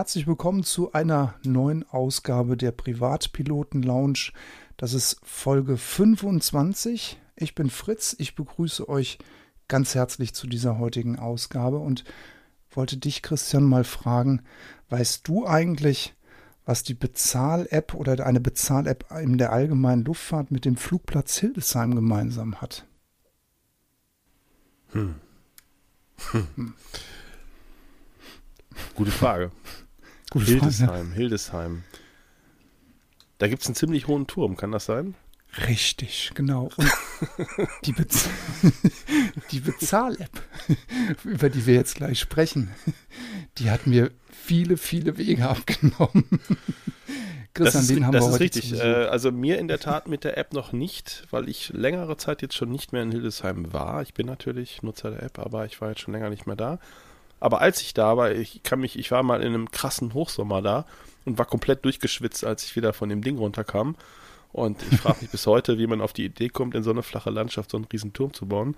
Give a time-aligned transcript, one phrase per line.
[0.00, 4.30] Herzlich willkommen zu einer neuen Ausgabe der Privatpiloten Lounge.
[4.78, 7.20] Das ist Folge 25.
[7.36, 8.16] Ich bin Fritz.
[8.18, 9.18] Ich begrüße euch
[9.68, 12.04] ganz herzlich zu dieser heutigen Ausgabe und
[12.70, 14.40] wollte dich, Christian, mal fragen,
[14.88, 16.14] weißt du eigentlich,
[16.64, 22.62] was die Bezahl-App oder eine Bezahl-App in der allgemeinen Luftfahrt mit dem Flugplatz Hildesheim gemeinsam
[22.62, 22.86] hat?
[24.92, 25.16] Hm.
[26.32, 26.72] Hm.
[28.94, 29.50] Gute Frage.
[30.30, 31.14] Gute Hildesheim, Frage.
[31.14, 31.84] Hildesheim.
[33.38, 35.14] Da gibt es einen ziemlich hohen Turm, kann das sein?
[35.66, 36.70] Richtig, genau.
[36.76, 36.92] Und
[37.84, 38.28] die, Bez
[39.50, 40.42] die Bezahl-App,
[41.24, 42.70] über die wir jetzt gleich sprechen,
[43.58, 46.24] die hat mir viele, viele Wege abgenommen.
[47.52, 48.72] Christian, das ist, haben das wir ist richtig.
[48.74, 52.42] Äh, also mir in der Tat mit der App noch nicht, weil ich längere Zeit
[52.42, 54.02] jetzt schon nicht mehr in Hildesheim war.
[54.02, 56.78] Ich bin natürlich Nutzer der App, aber ich war jetzt schon länger nicht mehr da.
[57.40, 60.62] Aber als ich da war, ich kann mich, ich war mal in einem krassen Hochsommer
[60.62, 60.86] da
[61.24, 63.96] und war komplett durchgeschwitzt, als ich wieder von dem Ding runterkam.
[64.52, 67.02] Und ich frage mich bis heute, wie man auf die Idee kommt, in so eine
[67.02, 68.76] flache Landschaft so einen riesen Turm zu bauen.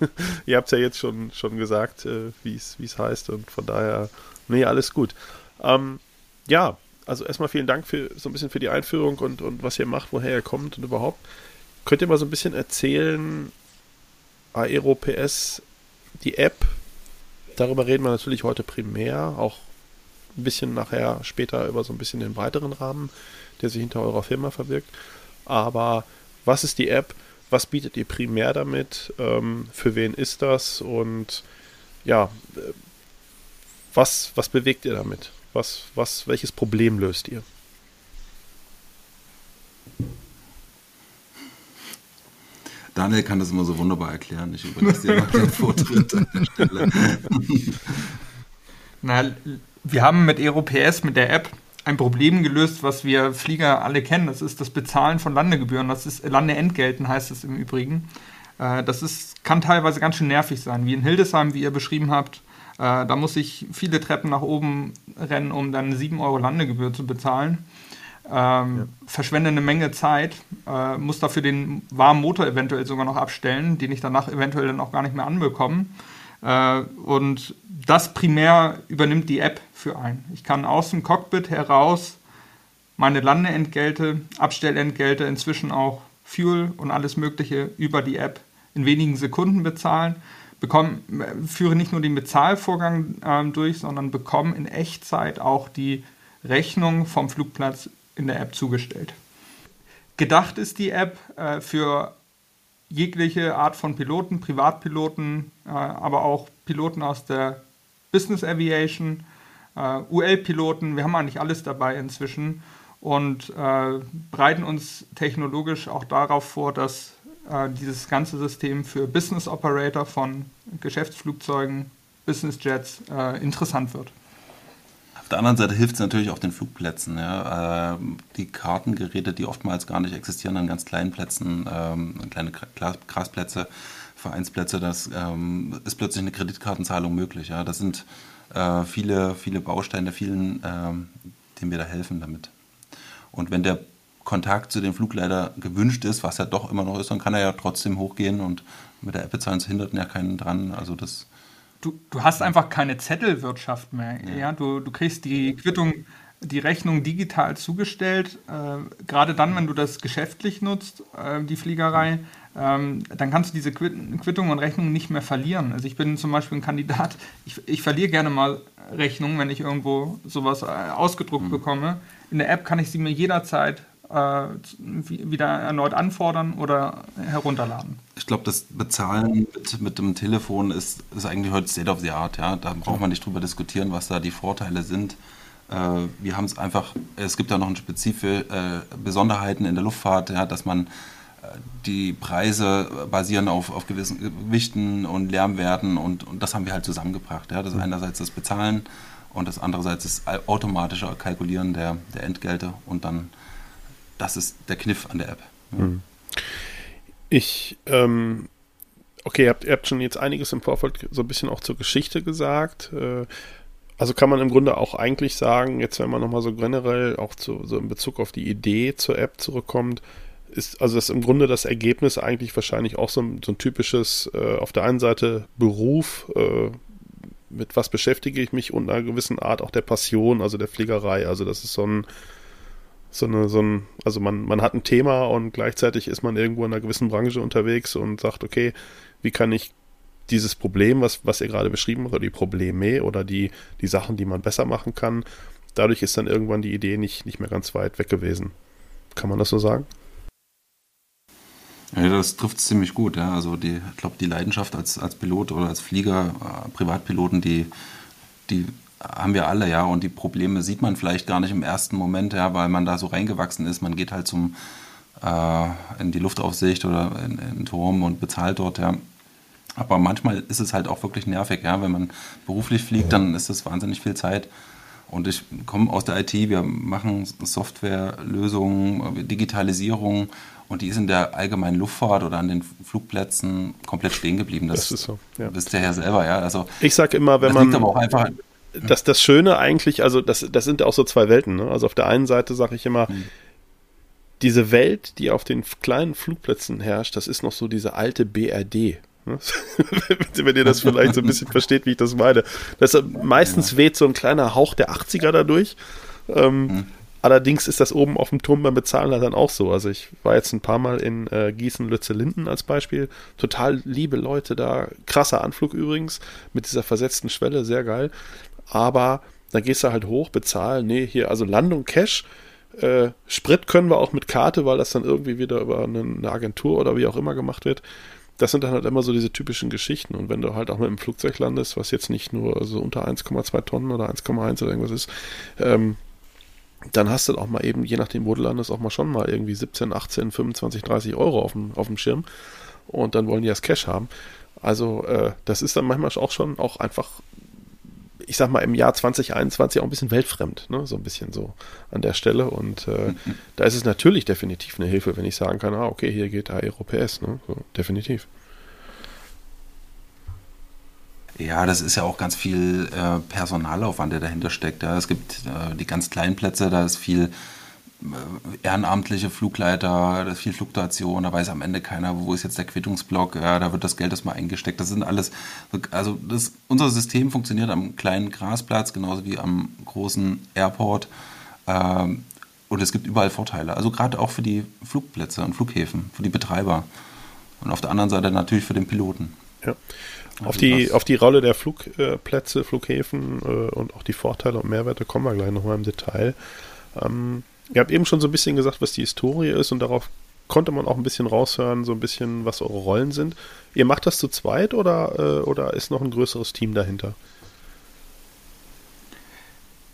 [0.00, 0.06] äh,
[0.46, 4.08] ihr habt es ja jetzt schon, schon gesagt, äh, wie es heißt und von daher,
[4.48, 5.14] nee, alles gut.
[5.62, 6.00] Ähm,
[6.48, 6.76] ja,
[7.06, 9.86] also erstmal vielen Dank für so ein bisschen für die Einführung und, und was ihr
[9.86, 11.18] macht, woher ihr kommt und überhaupt.
[11.84, 13.52] Könnt ihr mal so ein bisschen erzählen,
[14.52, 15.62] Aero PS,
[16.24, 16.56] die App,
[17.56, 19.58] Darüber reden wir natürlich heute primär, auch
[20.36, 23.10] ein bisschen nachher später über so ein bisschen den weiteren Rahmen,
[23.60, 24.88] der sich hinter eurer Firma verbirgt.
[25.44, 26.04] Aber
[26.44, 27.14] was ist die App?
[27.50, 29.12] Was bietet ihr primär damit?
[29.18, 30.80] Ähm, für wen ist das?
[30.80, 31.42] Und
[32.04, 32.72] ja, äh,
[33.94, 35.30] was, was bewegt ihr damit?
[35.52, 37.42] Was, was, welches Problem löst ihr?
[42.94, 44.52] Daniel kann das immer so wunderbar erklären.
[44.54, 46.90] Ich überlasse dir mal den Vortritt an der Stelle.
[49.02, 49.24] Na,
[49.84, 51.48] wir haben mit EuroPS, mit der App,
[51.84, 54.26] ein Problem gelöst, was wir Flieger alle kennen.
[54.26, 55.88] Das ist das Bezahlen von Landegebühren.
[55.88, 58.08] Das ist Landeentgelten, heißt es im Übrigen.
[58.58, 60.84] Äh, das ist, kann teilweise ganz schön nervig sein.
[60.84, 62.42] Wie in Hildesheim, wie ihr beschrieben habt.
[62.78, 67.06] Äh, da muss ich viele Treppen nach oben rennen, um dann 7 Euro Landegebühr zu
[67.06, 67.58] bezahlen
[68.32, 68.84] ähm, ja.
[69.06, 70.36] verschwende eine Menge Zeit,
[70.66, 74.80] äh, muss dafür den warmen Motor eventuell sogar noch abstellen, den ich danach eventuell dann
[74.80, 75.86] auch gar nicht mehr anbekomme.
[76.40, 77.54] Äh, und
[77.86, 80.24] das primär übernimmt die App für ein.
[80.32, 82.16] Ich kann aus dem Cockpit heraus
[82.96, 88.40] meine Landeentgelte, Abstellentgelte, inzwischen auch Fuel und alles Mögliche über die App
[88.74, 90.16] in wenigen Sekunden bezahlen.
[90.60, 91.00] Bekomme,
[91.46, 96.04] führe nicht nur den Bezahlvorgang äh, durch, sondern bekomme in Echtzeit auch die
[96.44, 99.14] Rechnung vom Flugplatz in der App zugestellt.
[100.16, 102.14] Gedacht ist die App äh, für
[102.88, 107.62] jegliche Art von Piloten, Privatpiloten, äh, aber auch Piloten aus der
[108.10, 109.24] Business Aviation,
[109.74, 110.96] äh, UL-Piloten.
[110.96, 112.62] Wir haben eigentlich alles dabei inzwischen
[113.00, 114.00] und äh,
[114.30, 117.14] bereiten uns technologisch auch darauf vor, dass
[117.50, 120.44] äh, dieses ganze System für Business Operator von
[120.80, 121.90] Geschäftsflugzeugen,
[122.26, 124.12] Business Jets äh, interessant wird
[125.32, 127.18] der anderen Seite hilft es natürlich auch den Flugplätzen.
[127.18, 127.94] Ja.
[127.94, 133.68] Ähm, die Kartengeräte, die oftmals gar nicht existieren an ganz kleinen Plätzen, ähm, kleine Grasplätze,
[134.14, 137.48] Vereinsplätze, das ähm, ist plötzlich eine Kreditkartenzahlung möglich.
[137.48, 137.64] Ja.
[137.64, 138.04] Das sind
[138.54, 142.50] äh, viele, viele Bausteine, vielen, denen wir da helfen damit.
[143.32, 143.80] Und wenn der
[144.24, 147.40] Kontakt zu dem Flugleiter gewünscht ist, was ja doch immer noch ist, dann kann er
[147.40, 148.62] ja trotzdem hochgehen und
[149.00, 150.72] mit der App bezahlen, es hindert ja keinen dran.
[150.72, 151.26] Also das
[151.82, 154.18] du, du hast einfach keine Zettelwirtschaft mehr.
[154.26, 154.36] Ja.
[154.36, 154.52] ja?
[154.52, 155.92] Du, du kriegst die Quittung,
[156.40, 158.38] die Rechnung digital zugestellt.
[158.48, 162.20] Äh, Gerade dann, wenn du das geschäftlich nutzt, äh, die Fliegerei,
[162.56, 165.72] ähm, dann kannst du diese Quittung und Rechnung nicht mehr verlieren.
[165.72, 168.60] Also ich bin zum Beispiel ein Kandidat, ich, ich verliere gerne mal
[168.92, 171.50] Rechnungen, wenn ich irgendwo sowas äh, ausgedruckt mhm.
[171.50, 172.00] bekomme.
[172.30, 173.82] In der App kann ich sie mir jederzeit
[174.12, 174.46] äh,
[174.78, 177.98] wieder erneut anfordern oder herunterladen.
[178.16, 182.10] Ich glaube, das Bezahlen mit, mit dem Telefon ist, ist eigentlich heute State of the
[182.10, 182.36] Art.
[182.36, 182.56] Ja?
[182.56, 185.16] Da braucht man nicht drüber diskutieren, was da die Vorteile sind.
[185.70, 190.30] Äh, wir haben es einfach, es gibt da noch spezifische äh, Besonderheiten in der Luftfahrt,
[190.30, 190.86] ja, dass man
[191.42, 191.46] äh,
[191.86, 196.84] die Preise basieren auf, auf gewissen Gewichten und Lärmwerten und, und das haben wir halt
[196.84, 197.50] zusammengebracht.
[197.50, 197.62] Ja.
[197.62, 198.84] Das ist einerseits das Bezahlen
[199.32, 203.30] und das andererseits das automatische Kalkulieren der, der Entgelte und dann
[204.22, 205.38] das ist der Kniff an der App.
[205.72, 205.84] Ja.
[205.84, 206.02] Mhm.
[207.28, 208.48] Ich, ähm,
[209.24, 211.76] okay, ihr habt, ihr habt schon jetzt einiges im Vorfeld so ein bisschen auch zur
[211.76, 212.92] Geschichte gesagt.
[212.92, 213.26] Äh,
[213.98, 217.34] also kann man im Grunde auch eigentlich sagen, jetzt wenn man nochmal so generell auch
[217.34, 220.02] zu, so in Bezug auf die Idee zur App zurückkommt,
[220.50, 224.30] ist also das im Grunde das Ergebnis eigentlich wahrscheinlich auch so ein, so ein typisches,
[224.34, 226.70] äh, auf der einen Seite Beruf, äh,
[227.48, 231.26] mit was beschäftige ich mich und einer gewissen Art auch der Passion, also der Fliegerei.
[231.26, 232.06] Also das ist so ein,
[233.12, 236.64] So eine, so ein, also man, man hat ein Thema und gleichzeitig ist man irgendwo
[236.64, 238.72] in einer gewissen Branche unterwegs und sagt, okay,
[239.20, 239.72] wie kann ich
[240.30, 243.50] dieses Problem, was, was ihr gerade beschrieben habt, oder die Probleme oder die,
[243.80, 245.24] die Sachen, die man besser machen kann,
[245.74, 248.50] dadurch ist dann irgendwann die Idee nicht, nicht mehr ganz weit weg gewesen.
[249.14, 249.86] Kann man das so sagen?
[251.94, 253.16] Ja, das trifft es ziemlich gut.
[253.16, 253.34] Ja.
[253.34, 257.66] Also die, ich glaube, die Leidenschaft als, als Pilot oder als Flieger, äh, Privatpiloten, die,
[258.48, 258.66] die
[259.02, 259.84] haben wir alle, ja.
[259.84, 262.98] Und die Probleme sieht man vielleicht gar nicht im ersten Moment, ja, weil man da
[262.98, 263.82] so reingewachsen ist.
[263.82, 264.54] Man geht halt zum
[265.22, 265.66] äh,
[265.98, 268.94] in die Luftaufsicht oder in, in den Turm und bezahlt dort, ja.
[269.74, 271.80] Aber manchmal ist es halt auch wirklich nervig, ja.
[271.82, 272.10] Wenn man
[272.46, 274.48] beruflich fliegt, dann ist das wahnsinnig viel Zeit.
[275.10, 280.28] Und ich komme aus der IT, wir machen Softwarelösungen, Digitalisierung
[280.68, 284.68] und die ist in der allgemeinen Luftfahrt oder an den Flugplätzen komplett stehen geblieben.
[284.68, 285.18] Das, das ist so.
[285.36, 285.54] Ja.
[285.54, 286.38] Wisst ihr ja selber, ja.
[286.38, 287.74] Also, ich sage immer, wenn man.
[287.74, 288.30] aber auch einfach,
[288.72, 291.56] dass das Schöne eigentlich, also das, das sind auch so zwei Welten.
[291.56, 291.70] Ne?
[291.70, 293.24] Also auf der einen Seite sage ich immer, mhm.
[294.42, 298.98] diese Welt, die auf den kleinen Flugplätzen herrscht, das ist noch so diese alte BRD.
[299.24, 299.38] Ne?
[300.34, 302.44] Wenn ihr das vielleicht so ein bisschen versteht, wie ich das meine.
[302.78, 305.76] Das, meistens weht so ein kleiner Hauch der 80er dadurch.
[306.28, 306.86] Ähm, mhm.
[307.22, 309.70] Allerdings ist das oben auf dem Turm beim Bezahlen dann auch so.
[309.70, 313.08] Also ich war jetzt ein paar Mal in äh, Gießen, Lütze, Linden als Beispiel.
[313.38, 314.88] Total liebe Leute da.
[315.06, 316.18] Krasser Anflug übrigens
[316.52, 318.10] mit dieser versetzten Schwelle, sehr geil.
[318.68, 320.86] Aber dann gehst du halt hoch, bezahlen.
[320.86, 322.24] Nee, hier, also Landung Cash.
[322.80, 326.78] Äh, Sprit können wir auch mit Karte, weil das dann irgendwie wieder über eine, Agentur
[326.78, 327.82] oder wie auch immer gemacht wird
[328.42, 330.14] das sind dann halt immer so diese typischen Geschichten.
[330.14, 333.06] Und wenn du halt auch mit einem Flugzeug landest, was jetzt nicht nur so unter
[333.06, 335.08] 1,2 Tonnen oder 1,1 oder irgendwas ist,
[335.58, 335.96] ähm,
[336.92, 339.28] dann hast du auch mal eben, je nachdem, wo du landest, auch mal schon mal
[339.28, 342.24] irgendwie 17, 18, 25, 30 Euro auf dem, auf dem Schirm.
[342.88, 344.08] Und dann wollen die das Cash haben.
[344.60, 347.08] Also, äh, das ist dann manchmal auch schon auch einfach,
[348.32, 350.86] ich sag mal, im Jahr 2021 auch ein bisschen weltfremd, ne?
[350.86, 351.52] So ein bisschen so
[351.90, 352.48] an der Stelle.
[352.48, 353.34] Und äh, mhm.
[353.56, 356.50] da ist es natürlich definitiv eine Hilfe, wenn ich sagen kann, ah, okay, hier geht
[356.50, 357.40] Aerops, ne?
[357.46, 358.26] So, definitiv.
[361.36, 364.82] Ja, das ist ja auch ganz viel äh, Personalaufwand, der dahinter steckt.
[364.82, 364.96] Ja.
[364.96, 367.30] Es gibt äh, die ganz kleinen Plätze, da ist viel
[368.62, 372.64] ehrenamtliche Flugleiter, da ist viel Fluktuation, da weiß am Ende keiner, wo ist jetzt der
[372.64, 374.80] Quittungsblock, ja, da wird das Geld erstmal eingesteckt.
[374.80, 375.30] Das sind alles,
[375.90, 381.08] also das, unser System funktioniert am kleinen Grasplatz, genauso wie am großen Airport.
[381.66, 382.24] Ähm,
[382.68, 383.76] und es gibt überall Vorteile.
[383.76, 386.84] Also gerade auch für die Flugplätze und Flughäfen, für die Betreiber.
[387.60, 389.36] Und auf der anderen Seite natürlich für den Piloten.
[389.64, 389.76] Ja.
[390.44, 395.04] Auf die, auf die Rolle der Flugplätze, Flughäfen äh, und auch die Vorteile und Mehrwerte
[395.04, 396.34] kommen wir gleich nochmal im Detail.
[397.00, 397.42] Ähm,
[397.74, 400.08] ihr habt eben schon so ein bisschen gesagt, was die Historie ist und darauf
[400.48, 403.34] konnte man auch ein bisschen raushören, so ein bisschen, was eure Rollen sind.
[403.74, 407.14] Ihr macht das zu zweit oder, äh, oder ist noch ein größeres Team dahinter?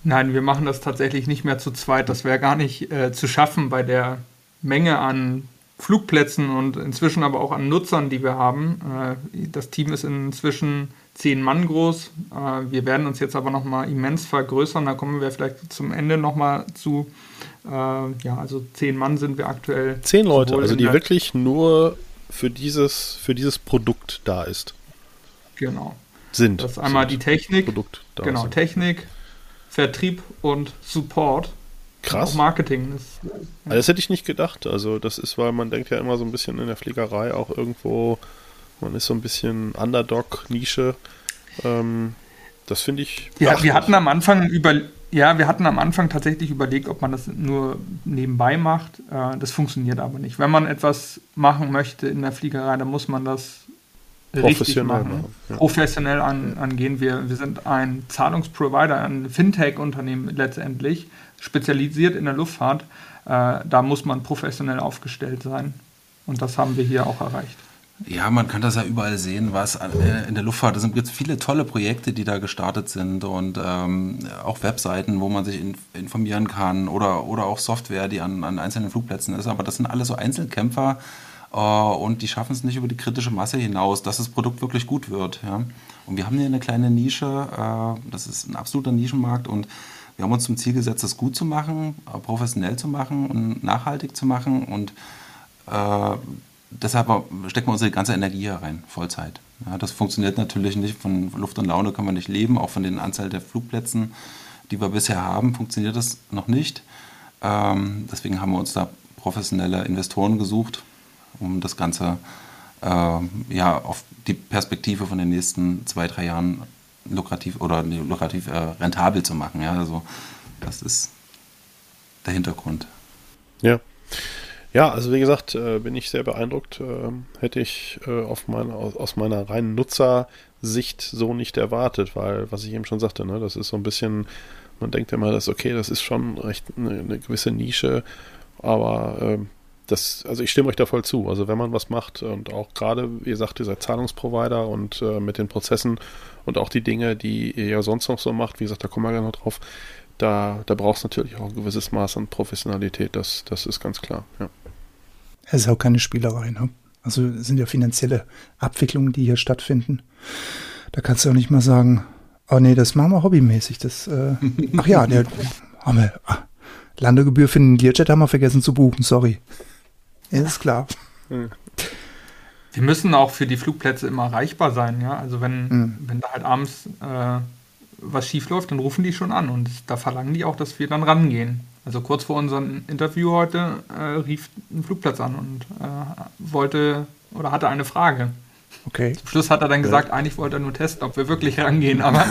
[0.05, 2.09] Nein, wir machen das tatsächlich nicht mehr zu zweit.
[2.09, 4.19] Das wäre gar nicht äh, zu schaffen bei der
[4.63, 8.81] Menge an Flugplätzen und inzwischen aber auch an Nutzern, die wir haben.
[9.33, 10.89] Äh, das Team ist inzwischen
[11.19, 12.11] zehn Mann groß.
[12.31, 14.87] Äh, wir werden uns jetzt aber nochmal immens vergrößern.
[14.87, 17.11] Da kommen wir vielleicht zum Ende nochmal zu.
[17.67, 20.01] Äh, ja, also zehn Mann sind wir aktuell.
[20.03, 21.99] Zehn Leute, also die wirklich nur
[22.31, 24.75] für dieses, für dieses Produkt da ist.
[25.57, 25.97] Genau.
[26.31, 26.63] Sind.
[26.63, 27.67] Das ist einmal sind die Technik.
[27.67, 28.53] Produkt da genau, sind.
[28.53, 29.09] Technik,
[29.69, 31.51] Vertrieb und Support.
[32.03, 32.31] Krass.
[32.31, 32.93] Auch Marketing.
[32.93, 33.31] Das, ja.
[33.65, 34.69] also das hätte ich nicht gedacht.
[34.69, 37.51] Also das ist, weil man denkt ja immer so ein bisschen in der Fliegerei auch
[37.51, 38.19] irgendwo,
[38.81, 40.95] man ist so ein bisschen Underdog-Nische.
[41.65, 42.15] Ähm,
[42.67, 43.31] das finde ich.
[43.39, 44.75] Ja, wir hatten am Anfang über,
[45.11, 49.01] ja, wir hatten am Anfang tatsächlich überlegt, ob man das nur nebenbei macht.
[49.11, 50.39] Äh, das funktioniert aber nicht.
[50.39, 53.61] Wenn man etwas machen möchte in der Fliegerei, dann muss man das
[54.35, 55.57] richtig machen, ja.
[55.57, 57.01] professionell an, angehen.
[57.01, 61.09] Wir, wir sind ein Zahlungsprovider, ein Fintech-Unternehmen letztendlich
[61.41, 62.83] spezialisiert in der Luftfahrt.
[63.25, 65.75] Äh, da muss man professionell aufgestellt sein.
[66.27, 67.57] Und das haben wir hier auch erreicht.
[68.07, 69.75] Ja, man kann das ja überall sehen, was
[70.29, 74.63] in der Luftfahrt, es jetzt viele tolle Projekte, die da gestartet sind und ähm, auch
[74.63, 78.91] Webseiten, wo man sich in, informieren kann oder, oder auch Software, die an, an einzelnen
[78.91, 79.49] Flugplätzen ist.
[79.49, 80.99] Aber das sind alles so Einzelkämpfer
[81.53, 84.87] äh, und die schaffen es nicht über die kritische Masse hinaus, dass das Produkt wirklich
[84.87, 85.41] gut wird.
[85.43, 85.65] Ja?
[86.07, 89.67] Und wir haben hier eine kleine Nische, äh, das ist ein absoluter Nischenmarkt und
[90.17, 93.65] wir haben uns zum Ziel gesetzt, das gut zu machen, äh, professionell zu machen und
[93.65, 94.65] nachhaltig zu machen.
[94.65, 94.93] Und
[95.67, 96.17] äh,
[96.71, 97.07] deshalb
[97.49, 99.41] stecken wir unsere ganze Energie hier rein, Vollzeit.
[99.67, 101.01] Ja, das funktioniert natürlich nicht.
[101.01, 102.59] Von Luft und Laune können wir nicht leben.
[102.59, 104.15] Auch von den Anzahl der Flugplätzen,
[104.71, 106.83] die wir bisher haben, funktioniert das noch nicht.
[107.43, 110.83] Ähm, deswegen haben wir uns da professionelle Investoren gesucht,
[111.41, 112.19] um das Ganze
[112.83, 116.63] äh, ja, auf die Perspektive von den nächsten zwei, drei Jahren
[117.11, 119.63] lukrativ oder lukrativ äh, rentabel zu machen.
[119.63, 120.03] Ja, also
[120.61, 121.11] das ist
[122.27, 122.87] der Hintergrund.
[123.63, 123.81] Ja.
[124.75, 126.81] Ja, also wie gesagt, äh, bin ich sehr beeindruckt.
[126.81, 127.11] Äh,
[127.41, 132.75] hätte ich äh, auf meine, aus, meiner reinen Nutzersicht so nicht erwartet, weil, was ich
[132.75, 134.27] eben schon sagte, ne, das ist so ein bisschen,
[134.81, 138.05] man denkt immer, das okay, das ist schon recht eine, eine gewisse Nische,
[138.59, 139.49] aber ähm,
[139.87, 141.29] das, also ich stimme euch da voll zu.
[141.29, 145.39] Also wenn man was macht und auch gerade, wie gesagt, dieser Zahlungsprovider und äh, mit
[145.39, 145.99] den Prozessen
[146.45, 149.07] und auch die Dinge, die ihr ja sonst noch so macht, wie gesagt, da kommen
[149.07, 149.61] wir ja noch drauf,
[150.19, 154.01] da, da braucht es natürlich auch ein gewisses Maß an Professionalität, das, das ist ganz
[154.01, 154.51] klar, ja.
[155.51, 156.69] Es ist auch keine Spielerei, ne?
[157.03, 158.25] Also es sind ja finanzielle
[158.59, 160.03] Abwicklungen, die hier stattfinden.
[160.93, 162.05] Da kannst du auch nicht mal sagen,
[162.51, 163.79] oh nee, das machen wir hobbymäßig.
[163.79, 164.35] Das, äh,
[164.77, 165.25] ach ja, der
[165.81, 166.39] haben wir, ah,
[166.99, 169.39] Landegebühr für den Learjet haben wir vergessen zu buchen, sorry.
[170.31, 170.87] Ja, ist klar.
[171.29, 175.17] Wir müssen auch für die Flugplätze immer erreichbar sein, ja.
[175.17, 175.99] Also wenn, mhm.
[176.07, 177.41] wenn da halt abends äh,
[177.99, 180.89] was schief läuft, dann rufen die schon an und da verlangen die auch, dass wir
[180.89, 181.61] dann rangehen.
[181.89, 185.87] Also kurz vor unserem Interview heute äh, rief ein Flugplatz an und äh,
[186.39, 188.29] wollte oder hatte eine Frage.
[188.85, 189.15] Okay.
[189.15, 190.15] Zum Schluss hat er dann gesagt, ja.
[190.15, 192.27] eigentlich wollte er nur testen, ob wir wirklich rangehen, aber.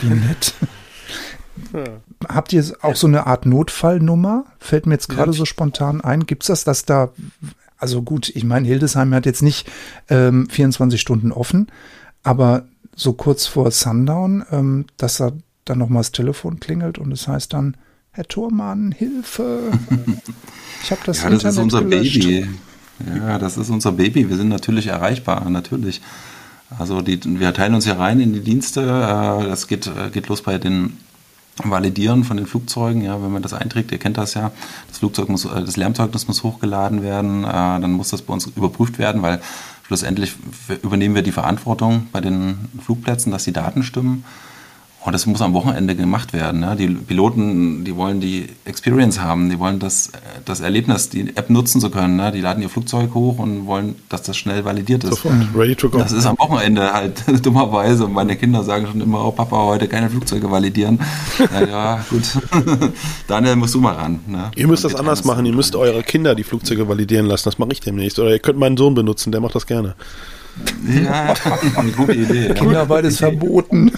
[0.00, 0.52] Wie nett.
[2.28, 4.44] Habt ihr auch so eine Art Notfallnummer?
[4.58, 5.38] Fällt mir jetzt gerade ja.
[5.38, 6.26] so spontan ein.
[6.26, 7.10] Gibt es das, dass da,
[7.76, 9.70] also gut, ich meine, Hildesheim hat jetzt nicht
[10.08, 11.70] ähm, 24 Stunden offen,
[12.24, 12.64] aber
[12.96, 15.30] so kurz vor Sundown, ähm, dass da
[15.68, 17.76] dann nochmal das Telefon klingelt und es das heißt dann,
[18.12, 19.72] Herr Thurmann, Hilfe.
[20.82, 22.20] Ich habe das ja, Internet das ist unser gelöscht.
[22.20, 22.48] Baby.
[23.16, 24.28] Ja, das ist unser Baby.
[24.28, 26.00] Wir sind natürlich erreichbar, natürlich.
[26.76, 28.82] Also die, wir teilen uns ja rein in die Dienste.
[28.82, 30.96] Äh, das geht, äh, geht los bei den
[31.62, 33.02] Validieren von den Flugzeugen.
[33.02, 34.52] Ja, wenn man das einträgt, ihr kennt das ja.
[34.88, 37.42] Das Flugzeug muss, äh, das Lärmzeugnis muss hochgeladen werden.
[37.42, 39.40] Dann muss das bei uns überprüft werden, weil
[39.86, 40.34] schlussendlich
[40.82, 44.24] übernehmen wir die Verantwortung bei den Flugplätzen, dass die Daten stimmen.
[45.04, 46.60] Und das muss am Wochenende gemacht werden.
[46.60, 46.74] Ne?
[46.76, 50.10] Die Piloten, die wollen die Experience haben, die wollen das,
[50.44, 52.16] das Erlebnis, die App nutzen zu können.
[52.16, 52.32] Ne?
[52.32, 55.10] Die laden ihr Flugzeug hoch und wollen, dass das schnell validiert ist.
[55.10, 55.98] Sofort, ready to go.
[55.98, 58.06] Das ist am Wochenende halt dummerweise.
[58.06, 60.98] Und meine Kinder sagen schon immer, oh Papa, heute keine Flugzeuge validieren.
[61.38, 62.24] ja, ja, gut.
[63.28, 64.18] Daniel, musst du mal ran.
[64.26, 64.50] Ne?
[64.56, 65.46] Ihr müsst das anders machen.
[65.46, 67.44] Ihr müsst eure Kinder die Flugzeuge validieren lassen.
[67.44, 68.18] Das mache ich demnächst.
[68.18, 69.94] Oder ihr könnt meinen Sohn benutzen, der macht das gerne.
[71.04, 71.34] Ja,
[71.76, 72.54] eine gute Idee.
[72.54, 73.92] Kinderarbeit ist verboten.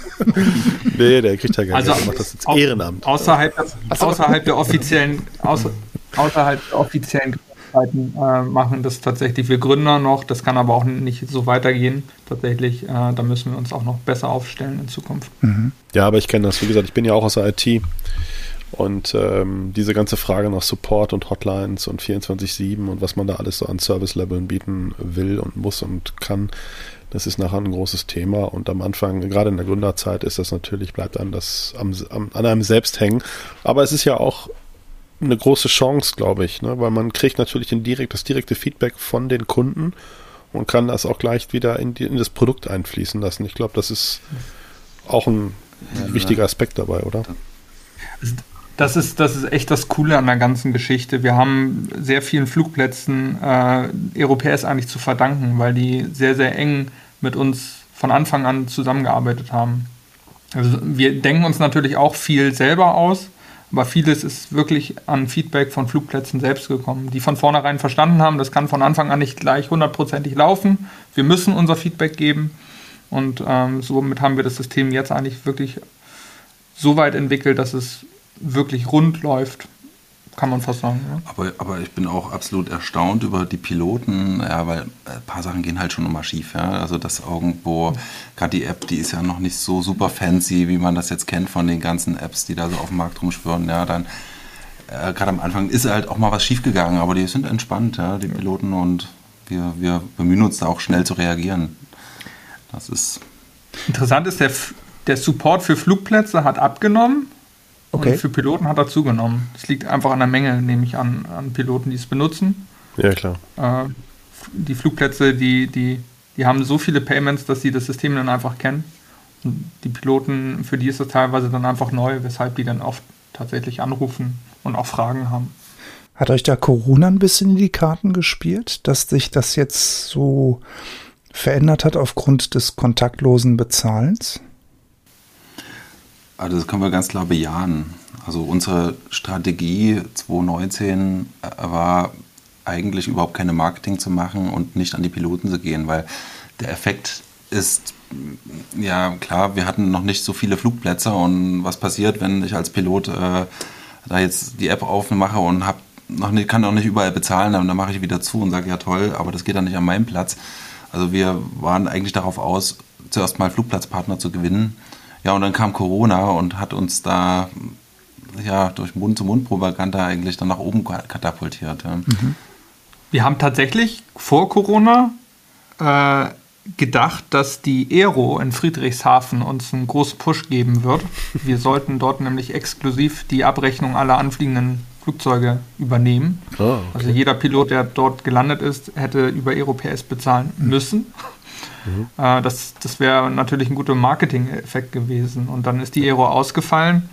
[0.99, 2.01] Nee, der kriegt ja gar also, nicht.
[2.01, 3.07] Der macht das jetzt Ehrenamt.
[3.07, 3.55] Außerhalb,
[3.90, 5.70] außerhalb der offiziellen, außer,
[6.16, 7.37] außerhalb der offiziellen
[7.73, 10.25] Zeiten äh, machen das tatsächlich wir Gründer noch.
[10.25, 12.03] Das kann aber auch nicht so weitergehen.
[12.29, 15.31] Tatsächlich, äh, da müssen wir uns auch noch besser aufstellen in Zukunft.
[15.42, 15.73] Mhm.
[15.94, 16.61] Ja, aber ich kenne das.
[16.62, 17.83] Wie gesagt, ich bin ja auch aus der IT.
[18.72, 23.37] Und ähm, diese ganze Frage nach Support und Hotlines und 24-7 und was man da
[23.37, 26.50] alles so an Service-Leveln bieten will und muss und kann,
[27.11, 28.44] das ist nachher ein großes Thema.
[28.44, 32.30] Und am Anfang, gerade in der Gründerzeit, ist das natürlich, bleibt einem das am, am,
[32.33, 33.22] an einem selbst hängen.
[33.64, 34.48] Aber es ist ja auch
[35.20, 36.78] eine große Chance, glaube ich, ne?
[36.78, 39.92] weil man kriegt natürlich den direkt, das direkte Feedback von den Kunden
[40.52, 43.44] und kann das auch gleich wieder in, die, in das Produkt einfließen lassen.
[43.44, 44.20] Ich glaube, das ist
[45.06, 45.54] auch ein
[45.94, 47.24] ja, wichtiger Aspekt dabei, oder?
[48.80, 51.22] Das ist, das ist echt das Coole an der ganzen Geschichte.
[51.22, 56.88] Wir haben sehr vielen Flugplätzen äh, Europäers eigentlich zu verdanken, weil die sehr, sehr eng
[57.20, 59.84] mit uns von Anfang an zusammengearbeitet haben.
[60.54, 63.28] Also wir denken uns natürlich auch viel selber aus,
[63.70, 68.38] aber vieles ist wirklich an Feedback von Flugplätzen selbst gekommen, die von vornherein verstanden haben,
[68.38, 70.88] das kann von Anfang an nicht gleich hundertprozentig laufen.
[71.14, 72.52] Wir müssen unser Feedback geben
[73.10, 75.80] und ähm, somit haben wir das System jetzt eigentlich wirklich
[76.74, 78.06] so weit entwickelt, dass es
[78.40, 79.68] wirklich rund läuft,
[80.37, 81.00] kann man fast sagen.
[81.09, 81.22] Ja.
[81.26, 85.62] Aber, aber ich bin auch absolut erstaunt über die Piloten, ja, weil ein paar Sachen
[85.62, 86.55] gehen halt schon immer schief.
[86.55, 86.70] Ja?
[86.70, 87.92] Also das irgendwo,
[88.37, 91.26] gerade die App, die ist ja noch nicht so super fancy, wie man das jetzt
[91.26, 93.68] kennt von den ganzen Apps, die da so auf dem Markt rumschwören.
[93.68, 94.07] Ja, dann
[94.88, 98.18] äh, gerade am Anfang ist halt auch mal was schiefgegangen, aber die sind entspannt, ja,
[98.18, 99.09] die Piloten, und
[99.48, 101.76] wir, wir bemühen uns da auch schnell zu reagieren.
[102.72, 103.20] Das ist.
[103.88, 104.50] Interessant ist, der,
[105.07, 107.26] der Support für Flugplätze hat abgenommen
[107.92, 108.12] Okay.
[108.12, 109.48] Und für Piloten hat er zugenommen.
[109.55, 112.68] Das liegt einfach an der Menge, nehme ich an, an Piloten, die es benutzen.
[112.96, 113.37] Ja, klar.
[113.57, 113.88] Äh,
[114.53, 116.00] die Flugplätze, die, die,
[116.37, 118.85] die haben so viele Payments, dass sie das System dann einfach kennen.
[119.42, 123.03] Und die Piloten, für die ist das teilweise dann einfach neu, weshalb die dann oft
[123.33, 125.53] tatsächlich anrufen und auch Fragen haben.
[126.14, 130.61] Hat euch da Corona ein bisschen in die Karten gespielt, dass sich das jetzt so
[131.33, 134.40] verändert hat aufgrund des kontaktlosen Bezahlens?
[136.40, 137.85] Also das können wir ganz klar bejahen.
[138.26, 142.12] Also unsere Strategie 2019 äh, war
[142.64, 146.07] eigentlich überhaupt keine Marketing zu machen und nicht an die Piloten zu gehen, weil
[146.59, 147.92] der Effekt ist,
[148.74, 152.70] ja klar, wir hatten noch nicht so viele Flugplätze und was passiert, wenn ich als
[152.70, 153.44] Pilot äh,
[154.07, 155.76] da jetzt die App aufmache und hab
[156.09, 158.79] noch nicht, kann auch nicht überall bezahlen, dann mache ich wieder zu und sage, ja
[158.79, 160.38] toll, aber das geht dann nicht an meinem Platz.
[160.90, 162.79] Also wir waren eigentlich darauf aus,
[163.11, 164.74] zuerst mal Flugplatzpartner zu gewinnen.
[165.24, 167.48] Ja, und dann kam Corona und hat uns da
[168.44, 171.85] ja durch Mund-zu-Mund-Propaganda eigentlich dann nach oben katapultiert.
[171.85, 171.96] Ja.
[171.96, 172.37] Mhm.
[173.11, 175.11] Wir haben tatsächlich vor Corona
[175.78, 176.26] äh,
[176.76, 181.02] gedacht, dass die Aero in Friedrichshafen uns einen großen Push geben wird.
[181.33, 186.42] Wir sollten dort nämlich exklusiv die Abrechnung aller anfliegenden Flugzeuge übernehmen.
[186.59, 186.80] Oh, okay.
[186.94, 191.06] Also jeder Pilot, der dort gelandet ist, hätte über Aero-PS bezahlen müssen.
[191.84, 192.08] Mhm.
[192.22, 195.48] Äh, das das wäre natürlich ein guter Marketing-Effekt gewesen.
[195.48, 197.08] Und dann ist die Aero ausgefallen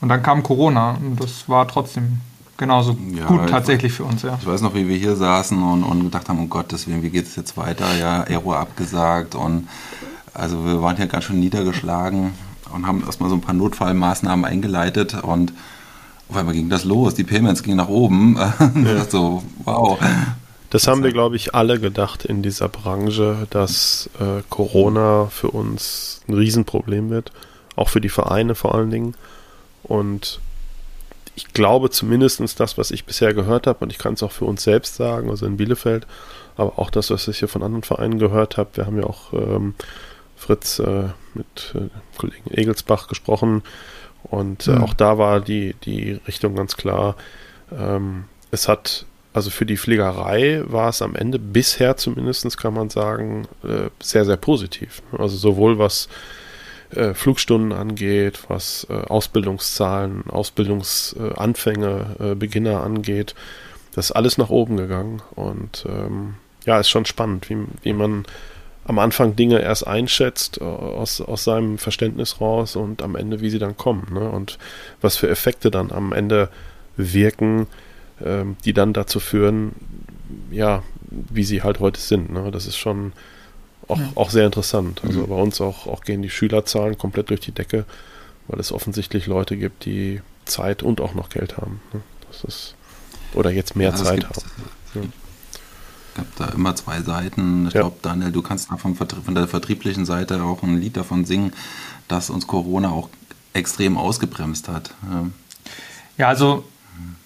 [0.00, 2.20] und dann kam Corona und das war trotzdem
[2.56, 4.22] genauso ja, gut tatsächlich für uns.
[4.22, 4.38] Ja.
[4.40, 7.10] Ich weiß noch, wie wir hier saßen und, und gedacht haben, um Gottes Willen, wie
[7.10, 7.86] geht es jetzt weiter?
[7.98, 9.68] Ja, Aero abgesagt und
[10.34, 12.32] also wir waren hier ganz schön niedergeschlagen
[12.72, 15.52] und haben erstmal so ein paar Notfallmaßnahmen eingeleitet und
[16.28, 18.36] auf einmal ging das los, die Payments gingen nach oben.
[18.74, 19.04] Ja.
[19.04, 19.98] so, wow.
[20.72, 26.22] Das haben wir, glaube ich, alle gedacht in dieser Branche, dass äh, Corona für uns
[26.26, 27.30] ein Riesenproblem wird.
[27.76, 29.14] Auch für die Vereine vor allen Dingen.
[29.82, 30.40] Und
[31.34, 34.46] ich glaube zumindest das, was ich bisher gehört habe, und ich kann es auch für
[34.46, 36.06] uns selbst sagen, also in Bielefeld,
[36.56, 38.70] aber auch das, was ich hier von anderen Vereinen gehört habe.
[38.72, 39.74] Wir haben ja auch ähm,
[40.36, 43.62] Fritz äh, mit äh, Kollegen Egelsbach gesprochen
[44.22, 44.84] und äh, mhm.
[44.84, 47.16] auch da war die, die Richtung ganz klar.
[47.70, 52.90] Ähm, es hat, also für die Fliegerei war es am Ende bisher zumindest, kann man
[52.90, 55.02] sagen, äh, sehr, sehr positiv.
[55.16, 56.08] Also sowohl was
[56.94, 63.34] äh, Flugstunden angeht, was äh, Ausbildungszahlen, Ausbildungsanfänge, Beginner angeht.
[63.94, 68.24] Das ist alles nach oben gegangen und ähm, ja, ist schon spannend, wie, wie man
[68.84, 73.58] am Anfang Dinge erst einschätzt aus, aus seinem Verständnis raus und am Ende, wie sie
[73.58, 74.28] dann kommen ne?
[74.28, 74.58] und
[75.00, 76.48] was für Effekte dann am Ende
[76.96, 77.68] wirken,
[78.24, 79.72] ähm, die dann dazu führen,
[80.50, 82.32] ja, wie sie halt heute sind.
[82.32, 82.50] Ne?
[82.50, 83.12] Das ist schon
[83.88, 84.08] auch, ja.
[84.14, 85.02] auch sehr interessant.
[85.04, 85.28] Also mhm.
[85.28, 87.84] bei uns auch, auch gehen die Schülerzahlen komplett durch die Decke,
[88.48, 91.80] weil es offensichtlich Leute gibt, die Zeit und auch noch Geld haben.
[91.92, 92.00] Ne?
[92.28, 92.74] Das ist,
[93.34, 94.42] oder jetzt mehr ja, Zeit haben.
[94.94, 95.00] Ja.
[95.02, 97.68] Es gab da immer zwei Seiten.
[97.68, 97.80] Ich ja.
[97.80, 101.52] glaube, Daniel, du kannst von, von der vertrieblichen Seite auch ein Lied davon singen,
[102.08, 103.08] dass uns Corona auch
[103.54, 104.94] extrem ausgebremst hat.
[106.18, 106.64] Ja, also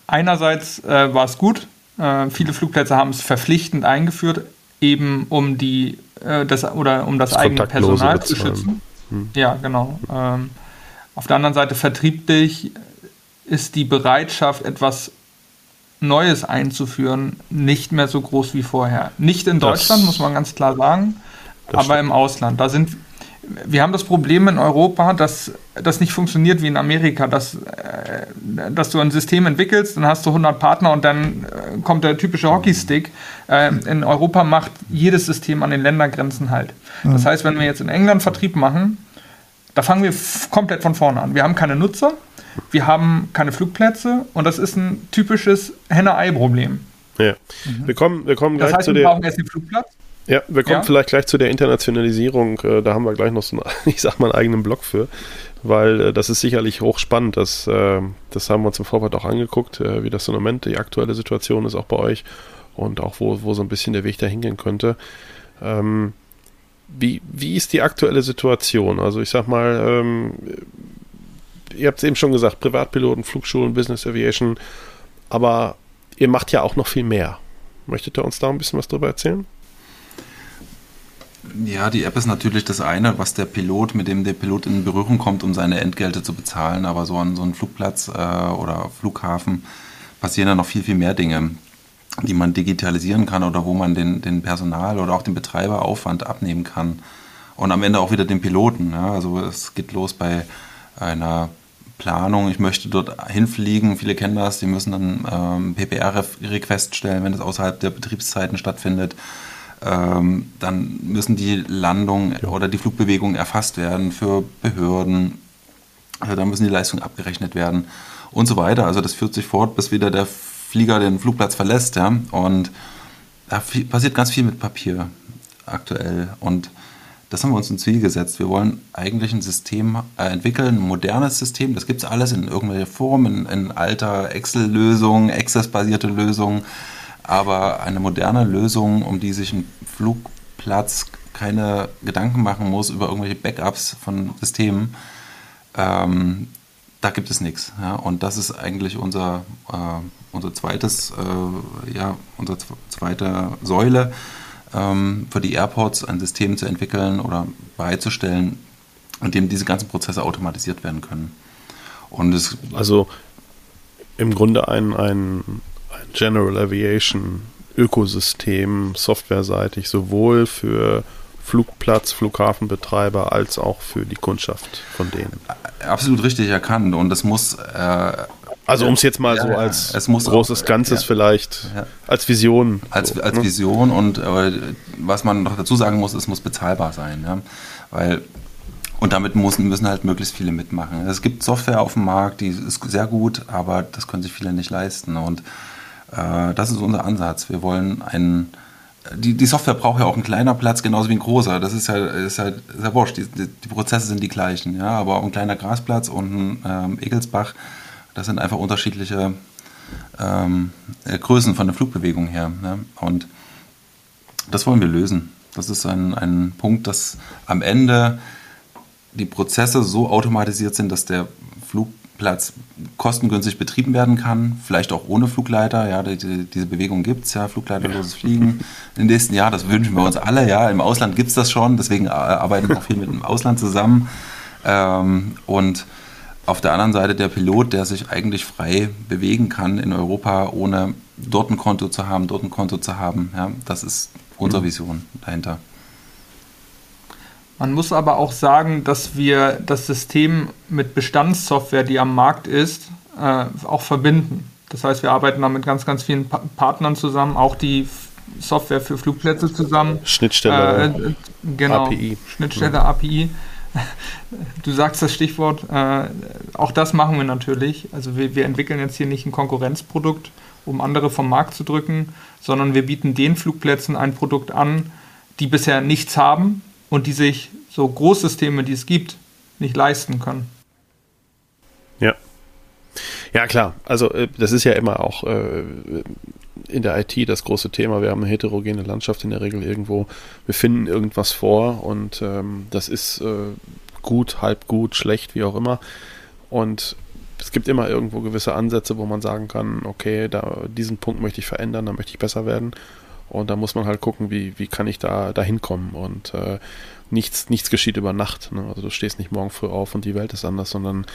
[0.07, 1.67] einerseits äh, war es gut.
[1.99, 4.47] Äh, viele Flugplätze haben es verpflichtend eingeführt,
[4.81, 8.81] eben um die äh, das oder um das, das eigene Personal zu schützen.
[9.11, 9.31] Hm.
[9.35, 9.99] Ja, genau.
[10.13, 10.51] Ähm,
[11.15, 12.73] auf der anderen Seite vertrieblich
[13.47, 15.13] ist die Bereitschaft, etwas
[16.01, 19.13] Neues einzuführen, nicht mehr so groß wie vorher.
[19.17, 21.17] Nicht in Deutschland, das, muss man ganz klar sagen,
[21.69, 22.01] aber stimmt.
[22.01, 22.61] im Ausland.
[22.61, 22.97] Da sind
[23.65, 28.27] wir haben das Problem in Europa, dass das nicht funktioniert wie in Amerika, dass, äh,
[28.71, 32.17] dass du ein System entwickelst, dann hast du 100 Partner und dann äh, kommt der
[32.17, 33.11] typische Hockeystick.
[33.49, 36.73] Äh, in Europa macht jedes System an den Ländergrenzen halt.
[37.05, 38.99] Das heißt, wenn wir jetzt in England Vertrieb machen,
[39.75, 40.13] da fangen wir
[40.51, 41.35] komplett von vorne an.
[41.35, 42.15] Wir haben keine Nutzer,
[42.71, 46.81] wir haben keine Flugplätze und das ist ein typisches Henne-Ei-Problem.
[47.19, 47.35] Ja.
[47.65, 47.87] Mhm.
[47.87, 49.87] Wir kommen, wir kommen das gleich heißt, zu wir brauchen erst den Flugplatz.
[50.27, 50.83] Ja, wir kommen ja.
[50.83, 52.61] vielleicht gleich zu der Internationalisierung.
[52.83, 55.09] Da haben wir gleich noch so einen, ich sag mal, einen eigenen Blog für,
[55.63, 57.37] weil äh, das ist sicherlich hochspannend.
[57.37, 60.77] Das, äh, das haben wir uns im Vorfeld auch angeguckt, wie das im Moment die
[60.77, 62.25] aktuelle Situation ist, auch bei euch
[62.75, 64.97] und auch wo, wo so ein bisschen der Weg dahin gehen könnte.
[65.63, 66.13] Ähm,
[66.89, 69.01] wie, wie ist die aktuelle Situation?
[69.01, 70.35] Also ich sag mal, ähm,
[71.75, 74.59] ihr habt es eben schon gesagt, Privatpiloten, Flugschulen, Business Aviation,
[75.29, 75.77] aber
[76.17, 77.39] ihr macht ja auch noch viel mehr.
[77.87, 79.47] Möchtet ihr uns da ein bisschen was drüber erzählen?
[81.65, 84.85] Ja, die App ist natürlich das eine, was der Pilot, mit dem der Pilot in
[84.85, 86.85] Berührung kommt, um seine Entgelte zu bezahlen.
[86.87, 89.65] Aber so an so einem Flugplatz äh, oder Flughafen
[90.21, 91.51] passieren dann noch viel, viel mehr Dinge,
[92.23, 96.65] die man digitalisieren kann oder wo man den, den Personal oder auch den Betreiberaufwand abnehmen
[96.65, 97.01] kann.
[97.57, 98.93] Und am Ende auch wieder den Piloten.
[98.93, 99.13] Ja?
[99.13, 100.45] Also es geht los bei
[100.99, 101.49] einer
[101.99, 107.33] Planung, ich möchte dort hinfliegen, viele kennen das, die müssen dann ähm, PPR-Request stellen, wenn
[107.33, 109.17] es außerhalb der Betriebszeiten stattfindet
[109.87, 112.49] ähm, dann müssen die Landungen ja.
[112.49, 115.39] oder die Flugbewegungen erfasst werden für Behörden.
[116.21, 117.87] Also dann müssen die Leistungen abgerechnet werden
[118.33, 118.87] und so weiter.
[118.87, 121.97] Also das führt sich fort, bis wieder der Flieger den Flugplatz verlässt.
[121.97, 122.17] Ja?
[122.31, 122.71] Und
[123.49, 125.09] da passiert ganz viel mit Papier
[125.67, 126.29] aktuell.
[126.41, 126.71] Und
[127.31, 128.39] das haben wir uns ins Ziel gesetzt.
[128.39, 131.75] Wir wollen eigentlich ein System äh, entwickeln, ein modernes System.
[131.75, 136.63] Das gibt es alles in irgendwelcher Form, in, in alter Excel-Lösung, Access-basierte Lösungen
[137.27, 143.35] aber eine moderne Lösung, um die sich ein Flugplatz keine Gedanken machen muss über irgendwelche
[143.35, 144.95] Backups von Systemen,
[145.77, 146.49] ähm,
[147.01, 147.73] da gibt es nichts.
[147.81, 147.95] Ja?
[147.95, 149.77] Und das ist eigentlich unser, äh,
[150.33, 152.59] unser zweites, äh, ja, unsere
[152.89, 154.13] zweite Säule
[154.75, 158.59] ähm, für die Airports, ein System zu entwickeln oder bereitzustellen,
[159.23, 161.33] in dem diese ganzen Prozesse automatisiert werden können.
[162.11, 163.09] Und es also
[164.17, 165.45] im Grunde ein, ein,
[166.13, 167.43] General Aviation
[167.77, 171.05] Ökosystem softwareseitig sowohl für
[171.45, 175.39] Flugplatz, Flughafenbetreiber als auch für die Kundschaft von denen.
[175.87, 177.55] Absolut richtig erkannt und es muss.
[177.55, 178.13] Äh,
[178.67, 181.87] also um es jetzt mal ja, so als großes auch, Ganzes ja, vielleicht ja.
[182.09, 182.81] als Vision.
[182.91, 183.45] Als, so, als ne?
[183.45, 184.53] Vision und äh,
[184.99, 187.39] was man noch dazu sagen muss, es muss bezahlbar sein, ja?
[187.93, 188.23] weil
[188.99, 191.07] und damit müssen, müssen halt möglichst viele mitmachen.
[191.07, 194.53] Es gibt Software auf dem Markt, die ist sehr gut, aber das können sich viele
[194.53, 195.45] nicht leisten und äh,
[196.11, 197.49] das ist unser Ansatz.
[197.49, 198.53] Wir wollen einen
[199.15, 201.61] die, die Software braucht ja auch einen kleiner Platz, genauso wie ein großer.
[201.61, 203.17] Das ist ja, ist ja, ist ja wurscht.
[203.17, 204.77] Die, die, Prozesse sind die gleichen.
[204.77, 204.91] Ja?
[204.91, 207.55] Aber ein kleiner Grasplatz und ein ähm, Egelsbach,
[208.15, 209.35] das sind einfach unterschiedliche
[210.19, 210.71] ähm,
[211.05, 212.51] äh, Größen von der Flugbewegung her.
[212.63, 212.79] Ja?
[212.97, 213.29] Und
[214.51, 215.33] das wollen wir lösen.
[215.55, 217.17] Das ist ein, ein Punkt, dass
[217.47, 218.19] am Ende
[219.13, 221.29] die Prozesse so automatisiert sind, dass der
[222.17, 222.53] Platz
[222.97, 225.89] kostengünstig betrieben werden kann, vielleicht auch ohne Flugleiter.
[225.89, 228.61] Ja, die, diese Bewegung gibt es ja, flugleiterloses Fliegen
[228.97, 229.51] im nächsten Jahr.
[229.51, 230.49] Das wünschen wir uns alle.
[230.49, 233.59] Ja, im Ausland gibt es das schon, deswegen arbeiten wir auch viel mit dem Ausland
[233.59, 234.09] zusammen.
[234.65, 235.87] Ähm, und
[236.47, 240.95] auf der anderen Seite der Pilot, der sich eigentlich frei bewegen kann in Europa, ohne
[241.17, 243.31] dort ein Konto zu haben, dort ein Konto zu haben.
[243.37, 244.67] Ja, das ist unsere mhm.
[244.67, 245.59] Vision dahinter.
[247.59, 252.91] Man muss aber auch sagen, dass wir das System mit Bestandssoftware, die am Markt ist,
[253.19, 254.51] äh, auch verbinden.
[254.69, 257.89] Das heißt, wir arbeiten da mit ganz, ganz vielen pa Partnern zusammen, auch die
[258.41, 260.01] Software für Flugplätze zusammen.
[260.05, 261.15] Schnittstelle, äh,
[261.57, 262.19] genau, API.
[262.27, 262.87] Schnittstelle, mhm.
[262.87, 263.31] API.
[264.63, 266.05] Du sagst das Stichwort, äh,
[266.55, 267.89] auch das machen wir natürlich.
[267.93, 270.31] Also wir, wir entwickeln jetzt hier nicht ein Konkurrenzprodukt,
[270.65, 274.91] um andere vom Markt zu drücken, sondern wir bieten den Flugplätzen ein Produkt an,
[275.41, 279.17] die bisher nichts haben, und die sich so Großsysteme, die es gibt,
[279.59, 280.49] nicht leisten können.
[282.01, 282.15] Ja.
[283.33, 283.75] Ja, klar.
[283.85, 285.63] Also äh, das ist ja immer auch äh,
[286.69, 288.03] in der IT das große Thema.
[288.03, 290.07] Wir haben eine heterogene Landschaft in der Regel irgendwo.
[290.47, 293.53] Wir finden irgendwas vor und ähm, das ist äh,
[294.03, 295.81] gut, halb gut, schlecht, wie auch immer.
[296.49, 296.97] Und
[297.39, 301.41] es gibt immer irgendwo gewisse Ansätze, wo man sagen kann, okay, da diesen Punkt möchte
[301.41, 302.73] ich verändern, da möchte ich besser werden.
[303.29, 305.91] Und da muss man halt gucken, wie, wie kann ich da, hinkommen.
[305.91, 306.59] Und äh,
[307.11, 308.53] nichts, nichts geschieht über Nacht.
[308.53, 308.65] Ne?
[308.69, 311.07] Also du stehst nicht morgen früh auf und die Welt ist anders, sondern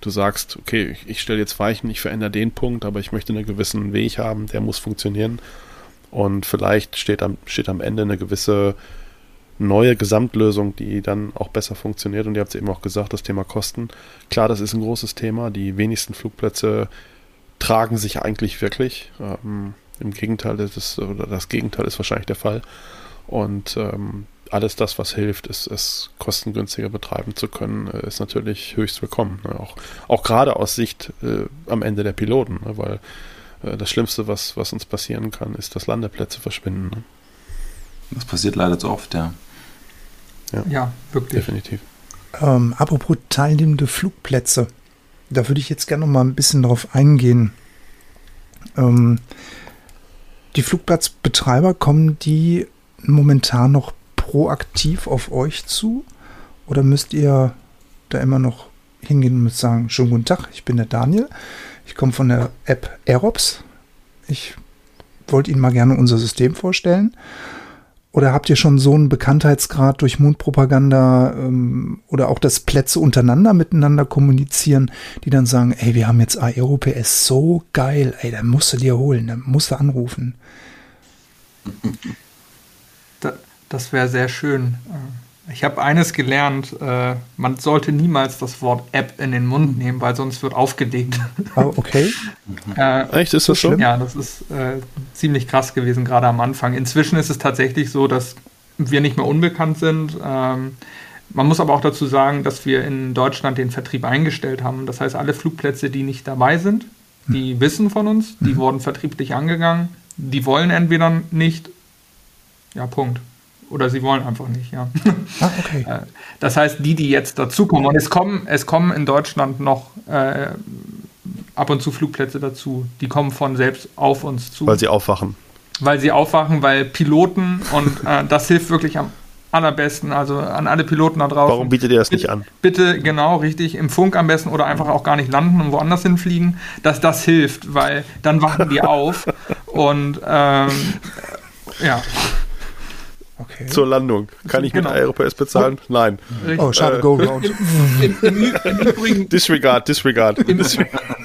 [0.00, 3.32] du sagst, okay, ich, ich stelle jetzt Weichen, ich verändere den Punkt, aber ich möchte
[3.32, 5.40] einen gewissen Weg haben, der muss funktionieren.
[6.10, 8.74] Und vielleicht steht am, steht am Ende eine gewisse
[9.58, 12.26] neue Gesamtlösung, die dann auch besser funktioniert.
[12.26, 13.88] Und ihr habt es eben auch gesagt, das Thema Kosten.
[14.30, 15.50] Klar, das ist ein großes Thema.
[15.50, 16.88] Die wenigsten Flugplätze
[17.58, 19.10] tragen sich eigentlich wirklich.
[19.20, 22.62] Ähm, im Gegenteil, das, ist, oder das Gegenteil ist wahrscheinlich der Fall.
[23.26, 28.76] Und ähm, alles das, was hilft, ist, es kostengünstiger betreiben zu können, äh, ist natürlich
[28.76, 29.40] höchst willkommen.
[29.44, 29.58] Ne?
[29.58, 29.76] Auch,
[30.08, 32.76] auch gerade aus Sicht äh, am Ende der Piloten, ne?
[32.76, 33.00] weil
[33.62, 36.90] äh, das Schlimmste, was, was uns passieren kann, ist, dass Landeplätze verschwinden.
[36.90, 37.02] Ne?
[38.10, 39.34] Das passiert leider zu oft, ja.
[40.52, 41.44] Ja, ja wirklich.
[41.44, 41.80] Definitiv.
[42.40, 44.68] Ähm, apropos teilnehmende Flugplätze,
[45.30, 47.52] da würde ich jetzt gerne noch mal ein bisschen drauf eingehen.
[48.76, 49.18] Ähm,
[50.56, 52.66] die Flugplatzbetreiber, kommen die
[53.02, 56.04] momentan noch proaktiv auf euch zu?
[56.66, 57.54] Oder müsst ihr
[58.08, 58.66] da immer noch
[59.00, 61.28] hingehen und sagen, schönen guten Tag, ich bin der Daniel.
[61.86, 63.62] Ich komme von der App Aerops.
[64.26, 64.54] Ich
[65.28, 67.16] wollte Ihnen mal gerne unser System vorstellen.
[68.16, 73.52] Oder habt ihr schon so einen Bekanntheitsgrad durch Mundpropaganda ähm, oder auch das Plätze untereinander
[73.52, 74.90] miteinander kommunizieren,
[75.24, 78.96] die dann sagen, ey, wir haben jetzt Aero-PS so geil, ey, da musst du dir
[78.96, 80.34] holen, da musst du anrufen.
[83.20, 83.34] Da,
[83.68, 84.76] das wäre sehr schön.
[85.52, 90.00] Ich habe eines gelernt, äh, man sollte niemals das Wort App in den Mund nehmen,
[90.00, 91.20] weil sonst wird aufgelegt.
[91.54, 92.12] Oh, okay.
[92.76, 93.74] äh, Echt, ist das so?
[93.74, 94.80] Ja, das ist äh,
[95.14, 96.74] ziemlich krass gewesen, gerade am Anfang.
[96.74, 98.34] Inzwischen ist es tatsächlich so, dass
[98.76, 100.16] wir nicht mehr unbekannt sind.
[100.22, 100.76] Ähm,
[101.30, 104.86] man muss aber auch dazu sagen, dass wir in Deutschland den Vertrieb eingestellt haben.
[104.86, 106.86] Das heißt, alle Flugplätze, die nicht dabei sind,
[107.28, 107.60] die hm.
[107.60, 108.56] wissen von uns, die mhm.
[108.56, 111.70] wurden vertrieblich angegangen, die wollen entweder nicht,
[112.74, 113.20] ja, Punkt.
[113.70, 114.88] Oder sie wollen einfach nicht, ja.
[115.40, 115.84] Ah, okay.
[115.88, 116.00] Äh,
[116.40, 120.48] das heißt, die, die jetzt dazukommen, und es kommen, es kommen in Deutschland noch äh,
[121.54, 124.66] ab und zu Flugplätze dazu, die kommen von selbst auf uns zu.
[124.66, 125.36] Weil sie aufwachen.
[125.80, 129.10] Weil sie aufwachen, weil Piloten, und äh, das hilft wirklich am
[129.52, 131.52] allerbesten, also an alle Piloten da draußen.
[131.52, 132.44] Warum bietet ihr das nicht an?
[132.62, 136.02] Bitte, genau, richtig, im Funk am besten oder einfach auch gar nicht landen und woanders
[136.02, 139.26] hinfliegen, dass das hilft, weil dann wachen die auf
[139.66, 140.70] und ähm,
[141.80, 142.02] ja.
[143.58, 143.70] Okay.
[143.70, 144.28] Zur Landung.
[144.48, 144.90] Kann ich genau.
[144.90, 145.78] mit Aeropass bezahlen?
[145.80, 145.92] Oh.
[145.92, 146.18] Nein.
[146.58, 147.50] Oh, schade, äh, go round.
[148.02, 150.38] Im, im, im, Übrigen, disregard, disregard.
[150.40, 150.60] Im,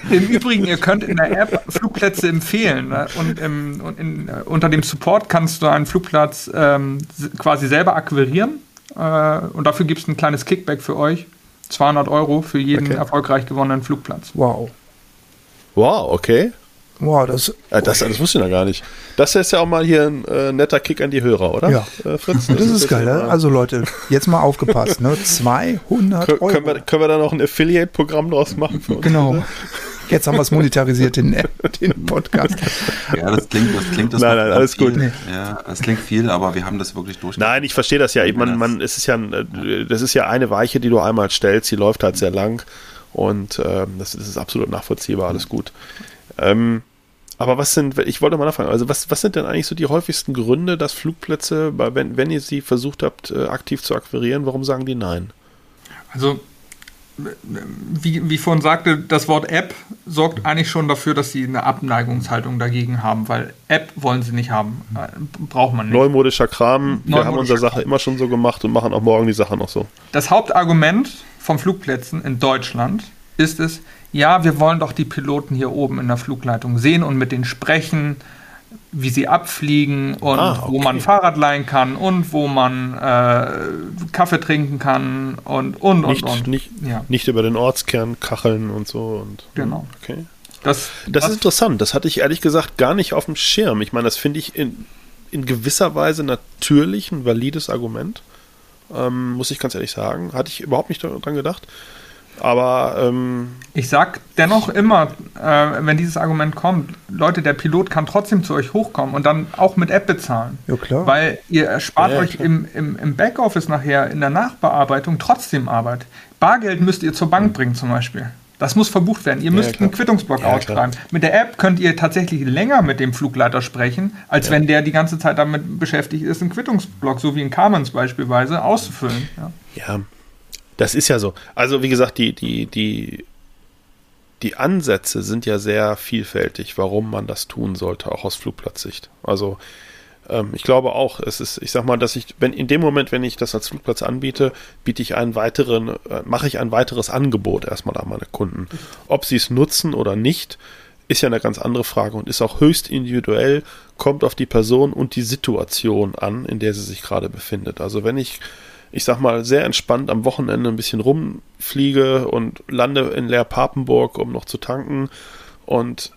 [0.09, 2.89] Im, Übrigen, ihr könnt in der App Flugplätze empfehlen.
[2.89, 3.07] Ne?
[3.19, 6.99] Und, und in, äh, unter dem Support kannst du einen Flugplatz ähm,
[7.37, 8.61] quasi selber akquirieren.
[8.95, 11.25] Äh, und dafür gibt es ein kleines Kickback für euch.
[11.67, 12.95] 200 Euro für jeden okay.
[12.95, 14.31] erfolgreich gewonnenen Flugplatz.
[14.33, 14.71] Wow.
[15.75, 16.51] Wow, okay.
[17.01, 18.83] Wow, das, ja, das, das wusste ich noch gar nicht.
[19.17, 21.69] Das ist ja auch mal hier ein äh, netter Kick an die Hörer, oder?
[21.69, 22.47] Ja, äh, Fritz?
[22.47, 23.05] Das, das ist, ist geil.
[23.05, 23.23] Ne?
[23.23, 25.01] Also Leute, jetzt mal aufgepasst.
[25.01, 25.17] Ne?
[25.21, 26.47] 200 Euro.
[26.47, 28.81] Können wir, können wir da noch ein Affiliate-Programm draus machen?
[28.81, 29.01] Für uns?
[29.01, 29.43] Genau.
[30.09, 31.31] Jetzt haben wir es monetarisiert, den,
[31.79, 32.55] den Podcast.
[33.15, 34.91] Ja, das klingt, das klingt das Nein, nein, alles viel.
[34.91, 35.01] gut.
[35.31, 37.37] Ja, das klingt viel, aber wir haben das wirklich durch.
[37.37, 38.23] Nein, ich verstehe das ja.
[38.33, 41.71] Man, man, es ist ja, das ist ja eine Weiche, die du einmal stellst.
[41.71, 42.61] Die läuft halt sehr lang
[43.13, 45.29] und ähm, das, das, ist absolut nachvollziehbar.
[45.29, 45.71] Alles gut.
[46.37, 46.81] Ähm,
[47.41, 49.87] aber was sind, ich wollte mal nachfragen, also was, was sind denn eigentlich so die
[49.87, 54.63] häufigsten Gründe, dass Flugplätze, wenn, wenn ihr sie versucht habt, äh, aktiv zu akquirieren, warum
[54.63, 55.31] sagen die nein?
[56.13, 56.39] Also,
[57.17, 59.73] wie, wie ich vorhin sagte, das Wort App
[60.05, 64.51] sorgt eigentlich schon dafür, dass sie eine Abneigungshaltung dagegen haben, weil App wollen sie nicht
[64.51, 64.81] haben.
[64.95, 65.07] Äh,
[65.49, 65.95] braucht man nicht.
[65.95, 69.25] Neumodischer Kram, Neumodischer wir haben unsere Sache immer schon so gemacht und machen auch morgen
[69.25, 69.87] die Sache noch so.
[70.11, 73.03] Das Hauptargument von Flugplätzen in Deutschland
[73.37, 73.81] ist es,
[74.13, 77.45] ja, wir wollen doch die Piloten hier oben in der Flugleitung sehen und mit denen
[77.45, 78.17] sprechen,
[78.91, 80.71] wie sie abfliegen und ah, okay.
[80.71, 83.51] wo man Fahrrad leihen kann und wo man äh,
[84.11, 86.47] Kaffee trinken kann und und nicht, und, und.
[86.47, 87.05] Nicht, ja.
[87.07, 89.25] nicht über den Ortskern kacheln und so.
[89.25, 89.87] Und, genau.
[90.01, 90.25] Okay.
[90.63, 91.81] Das, das, das ist interessant.
[91.81, 93.81] Das hatte ich ehrlich gesagt gar nicht auf dem Schirm.
[93.81, 94.85] Ich meine, das finde ich in,
[95.31, 98.21] in gewisser Weise natürlich ein valides Argument.
[98.93, 100.33] Ähm, muss ich ganz ehrlich sagen.
[100.33, 101.67] Hatte ich überhaupt nicht daran gedacht.
[102.41, 108.05] Aber ähm, ich sag dennoch immer, äh, wenn dieses Argument kommt, Leute, der Pilot kann
[108.05, 110.57] trotzdem zu euch hochkommen und dann auch mit App bezahlen.
[110.67, 111.05] Ja, klar.
[111.05, 116.05] Weil ihr erspart ja, euch im, im, im, Backoffice nachher in der Nachbearbeitung trotzdem Arbeit.
[116.39, 117.53] Bargeld müsst ihr zur Bank mhm.
[117.53, 118.31] bringen zum Beispiel.
[118.59, 119.41] Das muss verbucht werden.
[119.41, 120.95] Ihr müsst ja, einen Quittungsblock ja, ausschreiben.
[121.09, 124.51] Mit der App könnt ihr tatsächlich länger mit dem Flugleiter sprechen, als ja.
[124.51, 128.63] wenn der die ganze Zeit damit beschäftigt ist, einen Quittungsblock, so wie in Carmens beispielsweise,
[128.63, 129.29] auszufüllen.
[129.75, 130.01] Ja.
[130.81, 131.35] Das ist ja so.
[131.53, 133.23] Also wie gesagt, die, die, die,
[134.41, 139.11] die Ansätze sind ja sehr vielfältig, warum man das tun sollte, auch aus Flugplatzsicht.
[139.21, 139.59] Also
[140.27, 143.11] ähm, ich glaube auch, es ist, ich sag mal, dass ich, wenn in dem Moment,
[143.11, 147.11] wenn ich das als Flugplatz anbiete, biete ich einen weiteren, äh, mache ich ein weiteres
[147.11, 148.67] Angebot erstmal an meine Kunden.
[149.07, 150.57] Ob sie es nutzen oder nicht,
[151.09, 153.61] ist ja eine ganz andere Frage und ist auch höchst individuell,
[153.97, 157.81] kommt auf die Person und die Situation an, in der sie sich gerade befindet.
[157.81, 158.39] Also wenn ich
[158.91, 164.17] ich sag mal, sehr entspannt am Wochenende ein bisschen rumfliege und lande in Leer Papenburg,
[164.17, 165.09] um noch zu tanken.
[165.65, 166.11] Und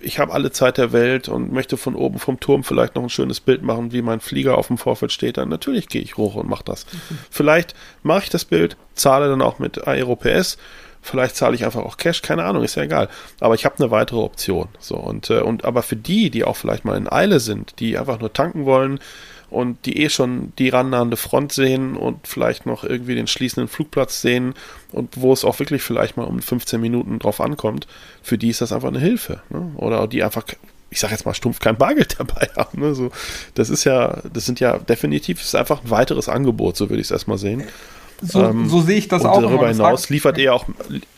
[0.00, 3.10] ich habe alle Zeit der Welt und möchte von oben vom Turm vielleicht noch ein
[3.10, 5.36] schönes Bild machen, wie mein Flieger auf dem Vorfeld steht.
[5.36, 6.86] Dann natürlich gehe ich hoch und mache das.
[6.86, 7.18] Mhm.
[7.30, 10.58] Vielleicht mache ich das Bild, zahle dann auch mit Aerops.
[11.00, 13.08] Vielleicht zahle ich einfach auch Cash, keine Ahnung, ist ja egal.
[13.40, 14.68] Aber ich habe eine weitere Option.
[14.78, 17.96] So und äh, und aber für die, die auch vielleicht mal in Eile sind, die
[17.98, 18.98] einfach nur tanken wollen,
[19.50, 24.20] und die eh schon die rannahende Front sehen und vielleicht noch irgendwie den schließenden Flugplatz
[24.20, 24.54] sehen
[24.92, 27.86] und wo es auch wirklich vielleicht mal um 15 Minuten drauf ankommt,
[28.22, 29.42] für die ist das einfach eine Hilfe.
[29.50, 29.72] Ne?
[29.76, 30.44] Oder die einfach,
[30.90, 32.80] ich sage jetzt mal stumpf, kein Bargeld dabei haben.
[32.80, 32.94] Ne?
[32.94, 33.10] So,
[33.54, 37.06] das ist ja, das sind ja definitiv, ist einfach ein weiteres Angebot, so würde ich
[37.06, 37.64] es erstmal sehen.
[38.20, 39.40] So, ähm, so, sehe ich das und auch.
[39.40, 40.66] Darüber hinaus liefert ihr auch,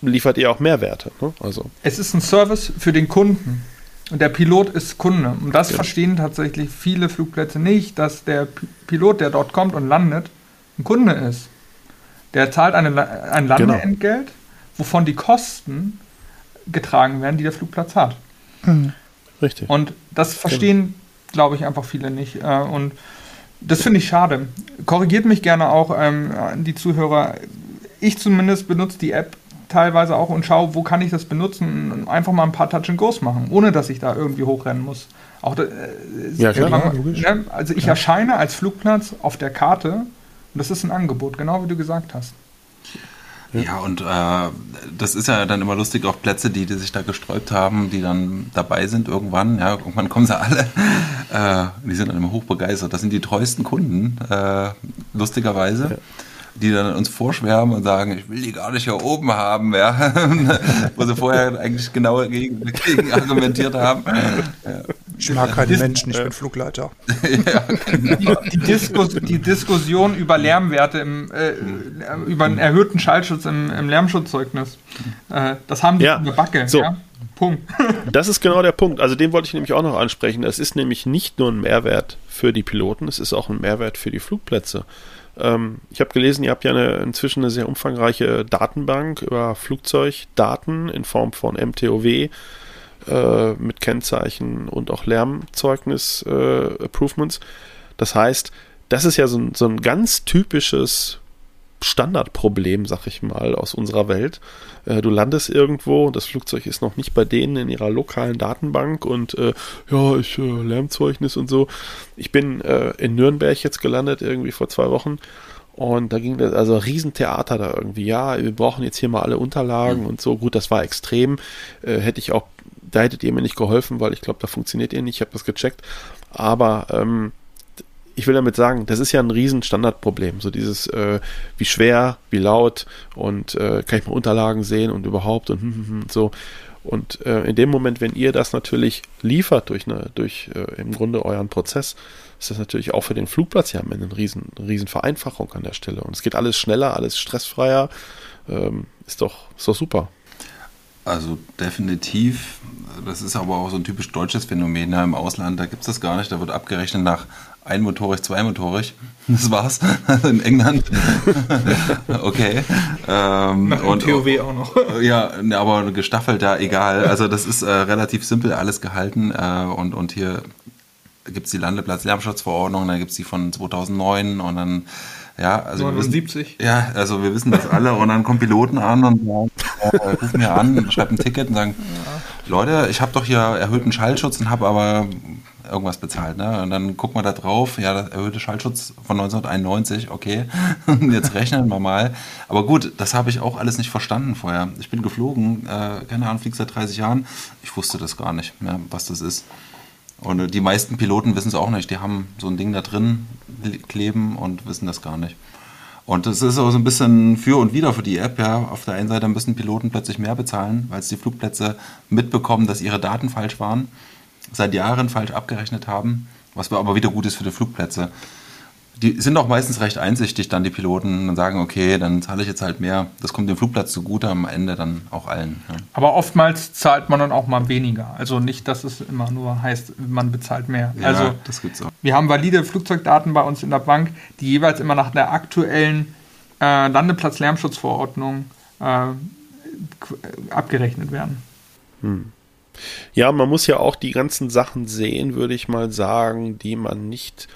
[0.02, 1.10] liefert ihr auch Mehrwerte.
[1.20, 1.32] Ne?
[1.40, 1.70] Also.
[1.82, 3.64] Es ist ein Service für den Kunden.
[4.10, 5.36] Und der Pilot ist Kunde.
[5.40, 5.76] Und das ja.
[5.76, 8.48] verstehen tatsächlich viele Flugplätze nicht, dass der
[8.86, 10.30] Pilot, der dort kommt und landet,
[10.78, 11.48] ein Kunde ist.
[12.34, 12.88] Der zahlt eine,
[13.32, 13.58] ein genau.
[13.58, 14.30] Landeentgelt, genau.
[14.78, 15.98] wovon die Kosten
[16.66, 18.16] getragen werden, die der Flugplatz hat.
[18.64, 18.92] Mhm.
[19.40, 19.70] Richtig.
[19.70, 21.32] Und das verstehen, genau.
[21.32, 22.42] glaube ich, einfach viele nicht.
[22.42, 22.92] Äh, und
[23.60, 24.48] das finde ich schade.
[24.86, 27.34] Korrigiert mich gerne auch ähm, die Zuhörer.
[28.00, 29.36] Ich zumindest benutze die App
[29.70, 32.90] teilweise auch und schaue, wo kann ich das benutzen und einfach mal ein paar Touch
[32.90, 35.06] and Goes machen, ohne dass ich da irgendwie hochrennen muss.
[35.40, 35.68] Auch da, äh,
[36.36, 37.44] ja, klar, ja, ne?
[37.48, 37.90] Also ich ja.
[37.90, 40.08] erscheine als Flugplatz auf der Karte und
[40.54, 42.34] das ist ein Angebot, genau wie du gesagt hast.
[43.52, 44.04] Ja, und äh,
[44.96, 48.00] das ist ja dann immer lustig, auch Plätze, die, die sich da gesträubt haben, die
[48.00, 49.58] dann dabei sind irgendwann.
[49.58, 50.66] Ja, irgendwann kommen sie alle.
[51.32, 52.92] Äh, die sind dann immer hochbegeistert.
[52.92, 54.70] Das sind die treuesten Kunden, äh,
[55.14, 55.90] lustigerweise.
[55.90, 55.96] Ja
[56.60, 60.12] die dann uns vorschwärmen und sagen, ich will die gar nicht hier oben haben, ja.
[60.96, 64.04] wo sie vorher eigentlich genau gegen, gegen argumentiert haben.
[64.06, 64.82] Ja.
[65.18, 66.90] Ich mag keine Menschen, ich bin Flugleiter.
[67.46, 68.40] ja, genau.
[68.42, 71.52] die, die, Diskus, die, Diskussion über Lärmwerte, im, äh,
[72.26, 74.78] über einen erhöhten Schallschutz im, im Lärmschutzzeugnis,
[75.28, 76.18] äh, das haben die ja.
[76.18, 76.68] Backe.
[76.68, 76.80] So.
[76.80, 76.96] Ja?
[77.34, 77.62] Punkt.
[78.12, 79.00] das ist genau der Punkt.
[79.00, 80.44] Also den wollte ich nämlich auch noch ansprechen.
[80.44, 83.98] Es ist nämlich nicht nur ein Mehrwert für die Piloten, es ist auch ein Mehrwert
[83.98, 84.84] für die Flugplätze.
[85.40, 90.88] Ähm, ich habe gelesen, ihr habt ja eine, inzwischen eine sehr umfangreiche Datenbank über Flugzeugdaten
[90.88, 92.28] in Form von MTOW äh,
[93.54, 97.38] mit Kennzeichen und auch Lärmzeugnis-Approvements.
[97.38, 97.40] Äh,
[97.96, 98.52] das heißt,
[98.88, 101.18] das ist ja so ein, so ein ganz typisches
[101.82, 104.40] Standardproblem, sag ich mal, aus unserer Welt.
[104.84, 109.04] Äh, du landest irgendwo, das Flugzeug ist noch nicht bei denen in ihrer lokalen Datenbank
[109.04, 109.54] und äh,
[109.90, 111.68] ja, ich äh, Lärmzeugnis und so.
[112.16, 115.18] Ich bin äh, in Nürnberg jetzt gelandet, irgendwie vor zwei Wochen.
[115.72, 119.38] Und da ging das, also Riesentheater da irgendwie, ja, wir brauchen jetzt hier mal alle
[119.38, 120.06] Unterlagen mhm.
[120.08, 120.36] und so.
[120.36, 121.38] Gut, das war extrem.
[121.80, 122.46] Äh, hätte ich auch,
[122.82, 125.16] da hättet ihr mir nicht geholfen, weil ich glaube, da funktioniert ihr nicht.
[125.16, 125.80] Ich habe das gecheckt.
[126.30, 127.32] Aber ähm,
[128.14, 130.40] ich will damit sagen, das ist ja ein riesen Standardproblem.
[130.40, 131.20] So dieses, äh,
[131.56, 135.74] wie schwer, wie laut und äh, kann ich mal Unterlagen sehen und überhaupt und, hm,
[135.74, 136.30] hm, hm, so.
[136.82, 140.92] Und äh, in dem Moment, wenn ihr das natürlich liefert durch, eine, durch äh, im
[140.92, 141.94] Grunde euren Prozess,
[142.38, 146.00] ist das natürlich auch für den Flugplatz ja eine riesen, riesen Vereinfachung an der Stelle.
[146.02, 147.90] Und es geht alles schneller, alles stressfreier.
[148.48, 150.08] Ähm, ist, doch, ist doch super.
[151.04, 152.60] Also definitiv.
[153.04, 154.92] Das ist aber auch so ein typisch deutsches Phänomen.
[154.92, 156.32] Ja, Im Ausland, da gibt es das gar nicht.
[156.32, 157.26] Da wird abgerechnet nach
[157.64, 158.94] einmotorig, zweimotorig.
[159.28, 159.78] Das war's.
[160.24, 160.90] In England.
[162.22, 162.64] okay.
[163.06, 165.00] Ähm, Nach und TOW auch noch.
[165.00, 167.04] ja, aber gestaffelt, ja, egal.
[167.04, 169.30] Also das ist äh, relativ simpel alles gehalten.
[169.30, 170.42] Äh, und, und hier
[171.32, 174.86] gibt es die Landeplatz-Lärmschutzverordnung, dann gibt es die von 2009 und dann
[175.38, 176.58] ja, also 79.
[176.58, 179.50] Wissen, ja, also wir wissen das alle und dann kommen Piloten an und sagen,
[179.80, 182.22] äh, rufen mir an, schreiben ein Ticket und sagen, ja.
[182.46, 185.06] Leute, ich habe doch hier erhöhten Schallschutz und habe aber
[185.70, 186.36] irgendwas bezahlt.
[186.36, 186.62] Ne?
[186.62, 190.46] Und dann gucken wir da drauf, ja, der erhöhte Schallschutz von 1991, okay,
[191.10, 192.14] jetzt rechnen wir mal.
[192.48, 194.68] Aber gut, das habe ich auch alles nicht verstanden vorher.
[194.78, 197.26] Ich bin geflogen, äh, keine Ahnung, fliege seit 30 Jahren.
[197.62, 199.44] Ich wusste das gar nicht, ja, was das ist.
[200.20, 201.90] Und äh, die meisten Piloten wissen es auch nicht.
[201.90, 203.26] Die haben so ein Ding da drin
[203.88, 205.36] kleben und wissen das gar nicht.
[206.06, 208.38] Und das ist auch so ein bisschen für und wieder für die App.
[208.38, 208.64] Ja.
[208.64, 211.76] Auf der einen Seite müssen Piloten plötzlich mehr bezahlen, weil es die Flugplätze
[212.08, 213.88] mitbekommen, dass ihre Daten falsch waren,
[214.52, 218.10] seit Jahren falsch abgerechnet haben, was aber wieder gut ist für die Flugplätze
[219.02, 222.48] die sind auch meistens recht einsichtig, dann die Piloten und sagen, okay, dann zahle ich
[222.48, 223.06] jetzt halt mehr.
[223.22, 225.62] Das kommt dem Flugplatz zugute, am Ende dann auch allen.
[225.68, 225.76] Ja.
[225.94, 228.14] Aber oftmals zahlt man dann auch mal weniger.
[228.18, 230.94] Also nicht, dass es immer nur heißt, man bezahlt mehr.
[231.00, 231.90] Ja, also das gibt's auch.
[232.02, 236.14] Wir haben valide Flugzeugdaten bei uns in der Bank, die jeweils immer nach der aktuellen
[236.60, 238.44] äh, Landeplatz-Lärmschutzverordnung
[238.80, 239.06] äh,
[240.50, 241.42] abgerechnet werden.
[242.02, 242.32] Hm.
[243.12, 247.08] Ja, man muss ja auch die ganzen Sachen sehen, würde ich mal sagen, die man
[247.08, 247.48] nicht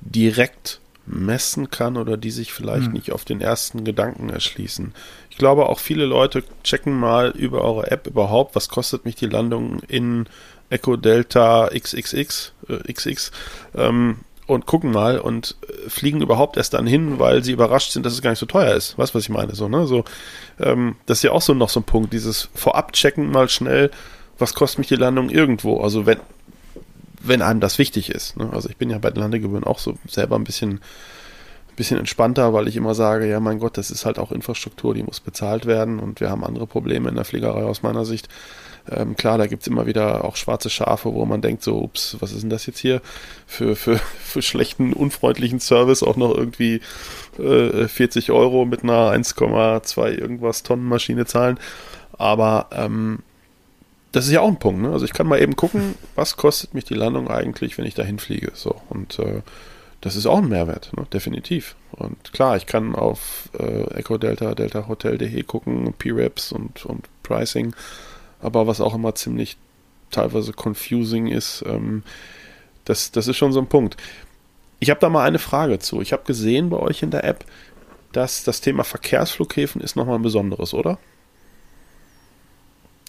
[0.00, 2.92] direkt messen kann oder die sich vielleicht hm.
[2.92, 4.94] nicht auf den ersten Gedanken erschließen.
[5.30, 9.26] Ich glaube auch viele Leute checken mal über eure App überhaupt, was kostet mich die
[9.26, 10.26] Landung in
[10.70, 13.30] Echo Delta XXX äh, XX
[13.74, 18.06] ähm, und gucken mal und äh, fliegen überhaupt erst dann hin, weil sie überrascht sind,
[18.06, 18.96] dass es gar nicht so teuer ist.
[18.96, 19.54] Weißt du, was ich meine?
[19.54, 19.86] So, ne?
[19.86, 20.04] so,
[20.60, 23.90] ähm, das ist ja auch so noch so ein Punkt, dieses Vorabchecken mal schnell,
[24.42, 25.80] was kostet mich die Landung irgendwo.
[25.80, 26.18] Also wenn,
[27.22, 28.36] wenn einem das wichtig ist.
[28.36, 28.50] Ne?
[28.52, 30.80] Also ich bin ja bei den Landegebühren auch so selber ein bisschen,
[31.76, 35.02] bisschen entspannter, weil ich immer sage, ja mein Gott, das ist halt auch Infrastruktur, die
[35.02, 38.28] muss bezahlt werden und wir haben andere Probleme in der Fliegerei aus meiner Sicht.
[38.90, 42.16] Ähm, klar, da gibt es immer wieder auch schwarze Schafe, wo man denkt, so, ups,
[42.18, 43.00] was ist denn das jetzt hier
[43.46, 46.80] für, für, für schlechten, unfreundlichen Service auch noch irgendwie
[47.38, 51.60] äh, 40 Euro mit einer 1,2 irgendwas Tonnen zahlen.
[52.18, 53.20] Aber ähm,
[54.12, 54.82] das ist ja auch ein Punkt.
[54.82, 54.92] Ne?
[54.92, 58.18] Also ich kann mal eben gucken, was kostet mich die Landung eigentlich, wenn ich dahin
[58.18, 58.52] fliege.
[58.54, 59.42] So und äh,
[60.00, 61.06] das ist auch ein Mehrwert, ne?
[61.12, 61.76] definitiv.
[61.92, 67.74] Und klar, ich kann auf äh, Echo Delta, Delta Hotel.de gucken, P-Raps und, und Pricing,
[68.40, 69.56] aber was auch immer ziemlich
[70.10, 72.02] teilweise confusing ist, ähm,
[72.84, 73.96] das, das ist schon so ein Punkt.
[74.80, 76.00] Ich habe da mal eine Frage zu.
[76.00, 77.44] Ich habe gesehen bei euch in der App,
[78.10, 80.98] dass das Thema Verkehrsflughäfen ist nochmal ein besonderes, oder?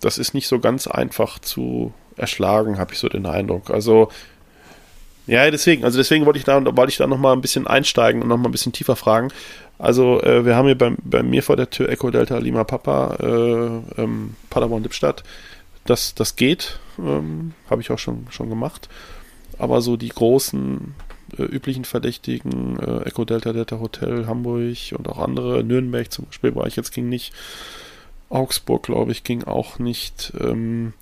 [0.04, 3.70] Das ist nicht so ganz einfach zu erschlagen, habe ich so den Eindruck.
[3.70, 4.10] Also,
[5.26, 8.28] ja, deswegen, also deswegen wollte ich da, wollte ich da nochmal ein bisschen einsteigen und
[8.28, 9.30] nochmal ein bisschen tiefer fragen.
[9.80, 13.18] Also, äh, wir haben hier bei, bei mir vor der Tür Echo Delta Lima Papa,
[13.22, 15.24] äh, ähm, Paderborn Lippstadt.
[15.86, 18.89] Das, das geht, ähm, habe ich auch schon, schon gemacht.
[19.58, 20.95] Aber so die großen
[21.38, 26.56] äh, üblichen Verdächtigen, äh, Echo Delta Delta Hotel Hamburg und auch andere, Nürnberg zum Beispiel
[26.56, 27.34] war ich jetzt ging nicht.
[28.34, 30.34] Augsburg, glaube ich, ging auch nicht.
[30.39, 30.93] Ähm,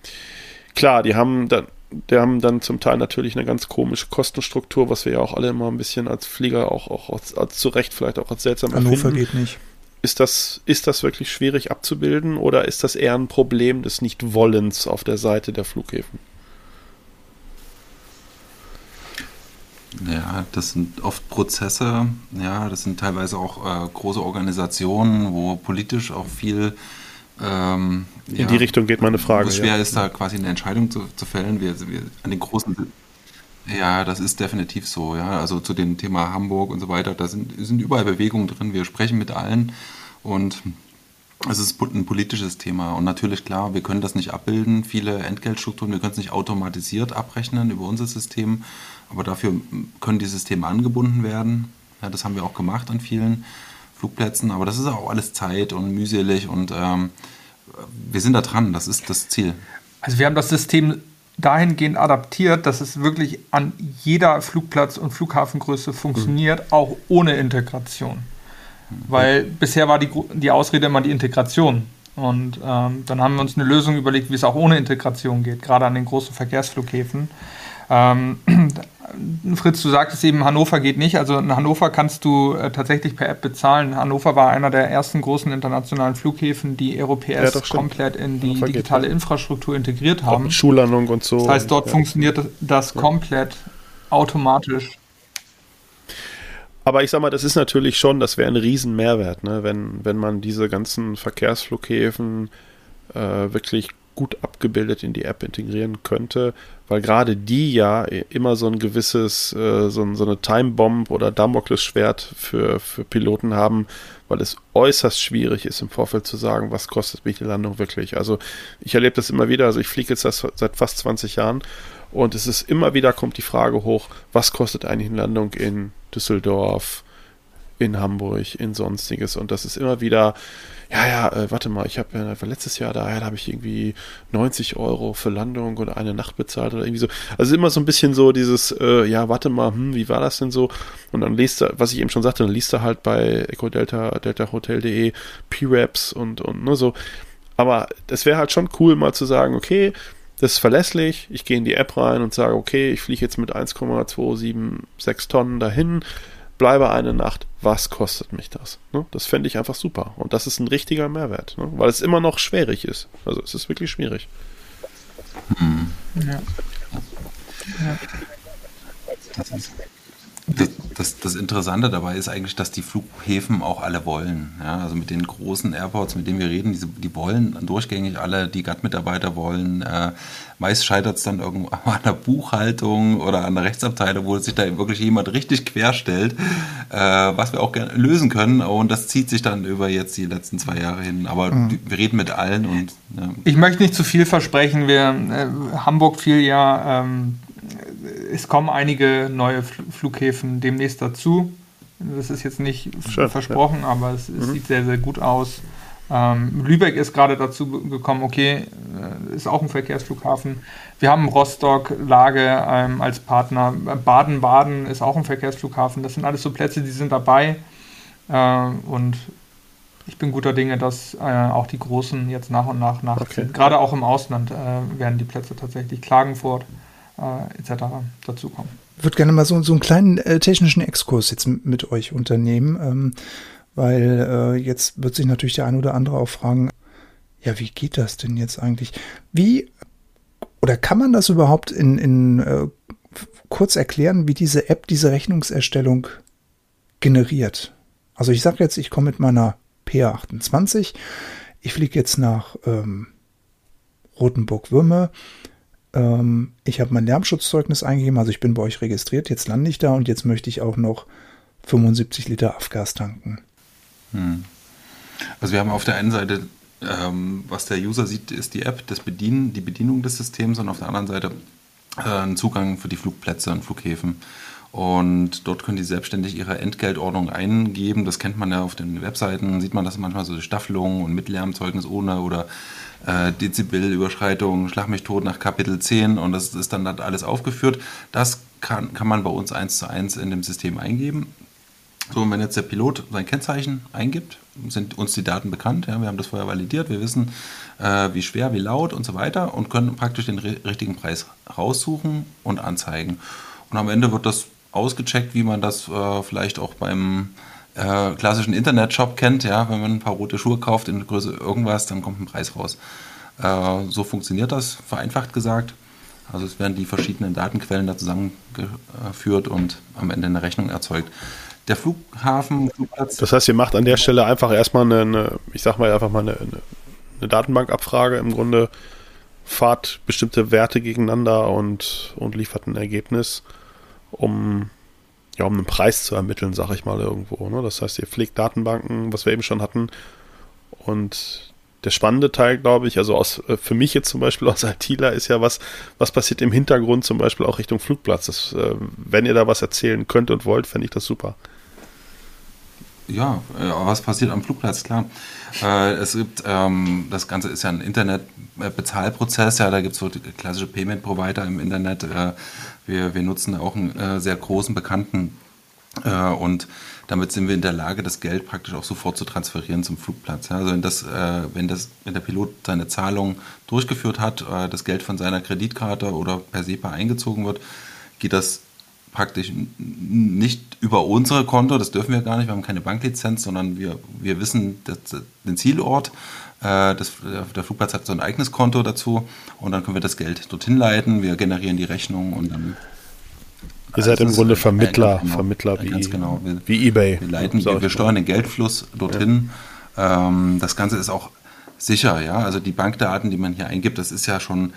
[0.75, 1.67] klar, die haben dann
[2.09, 5.49] die haben dann zum Teil natürlich eine ganz komische Kostenstruktur, was wir ja auch alle
[5.49, 8.73] immer ein bisschen als Flieger auch, auch als, als zu Recht vielleicht auch als seltsam
[8.73, 9.17] Hannover empfinden.
[9.17, 9.59] geht nicht.
[10.01, 14.87] Ist das, ist das wirklich schwierig abzubilden oder ist das eher ein Problem des Nichtwollens
[14.87, 16.17] auf der Seite der Flughäfen?
[20.09, 26.11] Ja, das sind oft Prozesse, ja, das sind teilweise auch äh, große Organisationen, wo politisch
[26.11, 26.75] auch viel
[27.41, 29.47] ähm, in ja, die Richtung geht meine Frage.
[29.47, 29.81] Wo schwer ja.
[29.81, 31.59] ist da quasi eine Entscheidung zu, zu fällen.
[31.59, 32.75] Wir, wir, an den großen
[33.67, 35.15] ja, das ist definitiv so.
[35.15, 38.73] Ja, also zu dem Thema Hamburg und so weiter, da sind, sind überall Bewegungen drin.
[38.73, 39.71] Wir sprechen mit allen
[40.23, 40.61] und
[41.49, 42.93] es ist ein politisches Thema.
[42.93, 47.13] Und natürlich, klar, wir können das nicht abbilden, viele Entgeltstrukturen, wir können es nicht automatisiert
[47.13, 48.63] abrechnen über unser System,
[49.09, 49.53] aber dafür
[49.99, 51.71] können die Systeme angebunden werden.
[52.01, 53.45] Ja, das haben wir auch gemacht an vielen
[54.01, 57.11] Flugplätzen, aber das ist auch alles Zeit und mühselig und ähm,
[58.11, 59.53] wir sind da dran, das ist das Ziel.
[60.01, 61.03] Also wir haben das System
[61.37, 63.73] dahingehend adaptiert, dass es wirklich an
[64.03, 66.65] jeder Flugplatz- und Flughafengröße funktioniert, mhm.
[66.73, 68.17] auch ohne Integration.
[69.07, 71.85] Weil bisher war die, die Ausrede immer die Integration.
[72.15, 75.61] Und ähm, dann haben wir uns eine Lösung überlegt, wie es auch ohne Integration geht,
[75.61, 77.29] gerade an den großen Verkehrsflughäfen.
[77.91, 78.39] Ähm,
[79.55, 81.17] Fritz, du sagtest eben, Hannover geht nicht.
[81.17, 83.95] Also in Hannover kannst du äh, tatsächlich per App bezahlen.
[83.95, 88.67] Hannover war einer der ersten großen internationalen Flughäfen, die Europäer ja, komplett in die Hannover
[88.67, 90.35] digitale geht, Infrastruktur integriert haben.
[90.35, 91.39] Auch mit Schullandung und so.
[91.39, 91.91] Das heißt, dort ja.
[91.91, 93.57] funktioniert das komplett
[94.09, 94.91] automatisch.
[96.83, 99.63] Aber ich sag mal, das ist natürlich schon, das wäre ein Riesenmehrwert, ne?
[99.63, 102.49] wenn, wenn man diese ganzen Verkehrsflughäfen
[103.13, 106.53] äh, wirklich gut abgebildet in die App integrieren könnte,
[106.91, 112.19] weil gerade die ja immer so ein gewisses, äh, so, so, eine Timebomb oder Damoklesschwert
[112.35, 113.87] für, für Piloten haben,
[114.27, 118.17] weil es äußerst schwierig ist im Vorfeld zu sagen, was kostet mich die Landung wirklich.
[118.17, 118.39] Also
[118.81, 121.63] ich erlebe das immer wieder, also ich fliege jetzt seit fast 20 Jahren
[122.11, 125.93] und es ist immer wieder kommt die Frage hoch, was kostet eigentlich eine Landung in
[126.13, 127.05] Düsseldorf,
[127.79, 130.33] in Hamburg, in sonstiges und das ist immer wieder
[130.91, 133.47] ja, ja, äh, warte mal, ich habe äh, letztes Jahr da, ja, da habe ich
[133.47, 133.93] irgendwie
[134.33, 137.07] 90 Euro für Landung oder eine Nacht bezahlt oder irgendwie so.
[137.37, 140.39] Also immer so ein bisschen so dieses, äh, ja, warte mal, hm, wie war das
[140.39, 140.69] denn so?
[141.13, 144.19] Und dann liest er, was ich eben schon sagte, dann liest er halt bei EcoDelta,
[144.19, 145.13] deltahotel.de
[145.49, 146.93] P-Raps und, und ne, so.
[147.55, 149.93] Aber das wäre halt schon cool, mal zu sagen, okay,
[150.41, 153.37] das ist verlässlich, ich gehe in die App rein und sage, okay, ich fliege jetzt
[153.37, 156.03] mit 1,276 Tonnen dahin,
[156.61, 158.77] bleibe eine Nacht, was kostet mich das?
[158.93, 159.07] Ne?
[159.09, 160.13] Das fände ich einfach super.
[160.17, 161.67] Und das ist ein richtiger Mehrwert, ne?
[161.75, 163.07] weil es immer noch schwierig ist.
[163.25, 164.27] Also es ist wirklich schwierig.
[165.57, 165.91] Hm.
[166.13, 166.33] Ja.
[166.33, 167.99] ja.
[169.35, 169.71] Das ist
[170.57, 174.51] das, das, das, Interessante dabei ist eigentlich, dass die Flughäfen auch alle wollen.
[174.59, 178.47] Ja, also mit den großen Airports, mit denen wir reden, die, die wollen durchgängig alle,
[178.47, 179.81] die GATT-Mitarbeiter wollen.
[179.81, 180.11] Äh,
[180.59, 184.77] meist scheitert es dann irgendwo an der Buchhaltung oder an der Rechtsabteilung, wo sich da
[184.77, 186.35] wirklich jemand richtig querstellt,
[186.89, 188.61] äh, was wir auch gerne lösen können.
[188.61, 191.27] Und das zieht sich dann über jetzt die letzten zwei Jahre hin.
[191.27, 191.79] Aber mhm.
[191.85, 192.93] wir reden mit allen und.
[193.17, 193.29] Ja.
[193.43, 194.87] Ich möchte nicht zu viel versprechen.
[194.87, 197.01] Wir, äh, Hamburg fiel ja.
[197.01, 197.39] Ähm,
[198.31, 201.51] es kommen einige neue Flughäfen demnächst dazu.
[201.99, 203.87] Das ist jetzt nicht Schön, versprochen, ja.
[203.87, 204.53] aber es, es mhm.
[204.53, 205.61] sieht sehr, sehr gut aus.
[206.09, 208.65] Ähm, Lübeck ist gerade dazu gekommen, okay,
[209.31, 210.61] äh, ist auch ein Verkehrsflughafen.
[210.99, 213.71] Wir haben Rostock, Lage ähm, als Partner.
[213.71, 216.03] Baden-Baden ist auch ein Verkehrsflughafen.
[216.03, 217.57] Das sind alles so Plätze, die sind dabei.
[218.27, 219.17] Äh, und
[220.05, 223.45] ich bin guter Dinge, dass äh, auch die Großen jetzt nach und nach nachziehen.
[223.45, 223.53] Okay.
[223.53, 226.65] Gerade auch im Ausland äh, werden die Plätze tatsächlich Klagenfurt
[227.21, 227.83] äh, etc.
[228.25, 228.71] dazukommen.
[228.97, 232.77] Ich würde gerne mal so, so einen kleinen äh, technischen Exkurs jetzt mit euch unternehmen,
[232.81, 233.13] ähm,
[233.75, 236.69] weil äh, jetzt wird sich natürlich der ein oder andere auch fragen,
[237.41, 238.93] ja, wie geht das denn jetzt eigentlich?
[239.31, 239.71] Wie
[240.61, 242.67] oder kann man das überhaupt in, in äh,
[243.49, 246.07] kurz erklären, wie diese App diese Rechnungserstellung
[246.99, 247.73] generiert?
[248.13, 249.57] Also ich sage jetzt, ich komme mit meiner
[249.87, 250.93] PA28,
[251.61, 253.07] ich fliege jetzt nach ähm,
[254.19, 255.09] Rotenburg-Würme,
[255.93, 259.77] ähm, ich habe mein Lärmschutzzeugnis eingegeben, also ich bin bei euch registriert, jetzt lande ich
[259.77, 261.05] da und jetzt möchte ich auch noch
[261.65, 263.39] 75 Liter Afgas tanken.
[264.13, 264.45] Hm.
[265.39, 266.47] Also wir haben auf der einen Seite,
[266.81, 270.69] ähm, was der User sieht, ist die App, das Bedienen, die Bedienung des Systems und
[270.69, 271.31] auf der anderen Seite
[271.97, 274.17] äh, ein Zugang für die Flugplätze und Flughäfen.
[274.71, 278.05] Und dort können die selbstständig ihre Entgeltordnung eingeben.
[278.05, 281.27] Das kennt man ja auf den Webseiten, sieht man das manchmal so Staffelungen und mit
[281.27, 282.47] Lärmzeugnis ohne oder
[283.05, 287.79] äh, Dezibelüberschreitung, Schlag mich tot nach Kapitel 10 und das ist dann alles aufgeführt.
[288.11, 291.27] Das kann, kann man bei uns eins zu eins in dem System eingeben.
[292.13, 294.37] So, und wenn jetzt der Pilot sein Kennzeichen eingibt,
[294.67, 295.87] sind uns die Daten bekannt.
[295.87, 296.89] Ja, wir haben das vorher validiert.
[296.89, 297.31] Wir wissen,
[297.79, 301.27] äh, wie schwer, wie laut und so weiter und können praktisch den richtigen Preis
[301.57, 303.19] raussuchen und anzeigen.
[303.69, 307.29] Und am Ende wird das ausgecheckt, wie man das äh, vielleicht auch beim
[307.75, 309.43] äh, klassischen Internetshop kennt.
[309.43, 312.55] Ja, wenn man ein paar rote Schuhe kauft in Größe irgendwas, dann kommt ein Preis
[312.55, 312.77] raus.
[313.41, 315.73] Äh, so funktioniert das, vereinfacht gesagt.
[316.31, 321.11] Also es werden die verschiedenen Datenquellen da zusammengeführt und am Ende eine Rechnung erzeugt.
[321.67, 323.17] Der Flughafen, Flugplatz.
[323.17, 326.09] Das heißt, ihr macht an der Stelle einfach erstmal eine, eine ich sag mal einfach
[326.09, 326.61] mal eine, eine,
[327.19, 328.69] eine Datenbankabfrage im Grunde,
[329.43, 333.43] fahrt bestimmte Werte gegeneinander und, und liefert ein Ergebnis,
[334.11, 334.69] um
[335.41, 337.49] ja, um einen Preis zu ermitteln, sag ich mal irgendwo.
[337.49, 337.61] Ne?
[337.63, 339.89] Das heißt, ihr pflegt Datenbanken, was wir eben schon hatten,
[340.85, 341.51] und
[341.83, 345.13] der spannende Teil, glaube ich, also aus, äh, für mich jetzt zum Beispiel aus ITler
[345.13, 345.59] ist ja was,
[345.97, 348.27] was passiert im Hintergrund zum Beispiel auch Richtung Flugplatz.
[348.27, 351.35] Das, äh, wenn ihr da was erzählen könnt und wollt, fände ich das super.
[353.07, 355.05] Ja, äh, was passiert am Flugplatz, klar.
[355.99, 360.67] es gibt, ähm, das Ganze ist ja ein Internet-Bezahlprozess, ja, da gibt es so klassische
[360.67, 362.05] Payment-Provider im Internet.
[362.87, 365.37] Wir, wir nutzen auch einen sehr großen, bekannten
[366.39, 366.67] und
[367.11, 370.47] damit sind wir in der Lage, das Geld praktisch auch sofort zu transferieren zum Flugplatz.
[370.47, 373.35] Ja, also wenn, das, äh, wenn, das, wenn der Pilot seine Zahlung
[373.67, 377.59] durchgeführt hat, äh, das Geld von seiner Kreditkarte oder per SEPA eingezogen wird,
[378.19, 378.61] geht das
[379.11, 383.77] praktisch nicht über unsere Konto, das dürfen wir gar nicht, wir haben keine Banklizenz, sondern
[383.77, 386.13] wir, wir wissen das, den Zielort.
[386.61, 387.13] Äh, das,
[387.55, 389.27] der Flugplatz hat so ein eigenes Konto dazu
[389.59, 392.77] und dann können wir das Geld dorthin leiten, wir generieren die Rechnung und dann
[393.97, 396.39] Ihr seid im Grunde Vermittler, genau, Vermittler wie, genau.
[396.43, 397.19] wir, wie eBay.
[397.19, 399.49] Wir, leiten, wir, wir steuern den Geldfluss dorthin.
[399.97, 400.27] Ja.
[400.27, 401.29] Ähm, das Ganze ist auch
[401.77, 402.37] sicher, ja.
[402.37, 404.71] Also die Bankdaten, die man hier eingibt, das ist ja schon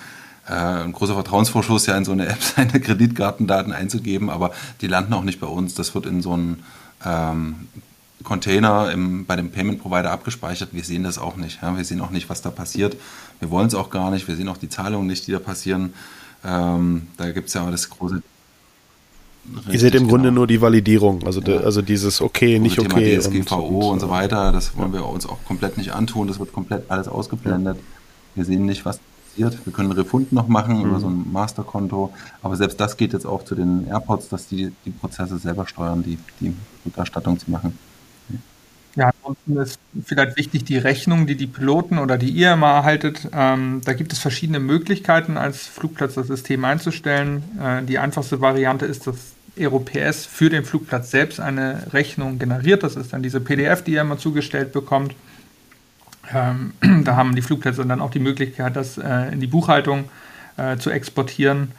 [0.48, 5.12] äh, ein großer Vertrauensvorschuss, ja in so eine App seine Kreditkartendaten einzugeben, aber die landen
[5.12, 5.74] auch nicht bei uns.
[5.74, 6.64] Das wird in so einen
[7.04, 7.68] ähm,
[8.22, 10.70] Container im, bei dem Payment Provider abgespeichert.
[10.72, 11.60] Wir sehen das auch nicht.
[11.62, 11.76] Ja?
[11.76, 12.96] Wir sehen auch nicht, was da passiert.
[13.40, 14.28] Wir wollen es auch gar nicht.
[14.28, 15.94] Wir sehen auch die Zahlungen nicht, die da passieren.
[16.44, 18.22] Ähm, da gibt es ja auch das große
[19.56, 20.40] Richtig, Ihr seht im Grunde genau.
[20.40, 21.46] nur die Validierung, also, ja.
[21.46, 23.18] de, also dieses okay, nicht Thema okay.
[23.18, 26.38] DSGVO und, und, und, so weiter, das wollen wir uns auch komplett nicht antun, das
[26.38, 27.76] wird komplett alles ausgeblendet.
[28.34, 28.98] Wir sehen nicht, was
[29.34, 29.58] passiert.
[29.66, 30.86] Wir können Refund noch machen mhm.
[30.86, 32.12] über so ein Masterkonto,
[32.42, 36.02] aber selbst das geht jetzt auch zu den Airports, dass die die Prozesse selber steuern,
[36.02, 36.54] die, die
[36.86, 37.78] Rückerstattung zu machen.
[38.96, 43.28] Ja, ansonsten ist vielleicht wichtig die Rechnung, die die Piloten oder die ihr immer erhaltet.
[43.32, 47.42] Ähm, da gibt es verschiedene Möglichkeiten, als Flugplatz das System einzustellen.
[47.60, 52.82] Äh, die einfachste Variante ist, dass Aerops für den Flugplatz selbst eine Rechnung generiert.
[52.82, 55.14] Das ist dann diese PDF, die ihr immer zugestellt bekommt.
[56.32, 56.74] Ähm,
[57.04, 60.04] da haben die Flugplätze dann auch die Möglichkeit, das äh, in die Buchhaltung
[60.56, 61.72] äh, zu exportieren.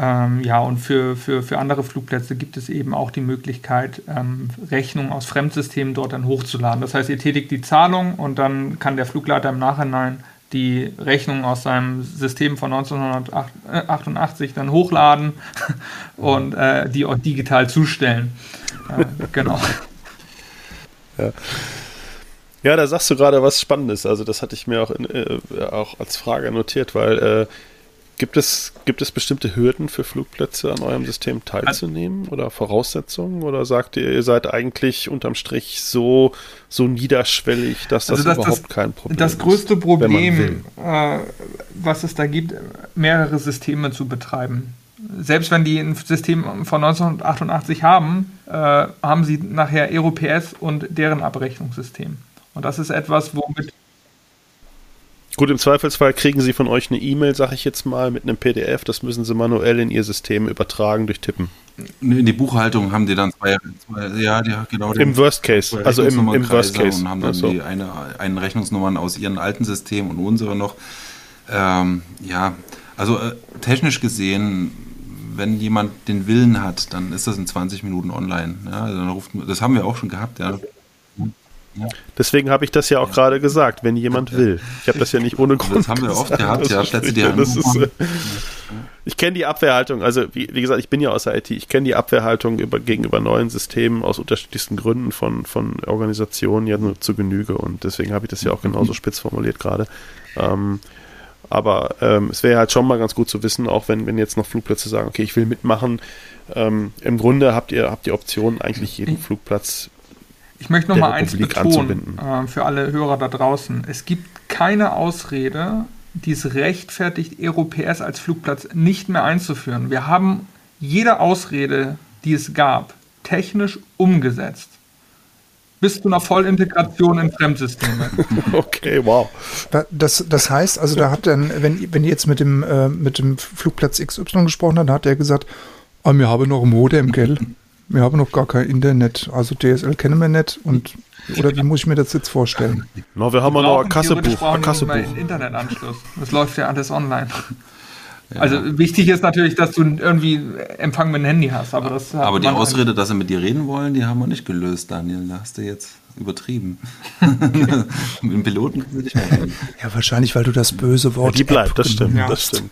[0.00, 4.48] Ähm, ja, und für, für, für andere Flugplätze gibt es eben auch die Möglichkeit, ähm,
[4.70, 6.80] Rechnungen aus Fremdsystemen dort dann hochzuladen.
[6.80, 10.22] Das heißt, ihr tätigt die Zahlung und dann kann der Flugleiter im Nachhinein
[10.52, 15.32] die Rechnung aus seinem System von 1988 dann hochladen
[16.16, 18.32] und äh, die auch digital zustellen.
[18.96, 19.60] Äh, genau.
[21.18, 21.32] Ja.
[22.62, 22.76] ja.
[22.76, 24.06] da sagst du gerade was Spannendes.
[24.06, 25.40] Also das hatte ich mir auch, in, äh,
[25.72, 27.46] auch als Frage notiert, weil äh,
[28.18, 33.44] Gibt es, gibt es bestimmte Hürden für Flugplätze an eurem System teilzunehmen oder Voraussetzungen?
[33.44, 36.32] Oder sagt ihr, ihr seid eigentlich unterm Strich so,
[36.68, 39.20] so niederschwellig, dass das, also das überhaupt das, kein Problem ist?
[39.20, 41.18] Das größte Problem, äh,
[41.74, 42.54] was es da gibt,
[42.96, 44.74] mehrere Systeme zu betreiben.
[45.20, 51.22] Selbst wenn die ein System von 1988 haben, äh, haben sie nachher EuroPS und deren
[51.22, 52.16] Abrechnungssystem.
[52.54, 53.72] Und das ist etwas, womit
[55.38, 58.36] Gut, im Zweifelsfall kriegen Sie von euch eine E-Mail, sage ich jetzt mal, mit einem
[58.36, 58.82] PDF.
[58.82, 61.48] Das müssen Sie manuell in Ihr System übertragen durch Tippen.
[62.00, 64.92] In die Buchhaltung haben die dann zwei, zwei ja, die, genau.
[64.94, 67.00] Im Worst Case, also im, im Worst Case.
[67.00, 67.52] Und haben dann also.
[67.52, 70.74] die eine, eine Rechnungsnummern aus ihren alten Systemen und unsere noch.
[71.48, 72.54] Ähm, ja,
[72.96, 74.72] also äh, technisch gesehen,
[75.36, 78.56] wenn jemand den Willen hat, dann ist das in 20 Minuten online.
[78.66, 80.58] Ja, also dann ruft, das haben wir auch schon gehabt, ja.
[82.16, 83.14] Deswegen habe ich das ja auch ja.
[83.14, 84.60] gerade gesagt, wenn jemand will.
[84.82, 85.76] Ich habe das ja nicht ohne Grund.
[85.76, 87.88] Das haben wir oft gehabt, ja, stellst dir das ist, äh,
[89.04, 91.68] Ich kenne die Abwehrhaltung, also wie, wie, gesagt, ich bin ja aus der IT, ich
[91.68, 97.00] kenne die Abwehrhaltung über, gegenüber neuen Systemen aus unterschiedlichsten Gründen von, von Organisationen ja nur
[97.00, 99.86] zu Genüge und deswegen habe ich das ja auch genauso spitz formuliert gerade.
[100.36, 100.80] Ähm,
[101.50, 104.36] aber ähm, es wäre halt schon mal ganz gut zu wissen, auch wenn, wenn jetzt
[104.36, 106.00] noch Flugplätze sagen, okay, ich will mitmachen.
[106.54, 109.90] Ähm, Im Grunde habt ihr habt die Option, eigentlich jeden Flugplatz
[110.58, 113.84] ich möchte noch mal eins betonen äh, für alle Hörer da draußen.
[113.88, 115.84] Es gibt keine Ausrede,
[116.14, 119.90] die es rechtfertigt, EuroPS als Flugplatz nicht mehr einzuführen.
[119.90, 120.48] Wir haben
[120.80, 124.70] jede Ausrede, die es gab, technisch umgesetzt.
[125.80, 128.10] Bis zu einer Vollintegration in Fremdsysteme.
[128.52, 129.28] Okay, wow.
[129.92, 133.18] Das, das heißt, also da hat dann, wenn, wenn ihr jetzt mit dem, äh, mit
[133.18, 135.46] dem Flugplatz XY gesprochen hat, hat er gesagt,
[136.02, 137.38] ah, wir haben noch ein Modem, gell?
[137.88, 139.30] Wir haben noch gar kein Internet.
[139.32, 140.94] Also DSL kennen wir nicht und
[141.36, 142.84] oder wie muss ich mir das jetzt vorstellen?
[143.14, 144.40] No, wir haben ja noch ein Kassebuch.
[144.42, 145.16] Ein Kassebuch.
[145.16, 145.96] Internetanschluss.
[146.16, 147.28] Das läuft ja alles online.
[148.34, 148.40] Ja.
[148.40, 150.40] Also wichtig ist natürlich, dass du irgendwie
[150.76, 151.74] Empfang mit dem Handy hast.
[151.74, 154.44] Aber, das aber die Ausrede, dass sie mit dir reden wollen, die haben wir nicht
[154.44, 155.26] gelöst, Daniel.
[155.28, 156.78] Da hast du jetzt übertrieben.
[158.22, 159.54] mit dem Piloten kannst du nicht mehr reden.
[159.82, 161.34] Ja, wahrscheinlich, weil du das böse Wort.
[161.34, 162.28] Ja, die bleibt, das stimmt, ja.
[162.28, 162.70] das stimmt.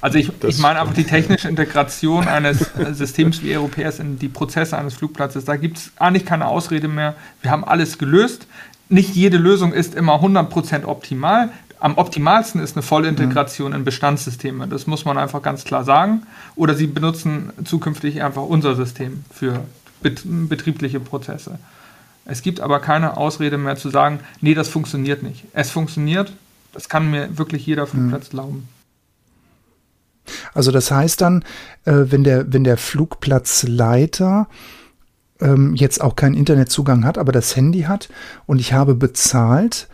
[0.00, 4.76] Also ich, ich meine einfach die technische Integration eines Systems wie Europäers in die Prozesse
[4.76, 5.44] eines Flugplatzes.
[5.44, 7.14] Da gibt es eigentlich keine Ausrede mehr.
[7.42, 8.46] Wir haben alles gelöst.
[8.88, 13.78] Nicht jede Lösung ist immer 100% optimal am optimalsten ist eine Vollintegration mhm.
[13.78, 14.66] in Bestandssysteme.
[14.66, 16.22] Das muss man einfach ganz klar sagen.
[16.54, 19.60] Oder sie benutzen zukünftig einfach unser System für
[20.02, 21.58] bet betriebliche Prozesse.
[22.26, 25.44] Es gibt aber keine Ausrede mehr zu sagen, nee, das funktioniert nicht.
[25.52, 26.32] Es funktioniert,
[26.72, 28.30] das kann mir wirklich jeder Flugplatz mhm.
[28.30, 28.68] glauben.
[30.54, 31.44] Also das heißt dann,
[31.84, 34.48] äh, wenn, der, wenn der Flugplatzleiter
[35.40, 38.08] ähm, jetzt auch keinen Internetzugang hat, aber das Handy hat
[38.46, 39.88] und ich habe bezahlt,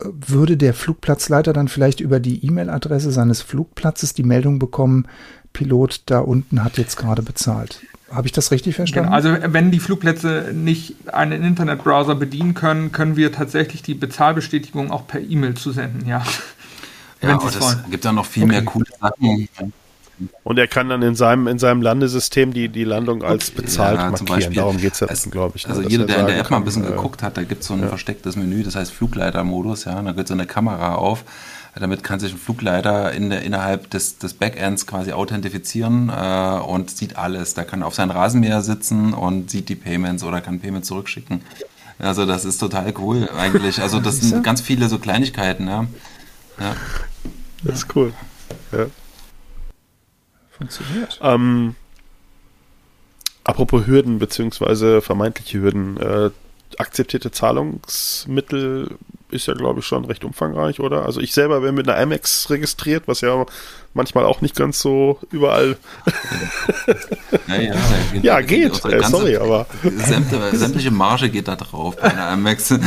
[0.00, 5.06] würde der Flugplatzleiter dann vielleicht über die E-Mail-Adresse seines Flugplatzes die Meldung bekommen,
[5.52, 7.80] Pilot da unten hat jetzt gerade bezahlt.
[8.14, 9.10] Habe ich das richtig verstanden?
[9.10, 14.90] Genau, also wenn die Flugplätze nicht einen Internetbrowser bedienen können, können wir tatsächlich die Bezahlbestätigung
[14.90, 16.22] auch per E-Mail zusenden, ja.
[17.22, 18.52] Ja, aber es gibt dann noch viel okay.
[18.52, 19.48] mehr coole Sachen.
[20.44, 24.10] Und er kann dann in seinem, in seinem Landesystem die, die Landung als bezahlt ja,
[24.10, 24.26] markieren.
[24.26, 25.66] Beispiel, Darum geht es ja, glaube ich.
[25.66, 27.62] Ne, also jeder, der in der App mal ein bisschen kann, geguckt hat, da gibt
[27.62, 27.88] es so ein ja.
[27.88, 31.24] verstecktes Menü, das heißt Flugleitermodus, ja, da geht so eine Kamera auf.
[31.76, 36.90] Damit kann sich ein Flugleiter in der, innerhalb des, des Backends quasi authentifizieren äh, und
[36.90, 37.54] sieht alles.
[37.54, 41.42] Da kann auf seinem Rasenmäher sitzen und sieht die Payments oder kann Payments zurückschicken.
[41.98, 43.80] Also das ist total cool eigentlich.
[43.80, 45.86] Also das sind ganz viele so Kleinigkeiten, ja.
[46.60, 46.76] ja.
[47.64, 48.12] Das ist cool.
[48.70, 48.86] Ja.
[50.50, 51.18] Funktioniert.
[51.22, 51.74] Ähm,
[53.42, 55.96] apropos Hürden beziehungsweise vermeintliche Hürden.
[55.96, 56.30] Äh,
[56.78, 58.96] akzeptierte Zahlungsmittel
[59.30, 61.04] ist ja, glaube ich, schon recht umfangreich, oder?
[61.04, 63.44] Also ich selber bin mit einer Amex registriert, was ja
[63.92, 65.76] manchmal auch nicht ganz so überall.
[67.48, 67.72] ja, ja,
[68.12, 68.84] geht, ja, geht.
[68.84, 69.66] Äh, sorry, aber.
[70.52, 72.74] Sämtliche Marge geht da drauf bei einer Amex.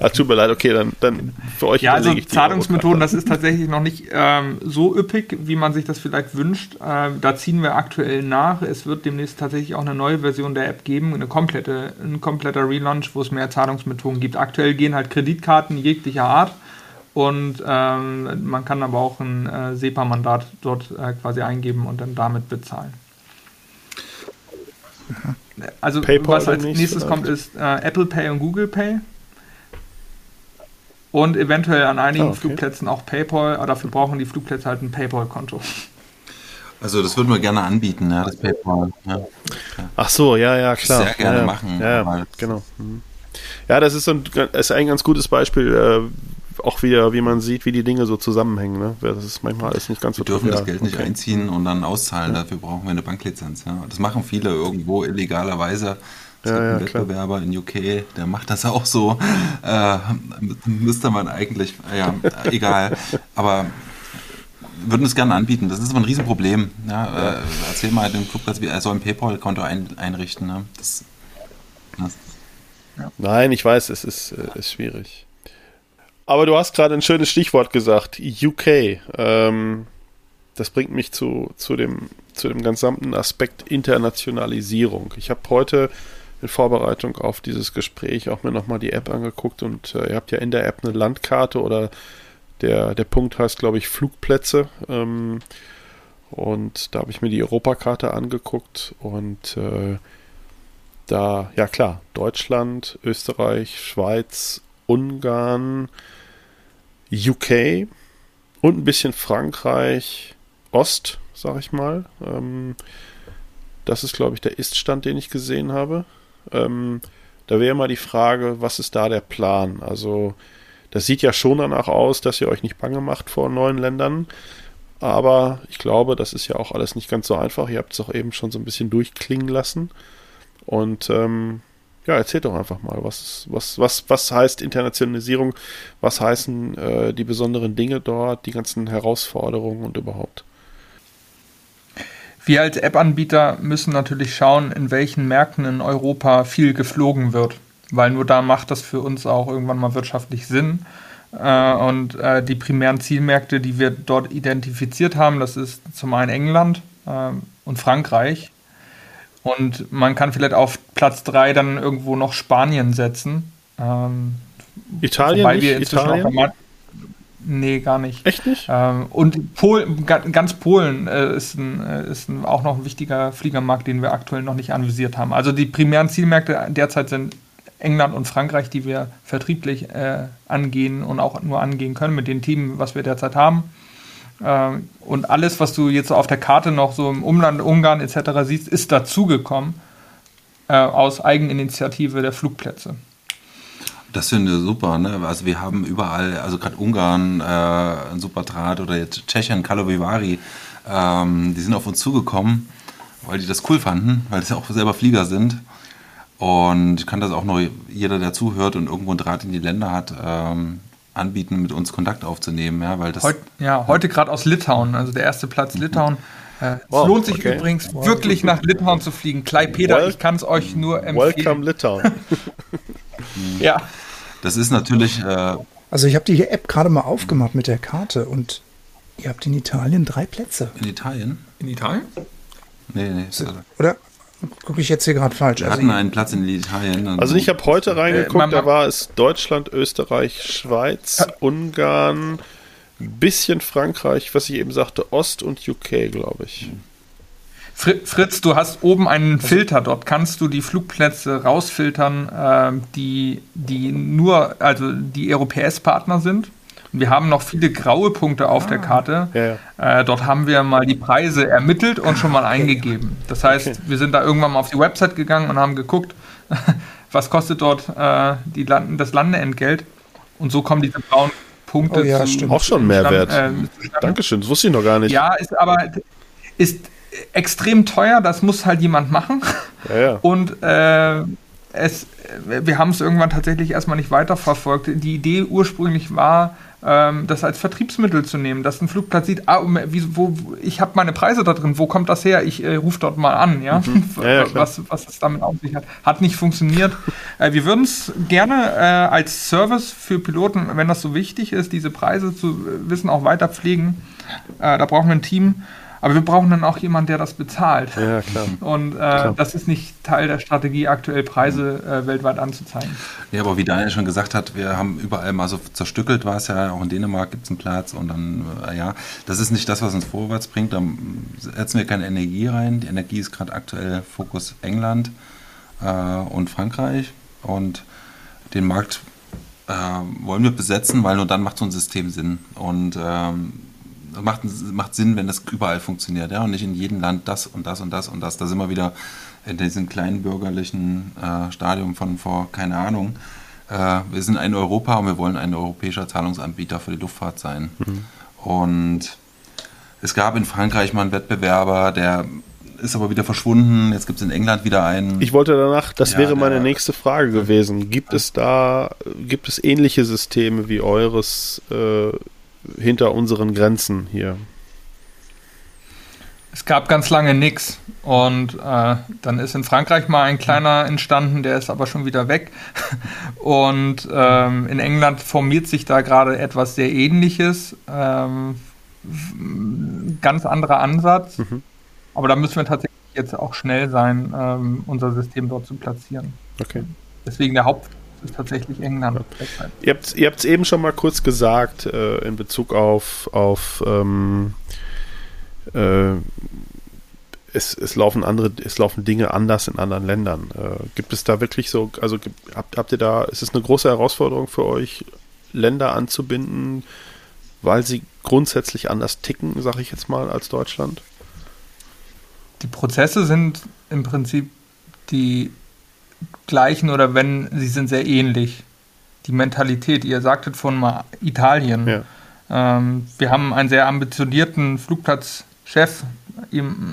[0.00, 1.82] Ach, tut mir leid, okay, dann, dann für euch.
[1.82, 5.98] Ja, also Zahlungsmethoden, das ist tatsächlich noch nicht ähm, so üppig, wie man sich das
[5.98, 6.76] vielleicht wünscht.
[6.84, 8.62] Ähm, da ziehen wir aktuell nach.
[8.62, 12.68] Es wird demnächst tatsächlich auch eine neue Version der App geben, eine komplette, ein kompletter
[12.68, 14.36] Relaunch, wo es mehr Zahlungsmethoden gibt.
[14.36, 16.52] Aktuell gehen halt Kreditkarten jeglicher Art.
[17.14, 22.14] Und ähm, man kann aber auch ein äh, SEPA-Mandat dort äh, quasi eingeben und dann
[22.14, 22.94] damit bezahlen.
[25.80, 29.00] Also PayPal was als nächstes kommt, ist äh, Apple Pay und Google Pay
[31.12, 32.40] und eventuell an einigen ah, okay.
[32.40, 35.60] Flugplätzen auch PayPal, dafür brauchen die Flugplätze halt ein PayPal-Konto.
[36.80, 38.90] Also das würden wir gerne anbieten, ja, das PayPal.
[39.04, 39.20] Ja.
[39.94, 41.04] Ach so, ja, ja, klar.
[41.04, 41.78] Sehr gerne ja, machen.
[41.80, 42.62] Ja, genau.
[42.78, 43.02] Mhm.
[43.68, 47.64] Ja, das ist, ein, ist ein ganz gutes Beispiel, äh, auch wieder, wie man sieht,
[47.64, 48.78] wie die Dinge so zusammenhängen.
[48.78, 48.96] Ne?
[49.00, 51.64] Das ist manchmal alles nicht ganz wir so Wir dürfen das Geld nicht einziehen und
[51.64, 53.64] dann auszahlen, dafür brauchen wir eine Banklizenz.
[53.64, 53.84] Ja.
[53.88, 55.96] Das machen viele irgendwo illegalerweise.
[56.44, 57.42] Es ja, gibt einen ja, Wettbewerber klar.
[57.42, 59.18] in UK, der macht das auch so.
[59.62, 59.98] Äh,
[60.66, 62.14] müsste man eigentlich, ja,
[62.50, 62.96] egal.
[63.34, 63.66] Aber
[64.86, 65.68] würden es gerne anbieten.
[65.68, 66.70] Das ist aber ein Riesenproblem.
[66.88, 70.46] Ja, äh, erzähl mal dem Flugplatz, wie er soll ein PayPal-Konto ein, einrichten.
[70.46, 70.64] Ne?
[70.76, 71.04] Das,
[71.98, 72.16] das,
[72.98, 73.12] ja.
[73.18, 75.26] Nein, ich weiß, es ist, äh, ist schwierig.
[76.26, 78.98] Aber du hast gerade ein schönes Stichwort gesagt, UK.
[79.16, 79.86] Ähm,
[80.54, 85.14] das bringt mich zu, zu, dem, zu dem gesamten Aspekt Internationalisierung.
[85.16, 85.90] Ich habe heute
[86.42, 90.32] in Vorbereitung auf dieses Gespräch auch mir nochmal die App angeguckt und äh, ihr habt
[90.32, 91.90] ja in der App eine Landkarte oder
[92.60, 94.68] der, der Punkt heißt, glaube ich, Flugplätze.
[94.88, 95.40] Ähm,
[96.30, 99.98] und da habe ich mir die Europakarte angeguckt und äh,
[101.06, 105.88] da, ja klar, Deutschland, Österreich, Schweiz, Ungarn,
[107.12, 107.86] UK
[108.62, 110.34] und ein bisschen Frankreich,
[110.70, 112.06] Ost, sag ich mal.
[112.24, 112.76] Ähm,
[113.84, 116.04] das ist, glaube ich, der Ist-Stand, den ich gesehen habe.
[116.50, 117.00] Ähm,
[117.46, 119.82] da wäre mal die Frage, was ist da der Plan?
[119.82, 120.34] Also,
[120.90, 124.26] das sieht ja schon danach aus, dass ihr euch nicht bange macht vor neuen Ländern.
[125.00, 127.68] Aber ich glaube, das ist ja auch alles nicht ganz so einfach.
[127.68, 129.90] Ihr habt es auch eben schon so ein bisschen durchklingen lassen.
[130.64, 131.60] Und ähm,
[132.06, 135.54] ja, erzählt doch einfach mal, was, was, was, was heißt Internationalisierung?
[136.00, 140.44] Was heißen äh, die besonderen Dinge dort, die ganzen Herausforderungen und überhaupt?
[142.44, 147.56] Wir als App-Anbieter müssen natürlich schauen, in welchen Märkten in Europa viel geflogen wird,
[147.90, 150.80] weil nur da macht das für uns auch irgendwann mal wirtschaftlich Sinn.
[151.38, 156.30] Äh, und äh, die primären Zielmärkte, die wir dort identifiziert haben, das ist zum einen
[156.30, 157.30] England äh,
[157.64, 158.50] und Frankreich.
[159.42, 163.52] Und man kann vielleicht auf Platz 3 dann irgendwo noch Spanien setzen.
[163.78, 164.36] Ähm,
[165.00, 165.92] Italien nicht?
[165.92, 166.52] Italien?
[167.44, 168.24] Nee, gar nicht.
[168.26, 168.66] Echt nicht?
[168.68, 173.32] Ähm, und Polen, ganz Polen äh, ist, ein, äh, ist ein, auch noch ein wichtiger
[173.32, 175.32] Fliegermarkt, den wir aktuell noch nicht anvisiert haben.
[175.32, 177.36] Also die primären Zielmärkte derzeit sind
[177.78, 182.42] England und Frankreich, die wir vertrieblich äh, angehen und auch nur angehen können mit den
[182.42, 183.64] Teams, was wir derzeit haben.
[184.40, 184.70] Äh,
[185.00, 188.30] und alles, was du jetzt auf der Karte noch so im Umland, Ungarn etc.
[188.44, 189.74] siehst, ist dazugekommen
[190.68, 192.94] äh, aus Eigeninitiative der Flugplätze.
[194.12, 194.98] Das finde ich super.
[194.98, 195.20] Ne?
[195.26, 200.38] Also wir haben überall, also gerade Ungarn, äh, ein super Draht oder jetzt Tschechien, Kalovivari,
[200.88, 202.68] ähm, die sind auf uns zugekommen,
[203.22, 205.56] weil die das cool fanden, weil sie auch selber Flieger sind.
[206.38, 209.60] Und ich kann das auch noch jeder, der zuhört und irgendwo einen Draht in die
[209.60, 210.80] Länder hat, ähm,
[211.14, 212.82] anbieten, mit uns Kontakt aufzunehmen.
[212.82, 215.82] Ja, weil das, Heut, ja heute gerade aus Litauen, also der erste Platz mhm.
[215.82, 216.16] Litauen.
[216.60, 217.56] Äh, wow, es lohnt sich okay.
[217.56, 218.06] übrigens wow.
[218.06, 219.42] wirklich nach Litauen zu fliegen.
[219.44, 221.36] Peter, well, ich kann es euch nur empfehlen.
[221.36, 222.12] Welcome Litauen.
[223.58, 223.82] ja.
[224.42, 225.20] Das ist natürlich.
[225.20, 225.56] Äh
[225.90, 228.62] also ich habe die App gerade mal aufgemacht mit der Karte und
[229.18, 230.70] ihr habt in Italien drei Plätze.
[230.80, 231.44] In Italien?
[231.58, 232.02] In Italien?
[232.94, 233.26] Nee, nee.
[233.78, 233.96] Oder
[234.64, 235.60] gucke ich jetzt hier gerade falsch?
[235.60, 237.06] Wir also hatten einen Platz in Italien.
[237.20, 241.26] Also ich habe heute reingeguckt, äh, da war es Deutschland, Österreich, Schweiz, ja.
[241.40, 242.38] Ungarn,
[242.98, 246.68] bisschen Frankreich, was ich eben sagte, Ost und UK, glaube ich.
[246.68, 246.91] Mhm.
[247.82, 253.90] Fritz, du hast oben einen Filter, dort kannst du die Flugplätze rausfiltern, äh, die, die
[253.90, 256.52] nur, also die EuroPS-Partner sind.
[256.92, 258.68] Wir haben noch viele graue Punkte auf ah.
[258.68, 259.28] der Karte.
[259.34, 260.00] Ja, ja.
[260.00, 263.16] Äh, dort haben wir mal die Preise ermittelt und schon mal eingegeben.
[263.26, 263.78] Das heißt, okay.
[263.86, 266.14] wir sind da irgendwann mal auf die Website gegangen und haben geguckt,
[267.10, 269.84] was kostet dort äh, die Land das Landeentgelt.
[270.38, 271.32] Und so kommen diese braunen
[271.66, 272.02] Punkte.
[272.02, 272.52] Oh, ja, stimmt.
[272.52, 273.32] Auch schon Mehrwert.
[273.32, 273.50] Äh,
[274.00, 275.10] Dankeschön, das wusste ich noch gar nicht.
[275.10, 275.78] Ja, ist aber
[276.58, 276.86] ist
[277.32, 279.42] extrem teuer, das muss halt jemand machen.
[279.88, 280.18] Ja, ja.
[280.22, 281.22] Und äh,
[281.72, 282.06] es,
[282.46, 284.88] wir haben es irgendwann tatsächlich erstmal nicht weiterverfolgt.
[284.94, 289.62] Die Idee ursprünglich war, ähm, das als Vertriebsmittel zu nehmen, dass ein Flugplatz sieht, ah,
[289.86, 292.42] wie, wo, ich habe meine Preise da drin, wo kommt das her?
[292.42, 294.04] Ich äh, rufe dort mal an, ja, mhm.
[294.22, 295.84] ja, was, was es damit auf sich hat.
[296.02, 296.96] Hat nicht funktioniert.
[297.38, 301.72] äh, wir würden es gerne äh, als Service für Piloten, wenn das so wichtig ist,
[301.72, 304.02] diese Preise zu wissen, auch weiter pflegen.
[304.58, 305.62] Äh, da brauchen wir ein Team
[306.02, 307.90] aber wir brauchen dann auch jemanden, der das bezahlt.
[307.96, 308.46] Ja, klar.
[308.60, 309.34] Und äh, klar.
[309.36, 312.90] das ist nicht Teil der Strategie, aktuell Preise äh, weltweit anzuzeigen.
[313.30, 316.48] Ja, aber wie Daniel schon gesagt hat, wir haben überall mal so zerstückelt, war es
[316.48, 318.96] ja, auch in Dänemark gibt es einen Platz und dann, äh, ja,
[319.26, 320.72] das ist nicht das, was uns vorwärts bringt.
[320.72, 320.82] Da
[321.38, 322.80] setzen wir keine Energie rein.
[322.80, 325.12] Die Energie ist gerade aktuell Fokus England
[325.80, 327.84] äh, und Frankreich und
[328.54, 329.00] den Markt
[329.68, 329.72] äh,
[330.24, 332.38] wollen wir besetzen, weil nur dann macht so ein System Sinn.
[332.56, 333.52] Und ähm,
[334.20, 334.42] macht,
[334.72, 337.80] macht Sinn, wenn das überall funktioniert, ja, und nicht in jedem Land das und das
[337.80, 338.36] und das und das.
[338.36, 338.92] Da sind wir wieder
[339.46, 343.16] in diesem kleinen bürgerlichen äh, Stadium von vor, keine Ahnung.
[343.68, 347.70] Äh, wir sind ein Europa und wir wollen ein europäischer Zahlungsanbieter für die Luftfahrt sein.
[347.78, 348.04] Mhm.
[348.44, 349.16] Und
[350.00, 352.24] es gab in Frankreich mal einen Wettbewerber, der
[352.82, 353.92] ist aber wieder verschwunden.
[353.92, 355.20] Jetzt gibt es in England wieder einen.
[355.22, 357.90] Ich wollte danach, das ja, wäre meine nächste Frage gewesen.
[357.90, 358.90] Gibt es da,
[359.26, 362.10] gibt es ähnliche Systeme wie eures äh,
[362.78, 364.36] hinter unseren Grenzen hier?
[366.52, 367.78] Es gab ganz lange nichts.
[368.02, 372.28] Und äh, dann ist in Frankreich mal ein kleiner entstanden, der ist aber schon wieder
[372.28, 372.50] weg.
[373.36, 377.76] Und ähm, in England formiert sich da gerade etwas sehr ähnliches.
[377.88, 378.56] Ähm,
[380.20, 381.38] ganz anderer Ansatz.
[381.38, 381.62] Mhm.
[382.14, 386.34] Aber da müssen wir tatsächlich jetzt auch schnell sein, ähm, unser System dort zu platzieren.
[386.60, 386.84] Okay.
[387.24, 387.88] Deswegen der Haupt
[388.24, 389.24] ist tatsächlich England.
[389.82, 389.94] Ja.
[390.14, 394.54] Ihr habt es eben schon mal kurz gesagt äh, in Bezug auf, auf ähm,
[395.74, 396.14] äh,
[397.54, 400.50] es, es, laufen andere, es laufen Dinge anders in anderen Ländern.
[400.54, 402.18] Äh, gibt es da wirklich so, also
[402.54, 405.04] habt, habt ihr da, ist es eine große Herausforderung für euch,
[405.52, 406.82] Länder anzubinden,
[407.60, 411.02] weil sie grundsätzlich anders ticken, sage ich jetzt mal, als Deutschland?
[412.62, 413.60] Die Prozesse sind
[413.90, 414.50] im Prinzip
[415.10, 415.50] die
[416.46, 418.64] gleichen oder wenn sie sind sehr ähnlich.
[419.26, 421.86] Die Mentalität, ihr sagtet von mal Italien.
[421.86, 422.02] Ja.
[422.50, 426.02] Ähm, wir haben einen sehr ambitionierten Flugplatzchef,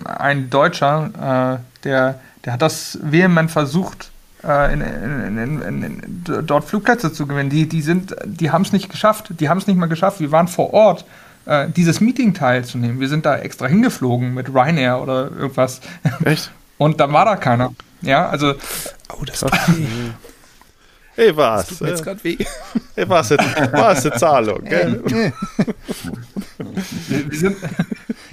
[0.06, 4.12] ein Deutscher, äh, der, der hat das vehement versucht,
[4.44, 7.50] äh, in, in, in, dort Flugplätze zu gewinnen.
[7.50, 7.84] Die, die,
[8.26, 9.34] die haben es nicht geschafft.
[9.40, 10.20] Die haben es nicht mal geschafft.
[10.20, 11.06] Wir waren vor Ort
[11.46, 13.00] äh, dieses Meeting teilzunehmen.
[13.00, 15.82] Wir sind da extra hingeflogen mit Ryanair oder irgendwas.
[16.24, 16.52] Echt?
[16.80, 17.76] Und dann war da keiner.
[18.02, 18.56] Ja, also.
[19.14, 19.52] Oh, das tut
[21.16, 21.68] Hey, was?
[21.68, 22.38] Das tut mir jetzt gerade weh.
[22.96, 23.32] Hey, was?
[23.32, 25.04] Was eine Zahlung, gell?
[27.08, 27.58] wir sind,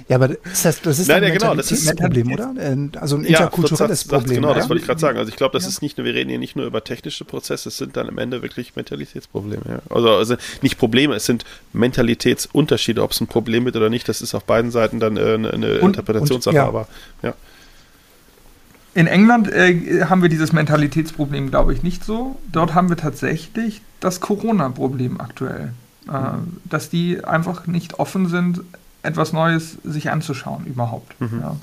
[0.07, 2.53] ja, aber das, heißt, das ist nein, ja, genau, das ist ein Problem, oder?
[2.57, 4.35] Ähm, also ein interkulturelles ja, Problem.
[4.41, 5.17] Genau, das wollte ich gerade sagen.
[5.17, 5.69] Also ich glaube, das ja.
[5.69, 8.17] ist nicht nur, wir reden hier nicht nur über technische Prozesse, es sind dann am
[8.17, 9.63] Ende wirklich Mentalitätsprobleme.
[9.67, 9.79] Ja.
[9.89, 11.43] Also, also nicht Probleme, es sind
[11.73, 13.03] Mentalitätsunterschiede.
[13.03, 15.51] Ob es ein Problem wird oder nicht, das ist auf beiden Seiten dann äh, eine,
[15.51, 16.55] eine und, Interpretationssache.
[16.55, 16.87] Und, aber
[17.21, 17.33] ja.
[18.97, 22.35] In England äh, haben wir dieses Mentalitätsproblem, glaube ich, nicht so.
[22.51, 25.71] Dort haben wir tatsächlich das Corona-Problem aktuell.
[26.07, 26.11] Äh,
[26.65, 28.61] dass die einfach nicht offen sind,
[29.03, 31.13] etwas Neues sich anzuschauen überhaupt.
[31.21, 31.41] Mhm.
[31.41, 31.55] Ja.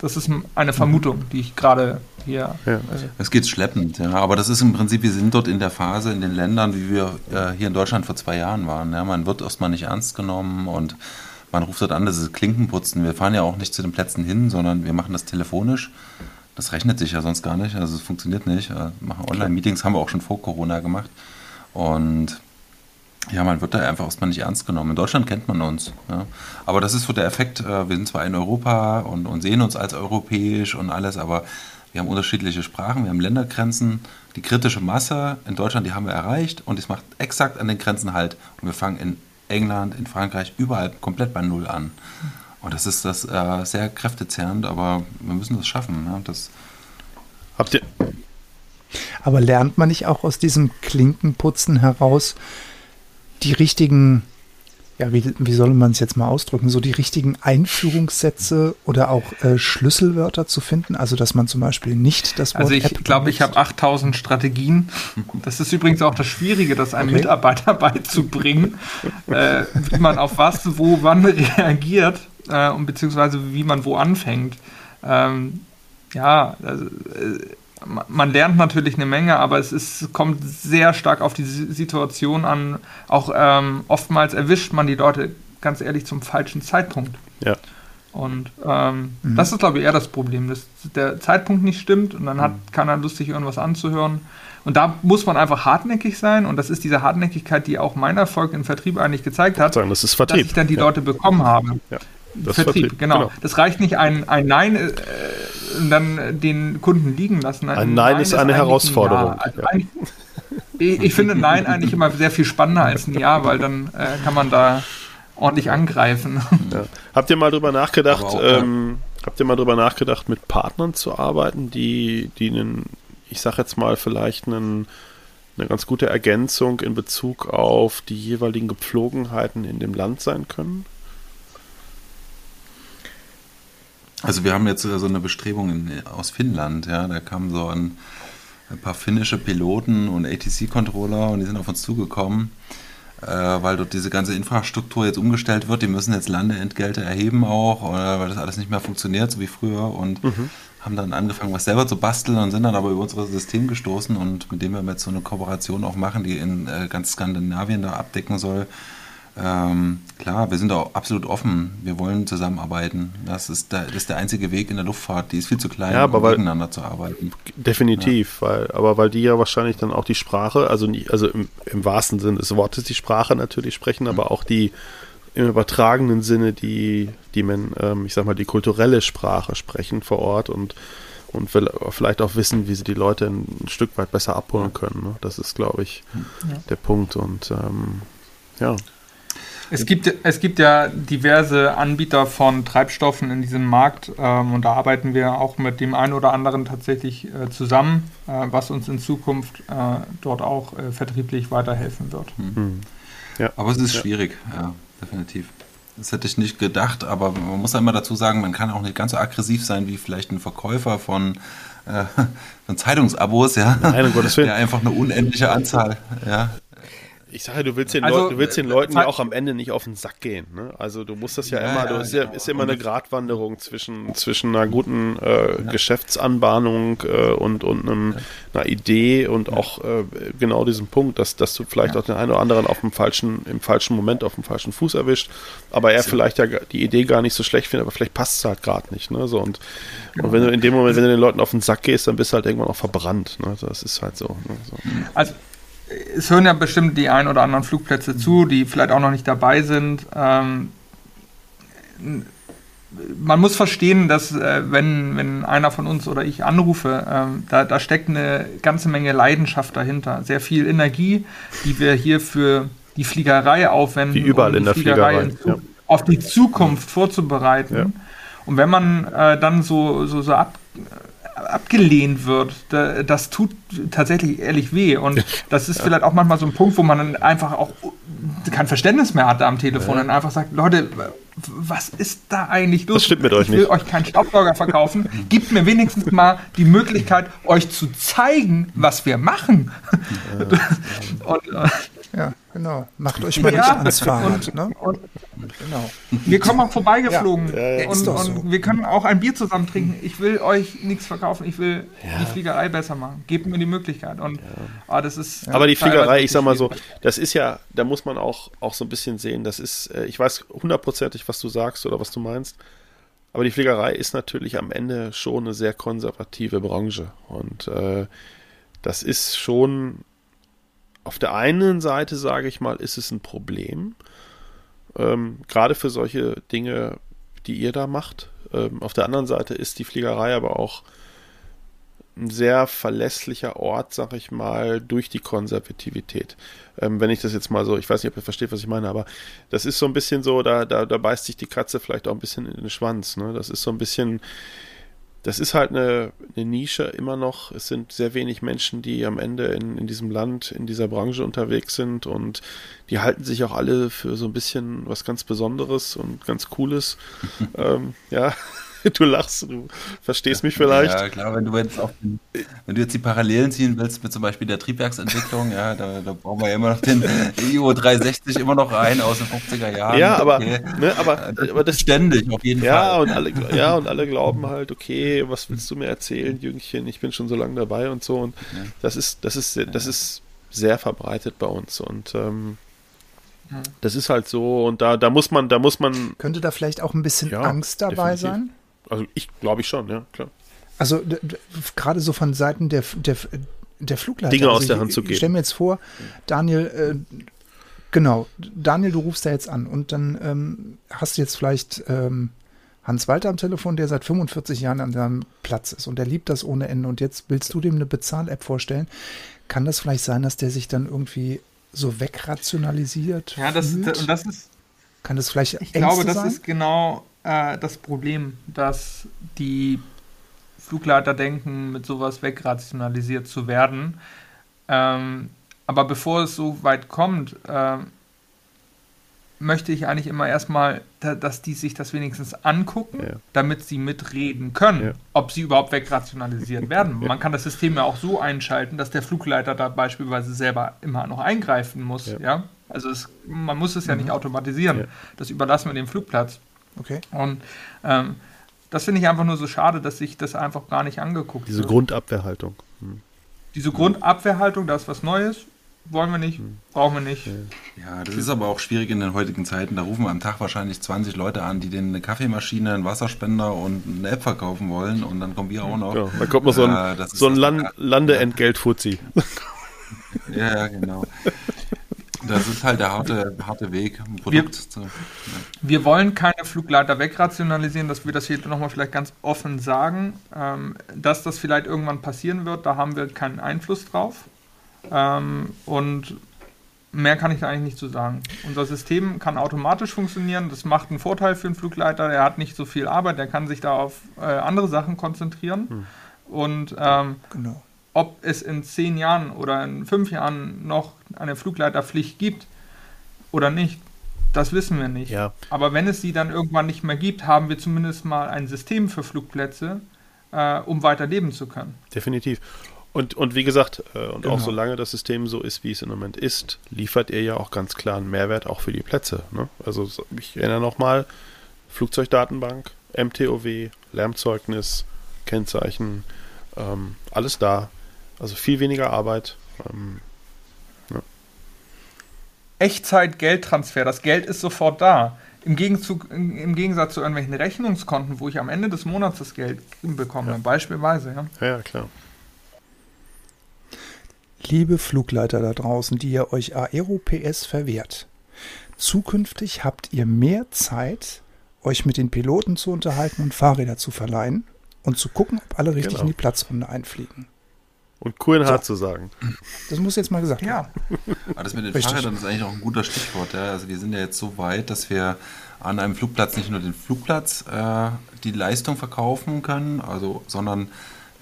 [0.00, 2.56] Das ist eine Vermutung, die ich gerade hier.
[2.66, 2.72] Ja.
[2.72, 2.78] Äh,
[3.16, 4.14] es geht schleppend, ja.
[4.14, 6.90] Aber das ist im Prinzip, wir sind dort in der Phase in den Ländern, wie
[6.90, 8.92] wir äh, hier in Deutschland vor zwei Jahren waren.
[8.92, 9.04] Ja.
[9.04, 10.96] Man wird erstmal nicht ernst genommen und
[11.52, 13.04] man ruft dort an, das ist Klinkenputzen.
[13.04, 15.92] Wir fahren ja auch nicht zu den Plätzen hin, sondern wir machen das telefonisch.
[16.54, 17.76] Das rechnet sich ja sonst gar nicht.
[17.76, 18.70] Also es funktioniert nicht.
[18.70, 21.10] Wir äh, machen Online-Meetings, haben wir auch schon vor Corona gemacht.
[21.72, 22.40] Und
[23.30, 24.90] ja, man wird da einfach erstmal nicht ernst genommen.
[24.90, 25.92] In Deutschland kennt man uns.
[26.10, 26.26] Ja.
[26.66, 29.62] Aber das ist so der Effekt, äh, wir sind zwar in Europa und, und, sehen
[29.62, 31.44] uns als europäisch und alles, aber
[31.92, 34.00] wir haben unterschiedliche Sprachen, wir haben Ländergrenzen.
[34.34, 37.78] Die kritische Masse in Deutschland, die haben wir erreicht und es macht exakt an den
[37.78, 38.36] Grenzen halt.
[38.60, 39.16] Und wir fangen in
[39.48, 41.90] England, in Frankreich, überall komplett bei Null an.
[42.62, 46.04] Und das ist das äh, sehr kräftezehrend, aber wir müssen das schaffen.
[46.04, 46.20] Ne?
[46.24, 46.50] Das
[47.58, 47.82] Habt ihr.
[49.22, 52.34] Aber lernt man nicht auch aus diesem Klinkenputzen heraus,
[53.42, 54.22] die richtigen,
[54.98, 59.22] ja, wie, wie soll man es jetzt mal ausdrücken, so die richtigen Einführungssätze oder auch
[59.42, 60.94] äh, Schlüsselwörter zu finden?
[60.94, 62.64] Also, dass man zum Beispiel nicht das Wort.
[62.64, 64.90] Also, ich glaube, ich habe 8000 Strategien.
[65.42, 67.18] Das ist übrigens auch das Schwierige, das einem okay.
[67.18, 68.78] Mitarbeiter beizubringen,
[69.28, 74.56] äh, wie man auf was, wo, wann reagiert äh, und beziehungsweise wie man wo anfängt.
[75.02, 75.60] Ähm,
[76.14, 77.38] ja, also, äh,
[78.08, 82.78] man lernt natürlich eine Menge, aber es ist, kommt sehr stark auf die Situation an.
[83.08, 87.16] Auch ähm, oftmals erwischt man die Leute ganz ehrlich zum falschen Zeitpunkt.
[87.40, 87.56] Ja.
[88.12, 89.36] Und ähm, mhm.
[89.36, 92.52] das ist, glaube ich, eher das Problem, dass der Zeitpunkt nicht stimmt und dann hat
[92.52, 92.72] mhm.
[92.72, 94.20] keiner Lust, sich irgendwas anzuhören.
[94.64, 98.16] Und da muss man einfach hartnäckig sein und das ist diese Hartnäckigkeit, die auch mein
[98.16, 100.42] Erfolg im Vertrieb eigentlich gezeigt hat, sagen, das ist Vertrieb.
[100.42, 100.80] dass ich dann die ja.
[100.80, 101.80] Leute bekommen habe.
[101.90, 101.98] Ja.
[102.32, 103.18] Vertrieb, Vertrieb, genau.
[103.18, 103.30] genau.
[103.40, 104.90] Das reicht nicht ein, ein Nein äh,
[105.88, 107.68] dann den Kunden liegen lassen.
[107.68, 109.38] Ein, ein Nein, Nein, ist eine Herausforderung.
[109.38, 109.64] Ein ja.
[109.64, 109.86] Also
[110.78, 114.22] ich, ich, finde Nein eigentlich immer sehr viel spannender als ein Ja, weil dann äh,
[114.24, 114.82] kann man da
[115.36, 116.40] ordentlich angreifen.
[116.72, 116.84] Ja.
[117.14, 121.18] Habt ihr mal drüber nachgedacht, auch, ähm, habt ihr mal drüber nachgedacht, mit Partnern zu
[121.18, 122.84] arbeiten, die, die einen,
[123.28, 124.86] ich sag jetzt mal, vielleicht einen,
[125.58, 130.86] eine ganz gute Ergänzung in Bezug auf die jeweiligen Gepflogenheiten in dem Land sein können?
[134.22, 137.96] Also wir haben jetzt so eine Bestrebung in, aus Finnland, ja, da kamen so ein,
[138.70, 142.52] ein paar finnische Piloten und ATC-Controller und die sind auf uns zugekommen,
[143.20, 145.82] äh, weil dort diese ganze Infrastruktur jetzt umgestellt wird.
[145.82, 149.48] Die müssen jetzt Landeentgelte erheben auch, oder, weil das alles nicht mehr funktioniert, so wie
[149.48, 150.50] früher und mhm.
[150.80, 154.16] haben dann angefangen, was selber zu basteln und sind dann aber über unser System gestoßen
[154.16, 157.82] und mit dem wir jetzt so eine Kooperation auch machen, die in äh, ganz Skandinavien
[157.82, 158.68] da abdecken soll
[159.36, 161.78] ähm, klar, wir sind auch absolut offen.
[161.82, 163.12] Wir wollen zusammenarbeiten.
[163.24, 165.32] Das ist, der, das ist der einzige Weg in der Luftfahrt.
[165.32, 167.32] Die ist viel zu klein, ja, um weil, miteinander zu arbeiten.
[167.56, 168.48] Definitiv, ja.
[168.48, 171.84] weil, aber weil die ja wahrscheinlich dann auch die Sprache, also, nie, also im, im,
[171.84, 174.72] wahrsten Sinne des Wortes die Sprache natürlich sprechen, aber auch die
[175.34, 180.18] im übertragenen Sinne die, die man, ähm, ich sag mal, die kulturelle Sprache sprechen vor
[180.18, 180.74] Ort und
[181.32, 185.02] und vielleicht auch wissen, wie sie die Leute ein, Stück weit besser abholen können.
[185.02, 185.16] Ne?
[185.22, 186.58] Das ist, glaube ich, ja.
[186.68, 187.16] der Punkt.
[187.16, 188.02] Und ähm,
[188.60, 188.76] ja.
[189.72, 194.74] Es gibt, es gibt ja diverse Anbieter von Treibstoffen in diesem Markt ähm, und da
[194.74, 198.98] arbeiten wir auch mit dem einen oder anderen tatsächlich äh, zusammen, äh, was uns in
[198.98, 199.72] Zukunft äh,
[200.20, 202.38] dort auch äh, vertrieblich weiterhelfen wird.
[202.38, 202.80] Mhm.
[203.38, 203.50] Ja.
[203.56, 204.00] Aber es ist ja.
[204.00, 205.48] schwierig, ja, definitiv.
[205.96, 208.94] Das hätte ich nicht gedacht, aber man muss einmal dazu sagen, man kann auch nicht
[208.94, 211.38] ganz so aggressiv sein wie vielleicht ein Verkäufer von,
[211.86, 212.04] äh,
[212.66, 214.48] von Zeitungsabos, ja, Nein, um Gottes Willen.
[214.48, 215.96] der einfach eine unendliche Anzahl
[216.26, 216.50] ja,
[217.32, 219.54] ich sage, du willst den, also, Leu du willst den Leuten ja auch am Ende
[219.54, 220.46] nicht auf den Sack gehen.
[220.54, 220.72] Ne?
[220.78, 223.58] Also du musst das ja, ja immer, du ist ja, ist ja immer eine Gratwanderung
[223.58, 225.62] zwischen, zwischen einer guten äh.
[225.70, 228.16] Geschäftsanbahnung äh, und, und einem,
[228.52, 230.04] einer Idee und auch äh,
[230.38, 233.44] genau diesem Punkt, dass, dass du vielleicht auch den einen oder anderen auf dem falschen,
[233.46, 235.30] im falschen Moment auf dem falschen Fuß erwischt,
[235.70, 238.44] aber er vielleicht ja die Idee gar nicht so schlecht findet, aber vielleicht passt es
[238.44, 239.10] halt gerade nicht.
[239.10, 239.26] Ne?
[239.26, 239.58] So, und,
[240.22, 242.16] und wenn du in dem Moment, wenn du den Leuten auf den Sack gehst, dann
[242.16, 243.38] bist du halt irgendwann auch verbrannt.
[243.40, 243.56] Ne?
[243.60, 244.36] Das ist halt so.
[244.46, 244.56] Ne?
[244.68, 244.76] so.
[245.14, 245.32] Also
[246.16, 249.26] es hören ja bestimmt die ein oder anderen Flugplätze zu, die vielleicht auch noch nicht
[249.26, 250.06] dabei sind.
[250.14, 250.68] Ähm,
[253.18, 257.64] man muss verstehen, dass äh, wenn, wenn einer von uns oder ich anrufe, äh, da,
[257.64, 261.24] da steckt eine ganze Menge Leidenschaft dahinter, sehr viel Energie,
[261.64, 265.56] die wir hier für die Fliegerei aufwenden, Wie überall um in der Fliegerei, Fliegerei ja.
[265.86, 267.76] auf die Zukunft vorzubereiten.
[267.76, 267.86] Ja.
[268.44, 270.58] Und wenn man äh, dann so, so, so ab,
[271.34, 273.50] abgelehnt wird, das tut
[273.90, 274.96] tatsächlich ehrlich weh.
[274.96, 277.70] Und das ist vielleicht auch manchmal so ein Punkt, wo man dann einfach auch
[278.50, 280.88] kein Verständnis mehr hat am Telefon und einfach sagt, Leute,
[281.36, 282.96] was ist da eigentlich los?
[282.96, 285.08] Das stimmt mit euch ich will euch keinen Staubsauger verkaufen.
[285.28, 289.70] Gebt mir wenigstens mal die Möglichkeit, euch zu zeigen, was wir machen.
[291.24, 291.68] und, äh,
[292.16, 292.88] ja, genau.
[292.98, 294.48] Macht euch mal ja, nicht ans Fahrrad.
[294.48, 294.70] Und, ne?
[294.80, 294.98] und,
[295.58, 295.90] genau.
[296.10, 298.50] Wir kommen auch vorbeigeflogen ja, ja, und, und so.
[298.50, 299.98] wir können auch ein Bier zusammen trinken.
[300.02, 301.46] Ich will euch nichts verkaufen.
[301.46, 301.86] Ich will
[302.20, 303.24] die Fliegerei besser machen.
[303.26, 304.20] Gebt mir die Möglichkeit.
[304.20, 304.40] Und
[304.88, 305.48] oh, das ist.
[305.48, 308.74] Aber die Fliegerei, ich sag mal so, das ist ja, da muss man auch, auch
[308.74, 309.44] so ein bisschen sehen.
[309.44, 312.56] Das ist, äh, ich weiß hundertprozentig, was du sagst oder was du meinst.
[313.32, 317.12] Aber die Fliegerei ist natürlich am Ende schon eine sehr konservative Branche.
[317.28, 318.06] Und äh,
[318.82, 320.00] das ist schon
[321.04, 323.94] auf der einen Seite, sage ich mal, ist es ein Problem,
[324.96, 326.98] ähm, gerade für solche Dinge,
[327.46, 328.28] die ihr da macht.
[328.52, 330.82] Ähm, auf der anderen Seite ist die Fliegerei aber auch
[332.16, 336.36] ein sehr verlässlicher Ort, sag ich mal, durch die Konservativität.
[336.78, 338.66] Ähm, wenn ich das jetzt mal so, ich weiß nicht, ob ihr versteht, was ich
[338.66, 339.06] meine, aber
[339.48, 342.12] das ist so ein bisschen so, da, da, da beißt sich die Katze vielleicht auch
[342.12, 343.16] ein bisschen in den Schwanz.
[343.16, 343.32] Ne?
[343.32, 344.20] Das ist so ein bisschen,
[345.22, 347.52] das ist halt eine, eine, Nische immer noch.
[347.52, 351.24] Es sind sehr wenig Menschen, die am Ende in, in diesem Land, in dieser Branche
[351.24, 352.42] unterwegs sind und
[352.90, 356.96] die halten sich auch alle für so ein bisschen was ganz Besonderes und ganz Cooles.
[357.56, 358.34] ähm, ja,
[358.94, 359.68] du lachst, du
[360.00, 360.92] verstehst mich vielleicht.
[360.92, 364.22] Ja, klar, wenn du jetzt auch, wenn du jetzt die Parallelen ziehen willst mit zum
[364.22, 367.04] Beispiel der Triebwerksentwicklung, ja, da, da brauchen wir ja immer noch den
[367.50, 369.98] IO 360 immer noch rein aus den 50er Jahren.
[369.98, 370.60] Ja, aber, okay.
[370.78, 373.02] ne, aber, das aber das ständig auf jeden ja, Fall.
[373.02, 377.00] Und alle, ja, und alle glauben halt, okay, was willst du mir erzählen, Jüngchen, ich
[377.00, 378.18] bin schon so lange dabei und so.
[378.18, 378.64] Und ja.
[378.80, 381.80] das ist, das ist, das ist sehr verbreitet bei uns.
[381.80, 382.58] Und ähm,
[383.80, 386.16] das ist halt so und da, da muss man, da muss man.
[386.18, 388.20] Könnte da vielleicht auch ein bisschen ja, Angst dabei definitiv.
[388.20, 388.50] sein?
[388.92, 390.28] Also ich glaube ich schon, ja, klar.
[390.76, 391.00] Also
[391.76, 393.16] gerade so von Seiten der, der,
[393.78, 394.30] der Flugleiter.
[394.30, 395.12] Dinge also aus der Hand zu geben.
[395.12, 395.78] Ich stelle mir jetzt vor,
[396.26, 397.22] Daniel, äh,
[397.90, 402.30] genau, Daniel, du rufst da jetzt an und dann ähm, hast du jetzt vielleicht ähm,
[402.84, 406.28] Hans Walter am Telefon, der seit 45 Jahren an deinem Platz ist und der liebt
[406.28, 408.88] das ohne Ende und jetzt willst du dem eine Bezahl-App vorstellen.
[409.48, 411.40] Kann das vielleicht sein, dass der sich dann irgendwie
[411.72, 413.36] so wegrationalisiert?
[413.38, 413.98] Ja, das, fühlt?
[413.98, 414.50] und das ist.
[415.02, 416.28] Kann das vielleicht Ich glaube, das sein?
[416.28, 419.08] ist genau äh, das Problem, dass
[419.38, 419.80] die
[420.58, 423.98] Flugleiter denken, mit sowas wegrationalisiert zu werden.
[424.68, 425.30] Ähm,
[425.66, 427.78] aber bevor es so weit kommt, äh,
[429.42, 433.16] möchte ich eigentlich immer erstmal, dass die sich das wenigstens angucken, ja.
[433.32, 434.92] damit sie mitreden können, ja.
[435.12, 437.02] ob sie überhaupt wegrationalisiert werden.
[437.02, 437.08] Ja.
[437.08, 441.06] Man kann das System ja auch so einschalten, dass der Flugleiter da beispielsweise selber immer
[441.06, 442.16] noch eingreifen muss.
[442.20, 442.44] Ja.
[442.68, 444.02] Also es, man muss es ja mhm.
[444.02, 444.86] nicht automatisieren.
[445.16, 446.40] Das überlassen wir dem Flugplatz.
[446.78, 447.00] Okay.
[447.10, 447.42] Und
[447.84, 448.16] ähm,
[448.70, 451.58] das finde ich einfach nur so schade, dass sich das einfach gar nicht angeguckt Diese
[451.58, 451.68] wird.
[451.68, 452.56] Grundabwehrhaltung.
[452.80, 453.00] Hm.
[453.54, 455.44] Diese Grundabwehrhaltung, da ist was Neues,
[455.84, 456.58] wollen wir nicht, hm.
[456.72, 457.26] brauchen wir nicht.
[457.76, 459.76] Ja, das ist aber auch schwierig in den heutigen Zeiten.
[459.76, 463.52] Da rufen wir am Tag wahrscheinlich 20 Leute an, die denen eine Kaffeemaschine, einen Wasserspender
[463.52, 465.94] und eine App verkaufen wollen und dann kommen wir auch noch.
[465.94, 468.98] Ja, da kommt noch so ein, äh, so ein Land Landeentgelt-Fuzzi.
[470.34, 471.04] Ja, genau.
[472.28, 474.86] Das ist halt der harte, harte Weg, ein Produkt wir, zu, ja.
[475.60, 480.14] wir wollen keine Flugleiter wegrationalisieren, dass wir das hier nochmal vielleicht ganz offen sagen.
[480.34, 484.24] Ähm, dass das vielleicht irgendwann passieren wird, da haben wir keinen Einfluss drauf.
[484.90, 486.16] Ähm, und
[486.92, 488.22] mehr kann ich da eigentlich nicht zu sagen.
[488.46, 490.48] Unser System kann automatisch funktionieren.
[490.48, 492.10] Das macht einen Vorteil für den Flugleiter.
[492.10, 495.68] Er hat nicht so viel Arbeit, er kann sich da auf äh, andere Sachen konzentrieren.
[495.68, 495.86] Hm.
[496.28, 497.62] Und ähm, genau
[497.94, 502.46] ob es in zehn Jahren oder in fünf Jahren noch eine Flugleiterpflicht gibt
[503.30, 503.78] oder nicht,
[504.32, 505.10] das wissen wir nicht.
[505.10, 505.32] Ja.
[505.50, 508.88] Aber wenn es sie dann irgendwann nicht mehr gibt, haben wir zumindest mal ein System
[508.88, 509.80] für Flugplätze,
[510.32, 511.74] äh, um weiter leben zu können.
[511.94, 512.40] Definitiv.
[512.94, 514.34] Und, und wie gesagt, äh, und genau.
[514.34, 517.50] auch solange das System so ist, wie es im Moment ist, liefert ihr ja auch
[517.50, 519.22] ganz klar einen Mehrwert auch für die Plätze.
[519.30, 519.48] Ne?
[519.64, 519.88] Also
[520.18, 521.06] ich erinnere nochmal,
[521.70, 524.84] Flugzeugdatenbank, MTOW, Lärmzeugnis,
[525.24, 526.04] Kennzeichen,
[526.56, 527.70] ähm, alles da.
[528.22, 529.36] Also viel weniger Arbeit.
[529.68, 530.00] Ähm,
[530.90, 531.02] ja.
[532.60, 533.84] Echtzeit-Geldtransfer.
[533.84, 535.18] Das Geld ist sofort da.
[535.44, 539.60] Im, Gegenzug, Im Gegensatz zu irgendwelchen Rechnungskonten, wo ich am Ende des Monats das Geld
[539.82, 540.38] bekomme, ja.
[540.38, 541.12] beispielsweise.
[541.12, 541.26] Ja.
[541.40, 541.88] ja, ja, klar.
[544.44, 548.06] Liebe Flugleiter da draußen, die ihr euch Aero PS verwehrt.
[548.76, 551.22] Zukünftig habt ihr mehr Zeit,
[551.64, 554.44] euch mit den Piloten zu unterhalten und Fahrräder zu verleihen
[554.84, 556.02] und zu gucken, ob alle richtig genau.
[556.02, 557.26] in die Platzrunde einfliegen.
[558.04, 558.74] Und Kurenhardt so.
[558.74, 559.10] zu sagen.
[559.70, 560.66] Das muss jetzt mal gesagt werden.
[560.90, 561.06] Ja.
[561.30, 561.92] Aber das mit den Richtig.
[561.92, 563.32] Fahrrädern ist eigentlich auch ein guter Stichwort.
[563.32, 563.52] Ja.
[563.52, 565.16] Also wir sind ja jetzt so weit, dass wir
[565.60, 567.90] an einem Flugplatz nicht nur den Flugplatz äh,
[568.24, 570.66] die Leistung verkaufen können, also, sondern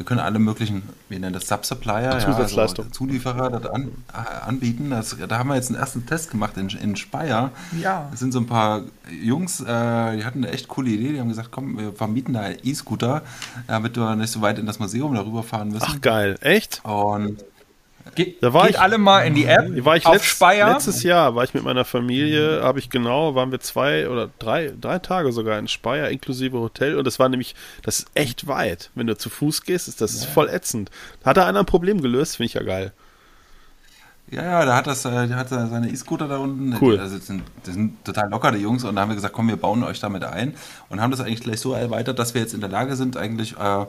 [0.01, 4.89] wir können alle möglichen, wir nennen das Subsupplier, ja, also Zulieferer das an, äh, anbieten.
[4.89, 7.51] Das, da haben wir jetzt einen ersten Test gemacht in, in Speyer.
[7.78, 8.09] Ja.
[8.10, 11.12] Das sind so ein paar Jungs, äh, die hatten eine echt coole Idee.
[11.12, 13.20] Die haben gesagt, komm, wir vermieten da E-Scooter,
[13.66, 15.85] damit wir nicht so weit in das Museum darüber fahren müssen.
[15.86, 16.81] Ach geil, echt?
[16.82, 17.44] Und
[18.14, 20.72] Ge da war geht ich, alle mal in die App war ich auf letzt, Speyer.
[20.72, 24.72] Letztes Jahr war ich mit meiner Familie, habe ich genau, waren wir zwei oder drei,
[24.81, 26.97] drei Tage sogar in Speyer, inklusive Hotel.
[26.97, 28.90] Und das war nämlich, das ist echt weit.
[28.94, 30.31] Wenn du zu Fuß gehst, ist das ja.
[30.31, 30.90] voll ätzend.
[31.24, 32.93] Hat da einer ein Problem gelöst, finde ich ja geil.
[34.31, 36.77] Ja, ja, da hat das, äh, der hat seine E-Scooter da unten.
[36.81, 36.97] Cool.
[36.97, 38.85] Das sind, das sind total locker, die Jungs.
[38.85, 40.55] Und da haben wir gesagt, komm, wir bauen euch damit ein.
[40.89, 43.56] Und haben das eigentlich gleich so erweitert, dass wir jetzt in der Lage sind, eigentlich,
[43.59, 43.86] äh,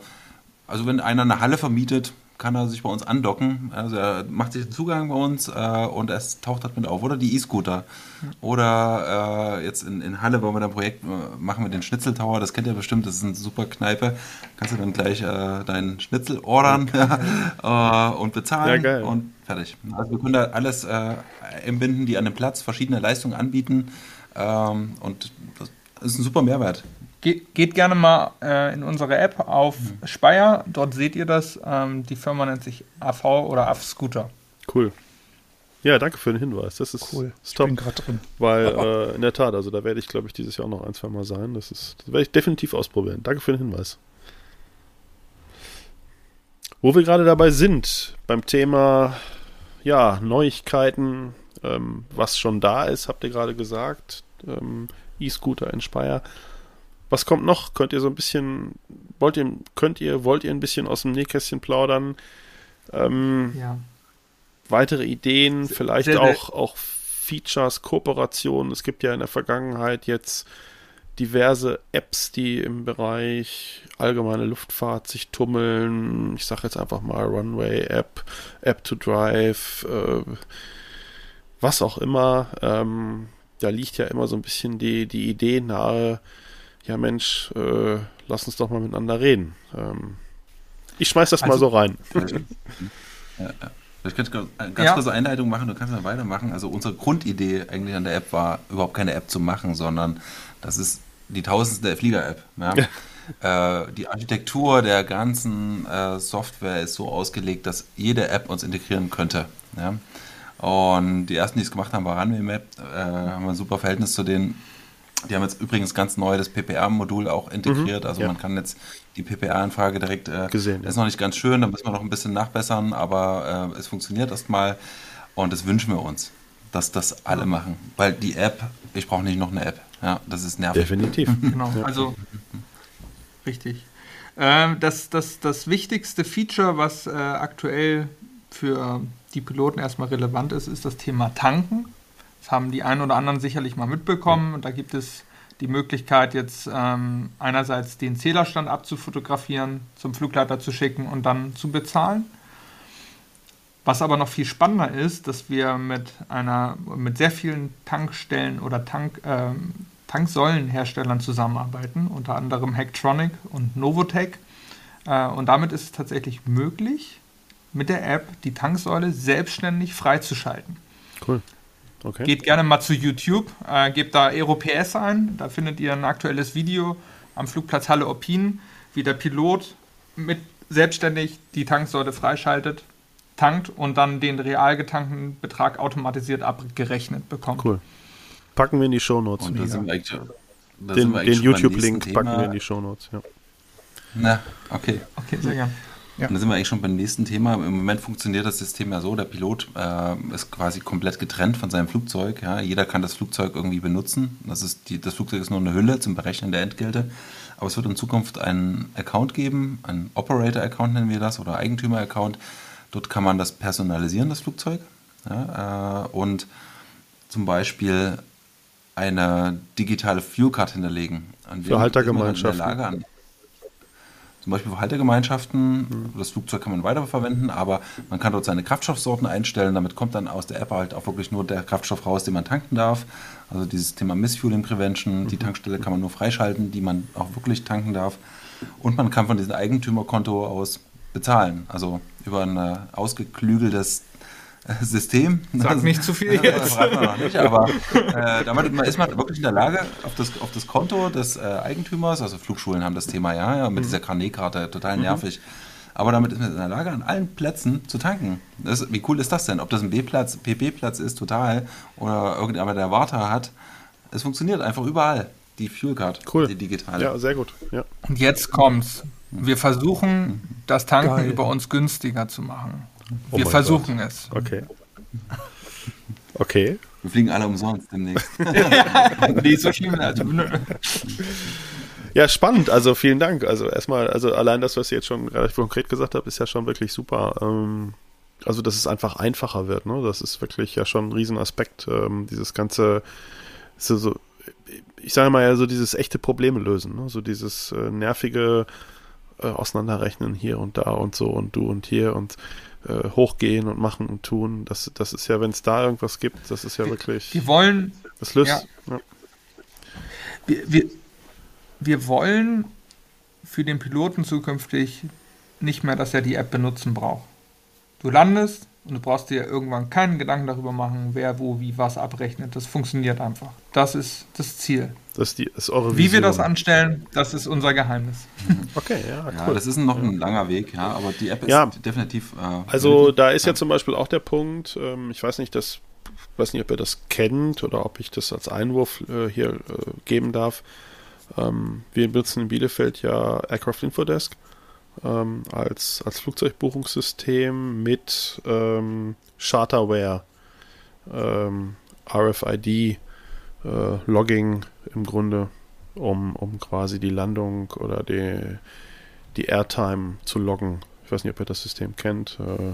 [0.67, 3.71] also wenn einer eine Halle vermietet, kann er sich bei uns andocken.
[3.73, 7.03] Also er macht sich den Zugang bei uns äh, und es taucht halt mit auf.
[7.03, 7.85] Oder die E-Scooter.
[8.41, 11.07] Oder äh, jetzt in, in Halle wollen wir ein Projekt äh,
[11.37, 12.39] machen mit den Schnitzeltower.
[12.39, 14.17] Das kennt ihr bestimmt, das ist eine super Kneipe.
[14.57, 19.77] Kannst du dann gleich äh, deinen Schnitzel ordern ja, äh, und bezahlen ja, und fertig.
[19.91, 21.13] Also wir können da alles äh,
[21.63, 23.91] entbinden, die an dem Platz verschiedene Leistungen anbieten.
[24.35, 25.69] Ähm, und das
[26.01, 26.83] ist ein super Mehrwert.
[27.21, 30.07] Geht, geht gerne mal äh, in unsere App auf mhm.
[30.07, 31.59] Speyer, dort seht ihr das.
[31.63, 34.29] Ähm, die Firma nennt sich AV oder AV Scooter.
[34.73, 34.91] Cool.
[35.83, 36.77] Ja, danke für den Hinweis.
[36.77, 37.33] Das ist, cool.
[37.43, 37.69] Ist top.
[37.69, 38.19] Ich bin gerade drin.
[38.37, 38.65] Weil
[39.11, 40.93] äh, in der Tat, also da werde ich, glaube ich, dieses Jahr auch noch ein,
[40.93, 41.53] zwei Mal sein.
[41.53, 43.21] Das, ist, das werde ich definitiv ausprobieren.
[43.23, 43.97] Danke für den Hinweis.
[46.81, 49.15] Wo wir gerade dabei sind, beim Thema
[49.83, 51.33] ja, Neuigkeiten,
[51.63, 54.23] ähm, was schon da ist, habt ihr gerade gesagt.
[54.47, 54.87] Ähm,
[55.19, 56.23] E-Scooter in Speyer.
[57.11, 57.73] Was kommt noch?
[57.73, 58.75] Könnt ihr so ein bisschen,
[59.19, 62.15] wollt ihr, könnt ihr, wollt ihr ein bisschen aus dem Nähkästchen plaudern?
[62.93, 63.77] Ähm, ja.
[64.69, 68.71] Weitere Ideen, vielleicht sehr, auch, auch Features, Kooperationen.
[68.71, 70.47] Es gibt ja in der Vergangenheit jetzt
[71.19, 76.35] diverse Apps, die im Bereich allgemeine Luftfahrt sich tummeln.
[76.37, 78.23] Ich sage jetzt einfach mal Runway App,
[78.61, 80.23] App to Drive, äh,
[81.59, 82.47] was auch immer.
[82.61, 83.27] Ähm,
[83.59, 86.21] da liegt ja immer so ein bisschen die, die Idee nahe,
[86.85, 87.97] ja Mensch, äh,
[88.27, 89.55] lass uns doch mal miteinander reden.
[89.75, 90.17] Ähm,
[90.99, 91.97] ich schmeiß das also, mal so rein.
[93.39, 93.71] ja, ja.
[94.03, 94.93] Ich könnte eine ganz ja.
[94.93, 96.51] kurze Einleitung machen, du kannst dann weitermachen.
[96.53, 100.21] Also unsere Grundidee eigentlich an der App war, überhaupt keine App zu machen, sondern
[100.61, 102.43] das ist die tausendste Flieger-App.
[102.57, 103.83] Ja?
[103.83, 109.11] äh, die Architektur der ganzen äh, Software ist so ausgelegt, dass jede App uns integrieren
[109.11, 109.45] könnte.
[109.77, 109.93] Ja?
[110.57, 114.13] Und die ersten, die es gemacht haben, war Runway Map, äh, haben ein super Verhältnis
[114.13, 114.61] zu denen
[115.29, 118.03] die haben jetzt übrigens ganz neu das PPR-Modul auch integriert.
[118.03, 118.27] Mhm, also ja.
[118.27, 118.77] man kann jetzt
[119.15, 120.83] die PPR-Anfrage direkt äh, gesehen.
[120.83, 123.87] Ist noch nicht ganz schön, da müssen wir noch ein bisschen nachbessern, aber äh, es
[123.87, 124.77] funktioniert erstmal
[125.35, 126.31] und das wünschen wir uns,
[126.71, 127.77] dass das alle machen.
[127.97, 129.81] Weil die App, ich brauche nicht noch eine App.
[130.01, 130.81] Ja, das ist nervig.
[130.83, 131.29] Definitiv.
[131.41, 131.71] genau.
[131.83, 132.15] Also
[133.45, 133.85] richtig.
[134.37, 138.07] Ähm, das, das, das wichtigste Feature, was äh, aktuell
[138.49, 139.01] für
[139.33, 141.85] die Piloten erstmal relevant ist, ist das Thema Tanken.
[142.41, 144.53] Das haben die einen oder anderen sicherlich mal mitbekommen.
[144.53, 145.23] Und da gibt es
[145.61, 151.71] die Möglichkeit, jetzt ähm, einerseits den Zählerstand abzufotografieren, zum Flugleiter zu schicken und dann zu
[151.71, 152.25] bezahlen.
[153.85, 158.85] Was aber noch viel spannender ist, dass wir mit einer mit sehr vielen Tankstellen oder
[158.85, 159.51] Tank, äh,
[160.07, 164.39] Tanksäulenherstellern zusammenarbeiten, unter anderem Hacktronic und Novotec.
[165.05, 167.19] Äh, und damit ist es tatsächlich möglich,
[167.73, 170.77] mit der App die Tanksäule selbstständig freizuschalten.
[171.27, 171.41] Cool.
[172.03, 172.23] Okay.
[172.23, 176.55] Geht gerne mal zu YouTube, äh, gebt da EuroPS ein, da findet ihr ein aktuelles
[176.55, 176.97] Video
[177.35, 178.59] am Flugplatz Halle Opin,
[178.93, 179.75] wie der Pilot
[180.15, 182.83] mit selbstständig die Tanksäule freischaltet,
[183.35, 187.63] tankt und dann den real getankten Betrag automatisiert abgerechnet bekommt.
[187.63, 187.79] Cool.
[188.55, 189.47] Packen wir in die Shownotes.
[189.47, 190.19] Und da sind wir eigentlich,
[190.79, 193.21] da den, den YouTube-Link packen wir in die Shownotes, ja.
[194.13, 194.99] Na, okay.
[195.15, 195.71] Okay, sehr gerne.
[196.21, 196.27] Ja.
[196.27, 197.55] Und da sind wir eigentlich schon beim nächsten Thema.
[197.55, 201.71] Im Moment funktioniert das System ja so, der Pilot äh, ist quasi komplett getrennt von
[201.71, 202.43] seinem Flugzeug.
[202.43, 202.61] Ja.
[202.61, 204.37] Jeder kann das Flugzeug irgendwie benutzen.
[204.45, 207.09] Das, ist die, das Flugzeug ist nur eine Hülle zum Berechnen der Entgelte.
[207.57, 212.37] Aber es wird in Zukunft einen Account geben, einen Operator-Account nennen wir das oder Eigentümer-Account.
[212.91, 214.79] Dort kann man das personalisieren, das Flugzeug.
[215.27, 216.47] Ja, äh, und
[217.29, 218.17] zum Beispiel
[218.95, 221.33] eine digitale Fuel Card hinterlegen.
[221.49, 223.05] An Für Haltergemeinschaften.
[224.41, 225.77] Zum Beispiel für Haltegemeinschaften.
[225.77, 226.13] Mhm.
[226.17, 229.75] Das Flugzeug kann man weiterverwenden, aber man kann dort seine Kraftstoffsorten einstellen.
[229.75, 232.45] Damit kommt dann aus der App halt auch wirklich nur der Kraftstoff raus, den man
[232.45, 233.05] tanken darf.
[233.49, 235.23] Also dieses Thema Missfueling Prevention.
[235.23, 235.27] Mhm.
[235.27, 238.17] Die Tankstelle kann man nur freischalten, die man auch wirklich tanken darf.
[238.79, 240.79] Und man kann von diesem Eigentümerkonto aus
[241.13, 241.65] bezahlen.
[241.67, 244.03] Also über ein äh, ausgeklügeltes
[244.81, 245.41] System.
[245.53, 246.77] Sag also, nicht zu viel jetzt.
[247.19, 251.09] Nicht, aber äh, damit ist man wirklich in der Lage, auf das, auf das Konto
[251.09, 253.87] des äh, Eigentümers, also Flugschulen haben das Thema ja, ja mit mhm.
[253.87, 255.03] dieser Carnet-Karte, total mhm.
[255.03, 255.39] nervig.
[255.39, 255.71] Mhm.
[255.93, 258.39] Aber damit ist man in der Lage, an allen Plätzen zu tanken.
[258.59, 259.59] Das, wie cool ist das denn?
[259.59, 261.67] Ob das ein B-Platz, PP-Platz ist, total,
[261.97, 263.51] oder irgendjemand, der Warter hat.
[264.11, 265.29] Es funktioniert einfach überall,
[265.59, 266.47] die Fuelcard, cool.
[266.47, 267.03] die digitale.
[267.03, 267.53] Ja, sehr gut.
[267.71, 267.83] Ja.
[268.07, 269.03] Und jetzt kommt's.
[269.31, 270.41] Wir versuchen, mhm.
[270.67, 271.29] das Tanken Geil.
[271.29, 272.87] über uns günstiger zu machen.
[273.31, 274.07] Oh Wir versuchen Gott.
[274.07, 274.29] es.
[274.31, 274.63] Okay.
[276.35, 276.79] Okay.
[277.01, 278.29] Wir fliegen alle umsonst demnächst.
[279.43, 279.95] nee, so schlimm.
[279.95, 280.23] Also,
[282.13, 282.69] ja, spannend.
[282.69, 283.43] Also vielen Dank.
[283.43, 286.47] Also erstmal, also allein das, was ihr jetzt schon relativ konkret gesagt habt, ist ja
[286.47, 287.35] schon wirklich super.
[287.41, 287.93] Ähm,
[288.45, 289.85] also dass es einfach einfacher wird.
[289.85, 290.01] Ne?
[290.03, 291.87] Das ist wirklich ja schon ein Riesenaspekt.
[291.89, 293.03] Ähm, dieses ganze,
[293.77, 294.15] so, so,
[294.97, 296.95] ich sage mal ja so dieses echte Probleme lösen.
[296.95, 297.09] Ne?
[297.09, 298.65] So dieses äh, nervige
[299.39, 302.35] äh, Auseinanderrechnen hier und da und so und du und hier und
[302.87, 304.65] äh, hochgehen und machen und tun.
[304.65, 307.33] Das, das ist ja, wenn es da irgendwas gibt, das ist ja wirklich.
[307.33, 307.93] Wir wollen.
[308.19, 308.49] Das löst.
[308.87, 308.93] Ja.
[308.93, 308.99] Ja.
[310.47, 310.89] Wir, wir,
[311.79, 312.65] wir wollen
[313.43, 315.03] für den Piloten zukünftig
[315.59, 317.23] nicht mehr, dass er die App benutzen braucht.
[317.99, 321.97] Du landest, und du brauchst dir irgendwann keinen Gedanken darüber machen, wer wo wie was
[321.97, 322.55] abrechnet.
[322.55, 323.51] Das funktioniert einfach.
[323.73, 324.93] Das ist das Ziel.
[325.15, 325.97] Das ist, die, ist eure Vision.
[325.97, 328.27] Wie wir das anstellen, das ist unser Geheimnis.
[328.75, 329.33] Okay, ja, cool.
[329.35, 331.65] Ja, das ist noch ein langer Weg, ja, aber die App ist ja.
[331.65, 332.33] definitiv.
[332.39, 335.79] Äh, also da ist ja zum Beispiel auch der Punkt, ähm, ich weiß nicht, das,
[336.37, 339.59] weiß nicht, ob ihr das kennt oder ob ich das als Einwurf äh, hier äh,
[340.05, 340.63] geben darf.
[341.37, 344.35] Ähm, wir benutzen in Bielefeld ja Aircraft Infodesk
[345.03, 350.23] ähm, als, als Flugzeugbuchungssystem mit ähm, Charterware,
[351.11, 351.75] ähm,
[352.09, 352.97] RFID, äh,
[354.05, 355.49] Logging im Grunde,
[355.95, 358.57] um, um quasi die Landung oder die,
[359.37, 360.81] die Airtime zu loggen.
[361.05, 362.39] Ich weiß nicht, ob ihr das System kennt.
[362.39, 362.73] Äh,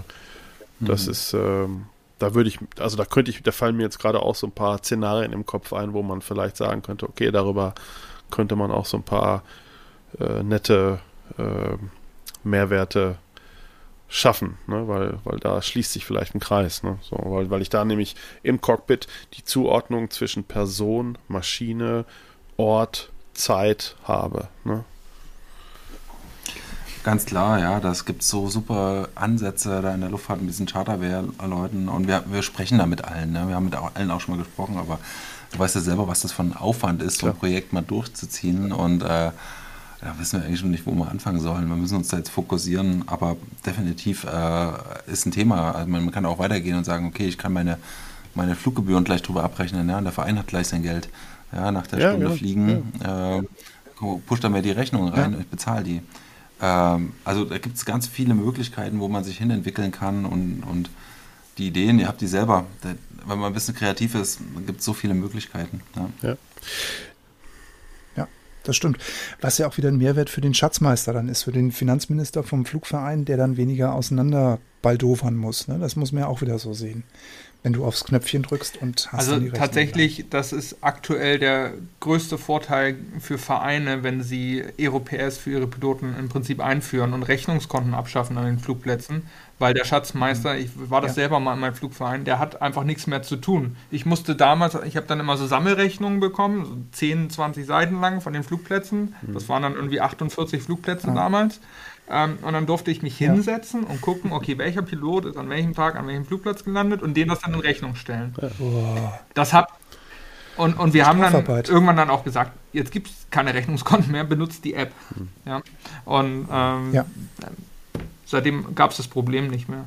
[0.80, 1.12] das mhm.
[1.12, 1.86] ist, ähm,
[2.18, 4.52] da würde ich, also da könnte ich, da fallen mir jetzt gerade auch so ein
[4.52, 7.74] paar Szenarien im Kopf ein, wo man vielleicht sagen könnte, okay, darüber
[8.30, 9.42] könnte man auch so ein paar
[10.20, 11.00] äh, nette
[11.38, 11.76] äh,
[12.44, 13.18] Mehrwerte
[14.08, 14.88] schaffen, ne?
[14.88, 16.82] weil, weil da schließt sich vielleicht ein Kreis.
[16.82, 16.98] Ne?
[17.02, 22.04] So, weil, weil ich da nämlich im Cockpit die Zuordnung zwischen Person, Maschine,
[22.56, 24.48] Ort, Zeit habe.
[24.64, 24.84] Ne?
[27.04, 31.88] Ganz klar, ja, das gibt so super Ansätze da in der Luftfahrt mit diesen Charterwehr-Leuten
[31.88, 33.32] und wir, wir sprechen da mit allen.
[33.32, 33.46] Ne?
[33.46, 34.98] Wir haben mit allen auch schon mal gesprochen, aber
[35.52, 38.72] du weißt ja selber, was das für ein Aufwand ist, so ein Projekt mal durchzuziehen
[38.72, 39.30] und äh,
[40.00, 41.68] da wissen wir eigentlich schon nicht, wo wir anfangen sollen.
[41.68, 44.72] Wir müssen uns da jetzt fokussieren, aber definitiv äh,
[45.10, 45.72] ist ein Thema.
[45.72, 47.78] Also man, kann auch weitergehen und sagen, okay, ich kann meine,
[48.34, 51.08] meine Fluggebühren gleich drüber abrechnen, ja, und der Verein hat gleich sein Geld.
[51.52, 53.38] Ja, nach der ja, Stunde ja, fliegen, ja.
[53.38, 53.42] Äh,
[54.26, 56.02] pusht er mir die Rechnung rein und ich bezahle die.
[56.60, 60.90] Ähm, also da gibt es ganz viele Möglichkeiten, wo man sich hinentwickeln kann und, und
[61.56, 62.66] die Ideen, ihr habt die selber.
[62.82, 65.80] wenn man ein bisschen kreativ ist, gibt es so viele Möglichkeiten.
[66.22, 66.36] Ja
[68.68, 68.98] das stimmt.
[69.40, 72.64] Was ja auch wieder ein Mehrwert für den Schatzmeister dann ist, für den Finanzminister vom
[72.64, 75.68] Flugverein, der dann weniger auseinander baldovern muss.
[75.68, 75.78] Ne?
[75.78, 77.04] Das muss man ja auch wieder so sehen
[77.62, 82.96] wenn du aufs Knöpfchen drückst und hast Also tatsächlich, das ist aktuell der größte Vorteil
[83.18, 88.46] für Vereine, wenn sie EuroPS für ihre Piloten im Prinzip einführen und Rechnungskonten abschaffen an
[88.46, 89.22] den Flugplätzen,
[89.58, 91.22] weil der Schatzmeister, ich war das ja.
[91.22, 93.76] selber mal in meinem Flugverein, der hat einfach nichts mehr zu tun.
[93.90, 98.20] Ich musste damals, ich habe dann immer so Sammelrechnungen bekommen, so 10, 20 Seiten lang
[98.20, 99.14] von den Flugplätzen.
[99.22, 99.34] Mhm.
[99.34, 101.14] Das waren dann irgendwie 48 Flugplätze ja.
[101.14, 101.60] damals.
[102.10, 105.74] Ähm, und dann durfte ich mich hinsetzen und gucken, okay, welcher Pilot ist an welchem
[105.74, 108.34] Tag an welchem Flugplatz gelandet und denen das dann in Rechnung stellen.
[108.40, 109.20] Ja.
[109.34, 109.68] Das hat
[110.56, 114.24] und, und wir haben dann irgendwann dann auch gesagt, jetzt gibt es keine Rechnungskonten mehr,
[114.24, 114.92] benutzt die App.
[115.14, 115.28] Mhm.
[115.46, 115.62] Ja.
[116.04, 117.04] Und ähm, ja.
[118.28, 119.84] Seitdem gab es das Problem nicht mehr.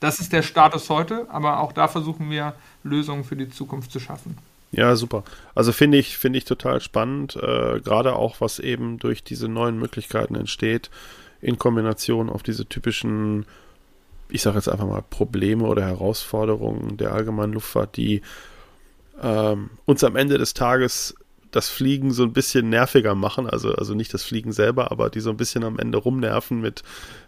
[0.00, 4.00] Das ist der Status heute, aber auch da versuchen wir Lösungen für die Zukunft zu
[4.00, 4.36] schaffen.
[4.72, 5.22] Ja, super.
[5.54, 9.78] Also finde ich, finde ich total spannend, äh, gerade auch was eben durch diese neuen
[9.78, 10.90] Möglichkeiten entsteht
[11.40, 13.46] in Kombination auf diese typischen,
[14.28, 18.22] ich sage jetzt einfach mal, Probleme oder Herausforderungen der allgemeinen Luftfahrt, die
[19.22, 21.14] ähm, uns am Ende des Tages
[21.50, 25.20] das Fliegen so ein bisschen nerviger machen, also, also nicht das Fliegen selber, aber die
[25.20, 26.82] so ein bisschen am Ende rumnerven mit,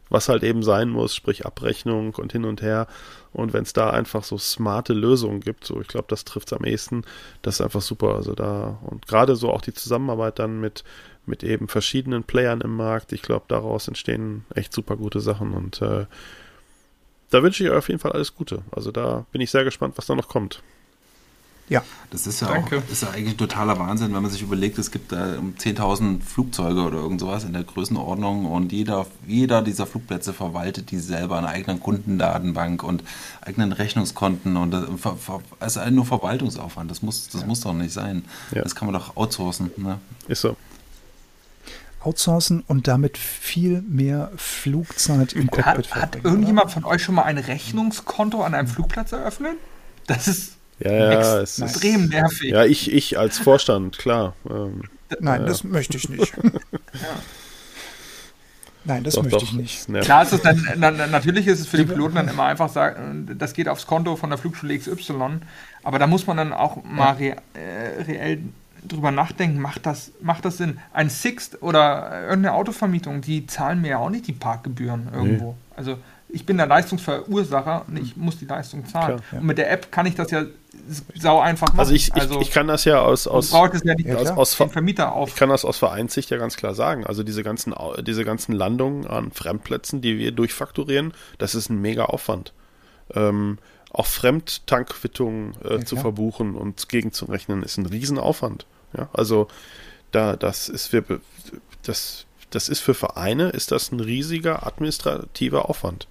[0.09, 2.87] was halt eben sein muss, sprich Abrechnung und hin und her.
[3.33, 6.53] Und wenn es da einfach so smarte Lösungen gibt, so ich glaube, das trifft es
[6.53, 7.03] am ehesten,
[7.43, 8.15] das ist einfach super.
[8.15, 10.85] Also da und gerade so auch die Zusammenarbeit dann mit
[11.27, 13.13] mit eben verschiedenen Playern im Markt.
[13.13, 16.07] Ich glaube, daraus entstehen echt super gute Sachen und äh,
[17.31, 18.63] da wünsche ich euch auf jeden Fall alles Gute.
[18.71, 20.63] Also da bin ich sehr gespannt, was da noch kommt.
[21.69, 21.83] Ja.
[22.11, 22.79] Das ist ja Danke.
[22.79, 26.83] auch ist ja eigentlich totaler Wahnsinn, wenn man sich überlegt, es gibt da 10.000 Flugzeuge
[26.83, 31.49] oder irgend sowas in der Größenordnung und jeder, jeder dieser Flugplätze verwaltet die selber eine
[31.49, 33.03] eigenen Kundendatenbank und
[33.41, 36.91] eigenen Rechnungskonten und das ist also nur Verwaltungsaufwand.
[36.91, 37.47] Das muss, das ja.
[37.47, 38.25] muss doch nicht sein.
[38.53, 38.63] Ja.
[38.63, 39.73] Das kann man doch outsourcen.
[39.77, 39.99] Ne?
[40.29, 40.57] Ist so
[42.07, 47.25] outsourcen und damit viel mehr Flugzeit im Cockpit hat, Hat irgendjemand von euch schon mal
[47.25, 49.57] ein Rechnungskonto an einem Flugplatz eröffnet?
[50.07, 52.51] Das ist ja, ja, extrem ist, nervig.
[52.51, 54.35] Ja, ich, ich als Vorstand, klar.
[54.49, 54.83] Ähm,
[55.21, 55.47] Nein, ja.
[55.47, 56.33] das möchte ich nicht.
[58.85, 59.89] Nein, das doch, möchte doch, ich nicht.
[60.03, 63.29] Klar ist es dann, dann, natürlich ist es für die Piloten dann immer einfach sagen,
[63.37, 65.41] das geht aufs Konto von der Flugschule XY,
[65.83, 68.39] aber da muss man dann auch mal re, äh, reell
[68.87, 70.79] drüber nachdenken, macht das, macht das Sinn?
[70.93, 75.53] Ein Sixt oder irgendeine Autovermietung, die zahlen mir ja auch nicht die Parkgebühren irgendwo.
[75.53, 75.75] Nee.
[75.77, 75.99] Also
[76.37, 79.17] ich bin der Leistungsverursacher und ich muss die Leistung zahlen.
[79.17, 79.39] Klar, ja.
[79.39, 80.45] Und mit der App kann ich das ja
[81.15, 81.81] sau einfach machen.
[81.81, 84.69] Also ich, ich, also ich kann das ja aus, aus, ja nicht aus, aus Ver
[84.69, 85.31] Vermieter auf.
[85.31, 87.07] Ich kann das aus Vereinssicht ja ganz klar sagen.
[87.07, 92.05] Also diese ganzen, diese ganzen Landungen an Fremdplätzen, die wir durchfakturieren, das ist ein mega
[92.05, 92.53] Aufwand.
[93.15, 93.57] Ähm,
[93.91, 98.67] auch Fremdtankquittungen äh, ja, zu verbuchen und gegenzurechnen, ist ein Riesenaufwand.
[98.95, 99.49] Ja, also
[100.13, 101.03] da, das ist für
[101.83, 106.09] das, das ist für Vereine ist das ein riesiger administrativer Aufwand.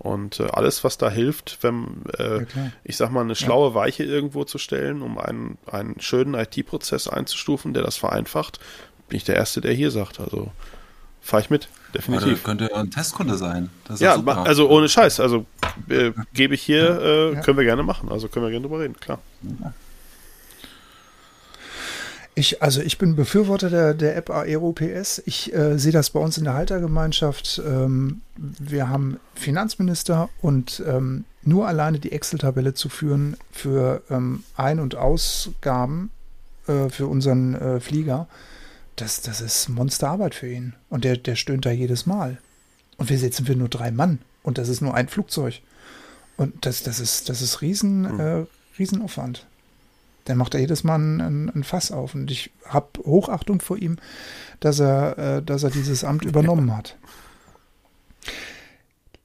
[0.00, 2.46] Und äh, alles, was da hilft, wenn, äh, ja,
[2.84, 7.74] ich sag mal, eine schlaue Weiche irgendwo zu stellen, um einen, einen schönen IT-Prozess einzustufen,
[7.74, 8.60] der das vereinfacht,
[9.10, 10.18] bin ich der Erste, der hier sagt.
[10.18, 10.52] Also
[11.20, 12.28] fahre ich mit, definitiv.
[12.28, 13.68] Oder könnte ein Testkunde sein.
[13.98, 15.20] ja, also ohne Scheiß.
[15.20, 15.44] Also
[15.90, 18.10] äh, gebe ich hier, äh, können wir gerne machen.
[18.10, 19.18] Also können wir gerne drüber reden, klar.
[19.42, 19.74] Ja.
[22.40, 25.22] Ich, also ich bin Befürworter der, der App Aero PS.
[25.26, 27.60] Ich äh, sehe das bei uns in der Haltergemeinschaft.
[27.66, 34.80] Ähm, wir haben Finanzminister und ähm, nur alleine die Excel-Tabelle zu führen für ähm, Ein-
[34.80, 36.10] und Ausgaben
[36.66, 38.26] äh, für unseren äh, Flieger,
[38.96, 40.72] das, das ist Monsterarbeit für ihn.
[40.88, 42.38] Und der, der stöhnt da jedes Mal.
[42.96, 44.18] Und wir setzen wir nur drei Mann.
[44.42, 45.60] Und das ist nur ein Flugzeug.
[46.38, 48.46] Und das, das ist, das ist riesen, mhm.
[48.78, 49.46] Riesenaufwand
[50.30, 52.14] der macht da jedes Mal ein, ein, Fass auf.
[52.14, 53.96] Und ich habe Hochachtung vor ihm,
[54.60, 56.96] dass er, äh, dass er dieses Amt übernommen hat.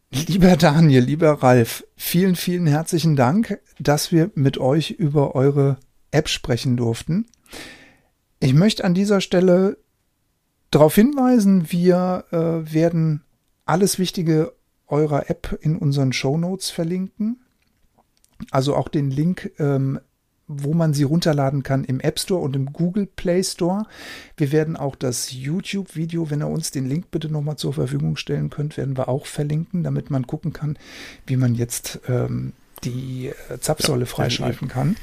[0.10, 5.78] Lieber Daniel, lieber Ralf, vielen, vielen herzlichen Dank, dass wir mit euch über eure
[6.10, 7.28] App sprechen durften.
[8.40, 9.78] Ich möchte an dieser Stelle
[10.72, 13.22] darauf hinweisen, wir äh, werden
[13.66, 14.54] alles Wichtige
[14.88, 17.42] eurer App in unseren Show Notes verlinken.
[18.50, 20.00] Also auch den Link ähm,
[20.48, 23.86] wo man sie runterladen kann im App Store und im Google Play Store.
[24.38, 28.50] Wir werden auch das YouTube-Video, wenn ihr uns den Link bitte nochmal zur Verfügung stellen
[28.50, 30.78] könnt, werden wir auch verlinken, damit man gucken kann,
[31.26, 32.54] wie man jetzt ähm,
[32.84, 34.96] die äh, Zapfsäule ja, freischalten kann.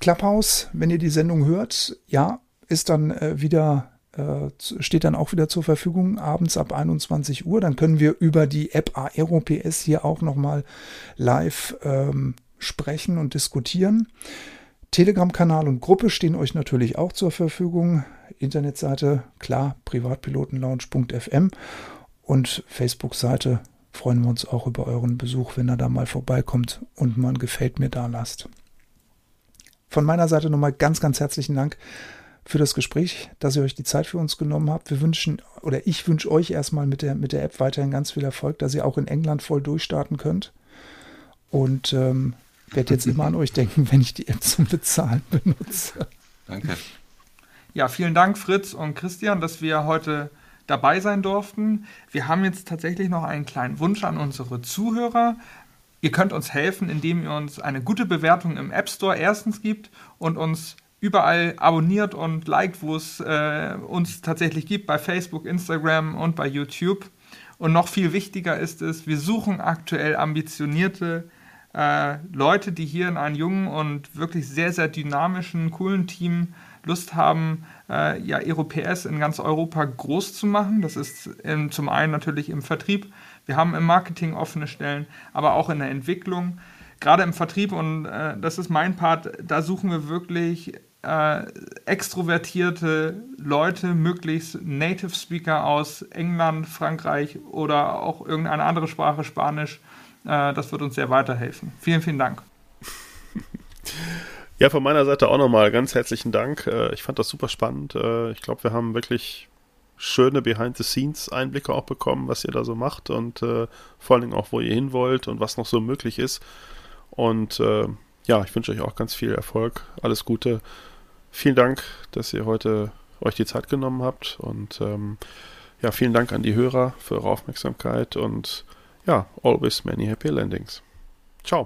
[0.00, 5.32] Clubhouse, wenn ihr die Sendung hört, ja, ist dann äh, wieder äh, steht dann auch
[5.32, 7.60] wieder zur Verfügung abends ab 21 Uhr.
[7.60, 10.64] Dann können wir über die App AeroPS hier auch nochmal
[11.16, 14.08] live ähm, sprechen und diskutieren.
[14.90, 18.04] Telegram-Kanal und Gruppe stehen euch natürlich auch zur Verfügung.
[18.38, 21.50] Internetseite, klar, privatpilotenlounge.fm
[22.22, 23.60] und Facebook-Seite
[23.92, 27.78] freuen wir uns auch über euren Besuch, wenn er da mal vorbeikommt und man gefällt
[27.78, 28.48] mir da lasst.
[29.88, 31.76] Von meiner Seite nochmal ganz, ganz herzlichen Dank
[32.44, 34.90] für das Gespräch, dass ihr euch die Zeit für uns genommen habt.
[34.90, 38.24] Wir wünschen, oder ich wünsche euch erstmal mit der, mit der App weiterhin ganz viel
[38.24, 40.52] Erfolg, dass ihr auch in England voll durchstarten könnt.
[41.50, 42.34] Und ähm,
[42.74, 46.06] werde jetzt immer an euch denken, wenn ich die App zum Bezahlen benutze.
[46.46, 46.76] Danke.
[47.74, 50.30] Ja, vielen Dank, Fritz und Christian, dass wir heute
[50.66, 51.86] dabei sein durften.
[52.10, 55.36] Wir haben jetzt tatsächlich noch einen kleinen Wunsch an unsere Zuhörer.
[56.00, 59.90] Ihr könnt uns helfen, indem ihr uns eine gute Bewertung im App Store erstens gibt
[60.18, 66.14] und uns überall abonniert und liked, wo es äh, uns tatsächlich gibt, bei Facebook, Instagram
[66.14, 67.10] und bei YouTube.
[67.58, 71.28] Und noch viel wichtiger ist es, wir suchen aktuell ambitionierte
[71.74, 76.48] äh, Leute, die hier in einem jungen und wirklich sehr, sehr dynamischen, coolen Team
[76.84, 80.82] Lust haben, äh, ja, EuroPS in ganz Europa groß zu machen.
[80.82, 83.12] Das ist in, zum einen natürlich im Vertrieb.
[83.46, 86.58] Wir haben im Marketing offene Stellen, aber auch in der Entwicklung.
[87.00, 91.44] Gerade im Vertrieb, und äh, das ist mein Part, da suchen wir wirklich äh,
[91.84, 99.80] extrovertierte Leute, möglichst Native Speaker aus England, Frankreich oder auch irgendeine andere Sprache, Spanisch,
[100.24, 101.72] das wird uns sehr weiterhelfen.
[101.80, 102.42] Vielen, vielen Dank.
[104.62, 106.68] Ja, von meiner Seite auch nochmal ganz herzlichen Dank.
[106.68, 107.96] Äh, ich fand das super spannend.
[107.96, 109.48] Äh, ich glaube, wir haben wirklich
[109.96, 113.66] schöne Behind-the-Scenes-Einblicke auch bekommen, was ihr da so macht und äh,
[113.98, 116.40] vor allen Dingen auch, wo ihr hin wollt und was noch so möglich ist.
[117.10, 117.88] Und äh,
[118.26, 120.60] ja, ich wünsche euch auch ganz viel Erfolg, alles Gute.
[121.32, 121.82] Vielen Dank,
[122.12, 125.18] dass ihr heute euch die Zeit genommen habt und ähm,
[125.80, 128.64] ja, vielen Dank an die Hörer für eure Aufmerksamkeit und
[129.04, 130.82] ja, always many happy landings.
[131.44, 131.64] Ciao.